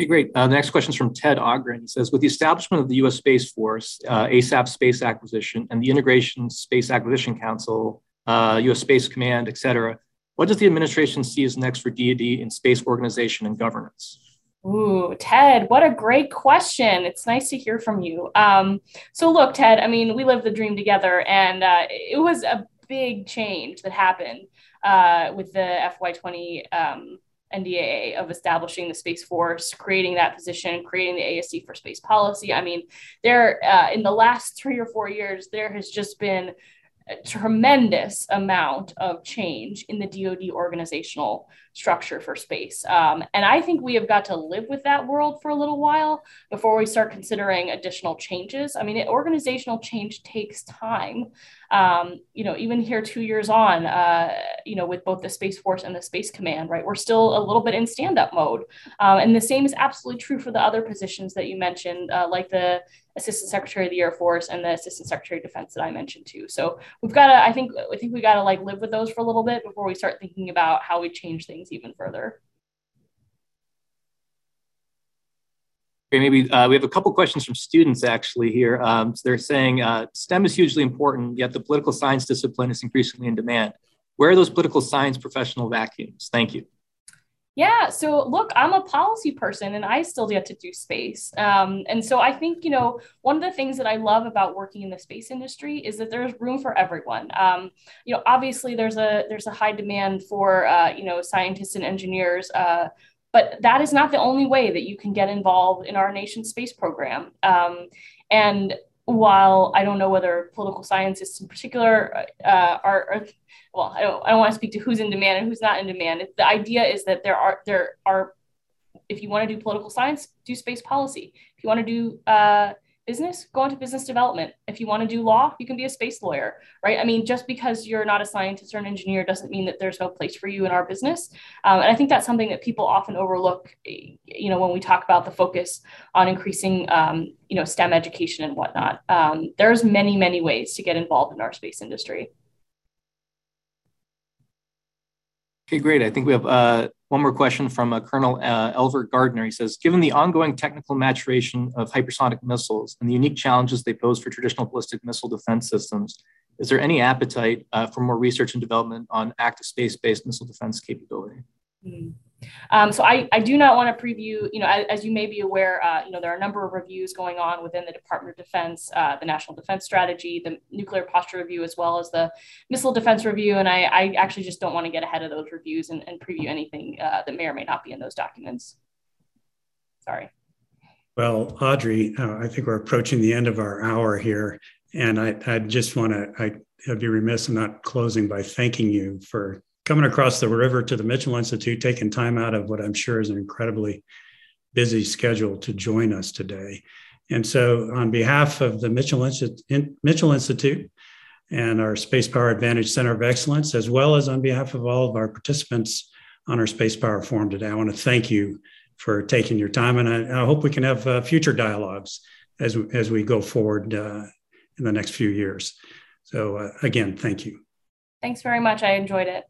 Okay, 0.00 0.08
great. 0.08 0.30
Uh, 0.34 0.46
the 0.46 0.54
next 0.54 0.70
question 0.70 0.90
is 0.90 0.96
from 0.96 1.12
Ted 1.12 1.38
Ogren. 1.38 1.82
He 1.82 1.86
says, 1.86 2.10
with 2.10 2.22
the 2.22 2.26
establishment 2.26 2.82
of 2.82 2.88
the 2.88 2.96
U.S. 2.96 3.16
Space 3.16 3.52
Force, 3.52 4.00
uh, 4.08 4.26
ASAP 4.26 4.66
Space 4.66 5.02
Acquisition, 5.02 5.68
and 5.70 5.82
the 5.82 5.90
Integration 5.90 6.48
Space 6.48 6.90
Acquisition 6.90 7.38
Council, 7.38 8.02
uh, 8.26 8.58
U.S. 8.64 8.78
Space 8.78 9.06
Command, 9.06 9.48
et 9.48 9.58
cetera, 9.58 9.98
what 10.36 10.48
does 10.48 10.56
the 10.56 10.66
administration 10.66 11.22
see 11.22 11.44
as 11.44 11.58
next 11.58 11.80
for 11.80 11.90
DoD 11.90 12.20
in 12.20 12.50
space 12.50 12.84
organization 12.86 13.46
and 13.46 13.58
governance? 13.58 14.31
Ooh, 14.64 15.16
Ted, 15.18 15.68
what 15.68 15.82
a 15.82 15.90
great 15.90 16.30
question. 16.30 17.04
It's 17.04 17.26
nice 17.26 17.48
to 17.50 17.58
hear 17.58 17.80
from 17.80 18.00
you. 18.00 18.30
Um, 18.36 18.80
so, 19.12 19.30
look, 19.30 19.54
Ted, 19.54 19.80
I 19.80 19.88
mean, 19.88 20.14
we 20.14 20.24
lived 20.24 20.44
the 20.44 20.52
dream 20.52 20.76
together, 20.76 21.20
and 21.22 21.64
uh, 21.64 21.86
it 21.90 22.20
was 22.20 22.44
a 22.44 22.66
big 22.88 23.26
change 23.26 23.82
that 23.82 23.90
happened 23.90 24.46
uh, 24.84 25.32
with 25.34 25.52
the 25.52 25.90
FY20 26.00 26.62
um, 26.72 27.18
NDAA 27.52 28.16
of 28.16 28.30
establishing 28.30 28.88
the 28.88 28.94
Space 28.94 29.24
Force, 29.24 29.74
creating 29.74 30.14
that 30.14 30.36
position, 30.36 30.84
creating 30.84 31.16
the 31.16 31.22
ASD 31.22 31.66
for 31.66 31.74
space 31.74 32.00
policy. 32.00 32.52
I 32.52 32.62
mean, 32.62 32.82
there 33.22 33.58
uh, 33.64 33.90
in 33.92 34.02
the 34.02 34.10
last 34.10 34.56
three 34.56 34.78
or 34.78 34.86
four 34.86 35.08
years, 35.08 35.48
there 35.50 35.72
has 35.72 35.88
just 35.88 36.18
been 36.18 36.52
a 37.08 37.16
tremendous 37.26 38.26
amount 38.30 38.94
of 38.96 39.24
change 39.24 39.84
in 39.88 39.98
the 39.98 40.06
DoD 40.06 40.50
organizational 40.50 41.48
structure 41.74 42.20
for 42.20 42.36
space. 42.36 42.84
Um, 42.86 43.24
and 43.32 43.44
I 43.44 43.60
think 43.60 43.80
we 43.80 43.94
have 43.94 44.06
got 44.06 44.26
to 44.26 44.36
live 44.36 44.66
with 44.68 44.82
that 44.84 45.06
world 45.06 45.40
for 45.40 45.50
a 45.50 45.54
little 45.54 45.80
while 45.80 46.22
before 46.50 46.76
we 46.76 46.86
start 46.86 47.12
considering 47.12 47.70
additional 47.70 48.14
changes. 48.16 48.76
I 48.76 48.82
mean, 48.82 48.96
it, 48.96 49.08
organizational 49.08 49.78
change 49.78 50.22
takes 50.22 50.64
time. 50.64 51.26
Um, 51.70 52.20
you 52.34 52.44
know, 52.44 52.56
even 52.58 52.80
here 52.80 53.00
two 53.00 53.22
years 53.22 53.48
on, 53.48 53.86
uh, 53.86 54.34
you 54.66 54.76
know, 54.76 54.84
with 54.84 55.04
both 55.04 55.22
the 55.22 55.30
Space 55.30 55.58
Force 55.58 55.84
and 55.84 55.96
the 55.96 56.02
Space 56.02 56.30
Command, 56.30 56.68
right, 56.68 56.84
we're 56.84 56.94
still 56.94 57.38
a 57.38 57.42
little 57.42 57.62
bit 57.62 57.74
in 57.74 57.86
stand 57.86 58.18
up 58.18 58.34
mode. 58.34 58.64
Um, 59.00 59.18
and 59.18 59.34
the 59.34 59.40
same 59.40 59.64
is 59.64 59.74
absolutely 59.78 60.20
true 60.20 60.38
for 60.38 60.50
the 60.50 60.60
other 60.60 60.82
positions 60.82 61.32
that 61.34 61.46
you 61.46 61.56
mentioned, 61.58 62.10
uh, 62.10 62.28
like 62.30 62.50
the 62.50 62.82
Assistant 63.16 63.50
Secretary 63.50 63.86
of 63.86 63.90
the 63.90 64.00
Air 64.00 64.12
Force 64.12 64.48
and 64.48 64.64
the 64.64 64.72
Assistant 64.72 65.08
Secretary 65.08 65.38
of 65.38 65.44
Defense 65.44 65.74
that 65.74 65.82
I 65.82 65.90
mentioned 65.90 66.26
too. 66.26 66.46
So 66.48 66.78
we've 67.02 67.12
got 67.12 67.26
to, 67.26 67.34
I 67.34 67.52
think, 67.52 67.72
I 67.92 67.96
think 67.96 68.14
we 68.14 68.22
got 68.22 68.34
to 68.34 68.42
like 68.42 68.62
live 68.62 68.80
with 68.80 68.90
those 68.90 69.10
for 69.10 69.20
a 69.20 69.24
little 69.24 69.42
bit 69.42 69.64
before 69.64 69.86
we 69.86 69.94
start 69.94 70.18
thinking 70.20 70.48
about 70.48 70.82
how 70.82 71.00
we 71.00 71.10
change 71.10 71.46
things 71.46 71.61
even 71.70 71.92
further. 71.96 72.40
Okay, 76.12 76.20
maybe 76.20 76.50
uh, 76.50 76.68
we 76.68 76.74
have 76.74 76.84
a 76.84 76.88
couple 76.88 77.10
questions 77.14 77.44
from 77.44 77.54
students 77.54 78.04
actually 78.04 78.52
here. 78.52 78.80
Um, 78.82 79.16
so 79.16 79.22
they're 79.24 79.38
saying 79.38 79.80
uh, 79.80 80.06
STEM 80.12 80.44
is 80.44 80.54
hugely 80.54 80.82
important, 80.82 81.38
yet 81.38 81.52
the 81.52 81.60
political 81.60 81.92
science 81.92 82.26
discipline 82.26 82.70
is 82.70 82.82
increasingly 82.82 83.28
in 83.28 83.34
demand. 83.34 83.72
Where 84.16 84.30
are 84.30 84.36
those 84.36 84.50
political 84.50 84.82
science 84.82 85.16
professional 85.16 85.70
vacuums? 85.70 86.28
Thank 86.30 86.52
you. 86.52 86.66
Yeah, 87.54 87.90
so 87.90 88.26
look, 88.26 88.50
I'm 88.56 88.72
a 88.72 88.80
policy 88.80 89.32
person 89.32 89.74
and 89.74 89.84
I 89.84 90.00
still 90.00 90.26
get 90.26 90.46
to 90.46 90.54
do 90.54 90.72
space. 90.72 91.34
Um, 91.36 91.82
and 91.86 92.02
so 92.02 92.18
I 92.18 92.32
think, 92.32 92.64
you 92.64 92.70
know, 92.70 92.98
one 93.20 93.36
of 93.36 93.42
the 93.42 93.52
things 93.52 93.76
that 93.76 93.86
I 93.86 93.96
love 93.96 94.24
about 94.24 94.56
working 94.56 94.80
in 94.80 94.88
the 94.88 94.98
space 94.98 95.30
industry 95.30 95.78
is 95.78 95.98
that 95.98 96.10
there's 96.10 96.32
room 96.40 96.58
for 96.60 96.76
everyone. 96.78 97.28
Um, 97.38 97.70
you 98.06 98.14
know, 98.14 98.22
obviously 98.24 98.74
there's 98.74 98.96
a 98.96 99.24
there's 99.28 99.46
a 99.46 99.52
high 99.52 99.72
demand 99.72 100.22
for 100.24 100.66
uh, 100.66 100.94
you 100.94 101.04
know 101.04 101.20
scientists 101.20 101.74
and 101.74 101.84
engineers 101.84 102.50
uh, 102.54 102.88
but 103.32 103.56
that 103.62 103.80
is 103.80 103.92
not 103.92 104.10
the 104.10 104.18
only 104.18 104.46
way 104.46 104.70
that 104.70 104.82
you 104.82 104.96
can 104.96 105.12
get 105.12 105.28
involved 105.28 105.86
in 105.86 105.96
our 105.96 106.12
nation's 106.12 106.50
space 106.50 106.72
program. 106.72 107.32
Um, 107.42 107.88
and 108.30 108.74
while 109.04 109.72
I 109.74 109.84
don't 109.84 109.98
know 109.98 110.08
whether 110.08 110.50
political 110.54 110.82
scientists 110.82 111.40
in 111.40 111.48
particular 111.48 112.26
uh, 112.44 112.78
are, 112.84 113.06
are, 113.12 113.26
well, 113.74 113.92
I 113.96 114.02
don't, 114.02 114.22
I 114.24 114.30
don't 114.30 114.38
want 114.38 114.52
to 114.52 114.54
speak 114.54 114.72
to 114.72 114.78
who's 114.78 115.00
in 115.00 115.10
demand 115.10 115.38
and 115.38 115.48
who's 115.48 115.60
not 115.60 115.80
in 115.80 115.86
demand. 115.86 116.26
The 116.36 116.46
idea 116.46 116.84
is 116.84 117.04
that 117.04 117.24
there 117.24 117.36
are 117.36 117.60
there 117.66 117.96
are, 118.06 118.34
if 119.08 119.22
you 119.22 119.28
want 119.28 119.48
to 119.48 119.54
do 119.54 119.60
political 119.60 119.90
science, 119.90 120.28
do 120.44 120.54
space 120.54 120.82
policy. 120.82 121.32
If 121.56 121.64
you 121.64 121.68
want 121.68 121.84
to 121.84 121.86
do 121.86 122.18
uh, 122.26 122.74
business, 123.06 123.46
go 123.52 123.64
into 123.64 123.76
business 123.76 124.04
development. 124.04 124.52
If 124.68 124.80
you 124.80 124.86
want 124.86 125.02
to 125.02 125.08
do 125.08 125.22
law, 125.22 125.54
you 125.58 125.66
can 125.66 125.76
be 125.76 125.84
a 125.84 125.88
space 125.88 126.22
lawyer, 126.22 126.56
right? 126.84 126.98
I 126.98 127.04
mean, 127.04 127.26
just 127.26 127.46
because 127.46 127.86
you're 127.86 128.04
not 128.04 128.20
a 128.20 128.26
scientist 128.26 128.74
or 128.74 128.78
an 128.78 128.86
engineer 128.86 129.24
doesn't 129.24 129.50
mean 129.50 129.66
that 129.66 129.78
there's 129.80 129.98
no 130.00 130.08
place 130.08 130.36
for 130.36 130.46
you 130.46 130.64
in 130.64 130.70
our 130.70 130.84
business. 130.84 131.30
Um, 131.64 131.80
and 131.80 131.90
I 131.90 131.94
think 131.94 132.08
that's 132.08 132.26
something 132.26 132.50
that 132.50 132.62
people 132.62 132.86
often 132.86 133.16
overlook, 133.16 133.74
you 133.84 134.50
know, 134.50 134.58
when 134.58 134.72
we 134.72 134.80
talk 134.80 135.04
about 135.04 135.24
the 135.24 135.30
focus 135.30 135.82
on 136.14 136.28
increasing, 136.28 136.88
um, 136.90 137.34
you 137.48 137.56
know, 137.56 137.64
STEM 137.64 137.92
education 137.92 138.44
and 138.44 138.56
whatnot. 138.56 139.02
Um, 139.08 139.52
there's 139.58 139.84
many, 139.84 140.16
many 140.16 140.40
ways 140.40 140.74
to 140.74 140.82
get 140.82 140.96
involved 140.96 141.34
in 141.34 141.40
our 141.40 141.52
space 141.52 141.82
industry. 141.82 142.30
Okay, 145.72 145.80
great. 145.80 146.02
I 146.02 146.10
think 146.10 146.26
we 146.26 146.34
have 146.34 146.44
uh, 146.44 146.88
one 147.08 147.22
more 147.22 147.32
question 147.32 147.70
from 147.70 147.94
uh, 147.94 148.00
Colonel 148.00 148.38
uh, 148.42 148.74
Elver 148.74 149.10
Gardner. 149.10 149.46
He 149.46 149.50
says, 149.50 149.78
given 149.78 150.00
the 150.00 150.12
ongoing 150.12 150.54
technical 150.54 150.94
maturation 150.94 151.72
of 151.76 151.90
hypersonic 151.90 152.42
missiles 152.42 152.94
and 153.00 153.08
the 153.08 153.14
unique 153.14 153.36
challenges 153.36 153.82
they 153.82 153.94
pose 153.94 154.22
for 154.22 154.28
traditional 154.28 154.66
ballistic 154.66 155.02
missile 155.02 155.30
defense 155.30 155.70
systems, 155.70 156.22
is 156.58 156.68
there 156.68 156.78
any 156.78 157.00
appetite 157.00 157.66
uh, 157.72 157.86
for 157.86 158.02
more 158.02 158.18
research 158.18 158.52
and 158.52 158.60
development 158.60 159.06
on 159.08 159.32
active 159.38 159.64
space-based 159.64 160.26
missile 160.26 160.46
defense 160.46 160.78
capability? 160.78 161.40
Mm. 161.86 162.12
Um, 162.70 162.92
so 162.92 163.04
I, 163.04 163.28
I 163.32 163.40
do 163.40 163.56
not 163.56 163.76
want 163.76 163.96
to 163.96 164.04
preview, 164.04 164.48
you 164.52 164.60
know, 164.60 164.66
as, 164.66 164.86
as 164.88 165.04
you 165.04 165.12
may 165.12 165.26
be 165.26 165.40
aware, 165.40 165.82
uh, 165.84 166.04
you 166.04 166.10
know, 166.10 166.20
there 166.20 166.32
are 166.32 166.36
a 166.36 166.40
number 166.40 166.64
of 166.64 166.72
reviews 166.72 167.12
going 167.12 167.38
on 167.38 167.62
within 167.62 167.84
the 167.84 167.92
Department 167.92 168.38
of 168.38 168.44
Defense, 168.44 168.90
uh, 168.94 169.16
the 169.18 169.26
National 169.26 169.54
Defense 169.54 169.84
Strategy, 169.84 170.42
the 170.44 170.58
Nuclear 170.70 171.02
Posture 171.02 171.38
Review, 171.38 171.62
as 171.62 171.76
well 171.76 171.98
as 171.98 172.10
the 172.10 172.30
Missile 172.70 172.92
Defense 172.92 173.24
Review. 173.24 173.56
And 173.56 173.68
I, 173.68 173.82
I 173.82 174.14
actually 174.16 174.44
just 174.44 174.60
don't 174.60 174.74
want 174.74 174.86
to 174.86 174.92
get 174.92 175.02
ahead 175.02 175.22
of 175.22 175.30
those 175.30 175.46
reviews 175.52 175.90
and, 175.90 176.02
and 176.08 176.20
preview 176.20 176.46
anything 176.46 176.98
uh, 177.00 177.22
that 177.26 177.36
may 177.36 177.46
or 177.46 177.54
may 177.54 177.64
not 177.64 177.84
be 177.84 177.92
in 177.92 177.98
those 177.98 178.14
documents. 178.14 178.76
Sorry. 180.04 180.30
Well, 181.16 181.56
Audrey, 181.60 182.14
uh, 182.18 182.38
I 182.38 182.48
think 182.48 182.66
we're 182.66 182.76
approaching 182.76 183.20
the 183.20 183.34
end 183.34 183.46
of 183.46 183.58
our 183.58 183.82
hour 183.82 184.18
here. 184.18 184.58
And 184.94 185.20
I, 185.20 185.36
I 185.46 185.58
just 185.58 185.94
want 185.96 186.12
to, 186.12 186.32
I'd 186.38 186.98
be 186.98 187.08
remiss 187.08 187.48
in 187.48 187.54
not 187.54 187.82
closing 187.82 188.28
by 188.28 188.42
thanking 188.42 188.90
you 188.90 189.20
for 189.20 189.62
coming 189.84 190.04
across 190.04 190.40
the 190.40 190.48
river 190.48 190.82
to 190.82 190.96
the 190.96 191.02
Mitchell 191.02 191.36
Institute, 191.36 191.80
taking 191.80 192.10
time 192.10 192.38
out 192.38 192.54
of 192.54 192.68
what 192.68 192.80
I'm 192.80 192.94
sure 192.94 193.20
is 193.20 193.30
an 193.30 193.38
incredibly 193.38 194.04
busy 194.74 195.04
schedule 195.04 195.56
to 195.58 195.72
join 195.72 196.12
us 196.12 196.32
today. 196.32 196.82
And 197.30 197.46
so, 197.46 197.90
on 197.94 198.10
behalf 198.10 198.60
of 198.60 198.80
the 198.80 198.90
Mitchell, 198.90 199.28
Mitchell 200.02 200.32
Institute 200.32 200.90
and 201.50 201.80
our 201.80 201.96
Space 201.96 202.28
Power 202.28 202.50
Advantage 202.50 202.90
Center 202.90 203.12
of 203.12 203.22
Excellence, 203.22 203.74
as 203.74 203.88
well 203.88 204.16
as 204.16 204.28
on 204.28 204.40
behalf 204.40 204.74
of 204.74 204.84
all 204.84 205.08
of 205.08 205.16
our 205.16 205.28
participants 205.28 206.10
on 206.48 206.58
our 206.58 206.66
Space 206.66 206.96
Power 206.96 207.22
Forum 207.22 207.50
today, 207.50 207.68
I 207.68 207.74
want 207.74 207.90
to 207.90 207.96
thank 207.96 208.30
you 208.30 208.60
for 208.96 209.22
taking 209.22 209.58
your 209.58 209.68
time. 209.68 209.98
And 209.98 210.08
I, 210.08 210.42
I 210.42 210.44
hope 210.44 210.62
we 210.62 210.70
can 210.70 210.82
have 210.82 211.06
uh, 211.06 211.20
future 211.22 211.52
dialogues 211.52 212.20
as, 212.60 212.76
as 212.92 213.10
we 213.10 213.22
go 213.22 213.40
forward 213.40 213.94
uh, 213.94 214.24
in 214.78 214.84
the 214.84 214.92
next 214.92 215.10
few 215.10 215.28
years. 215.28 215.74
So, 216.24 216.56
uh, 216.56 216.70
again, 216.82 217.16
thank 217.16 217.46
you. 217.46 217.60
Thanks 218.20 218.42
very 218.42 218.60
much. 218.60 218.82
I 218.82 218.92
enjoyed 218.94 219.26
it. 219.26 219.44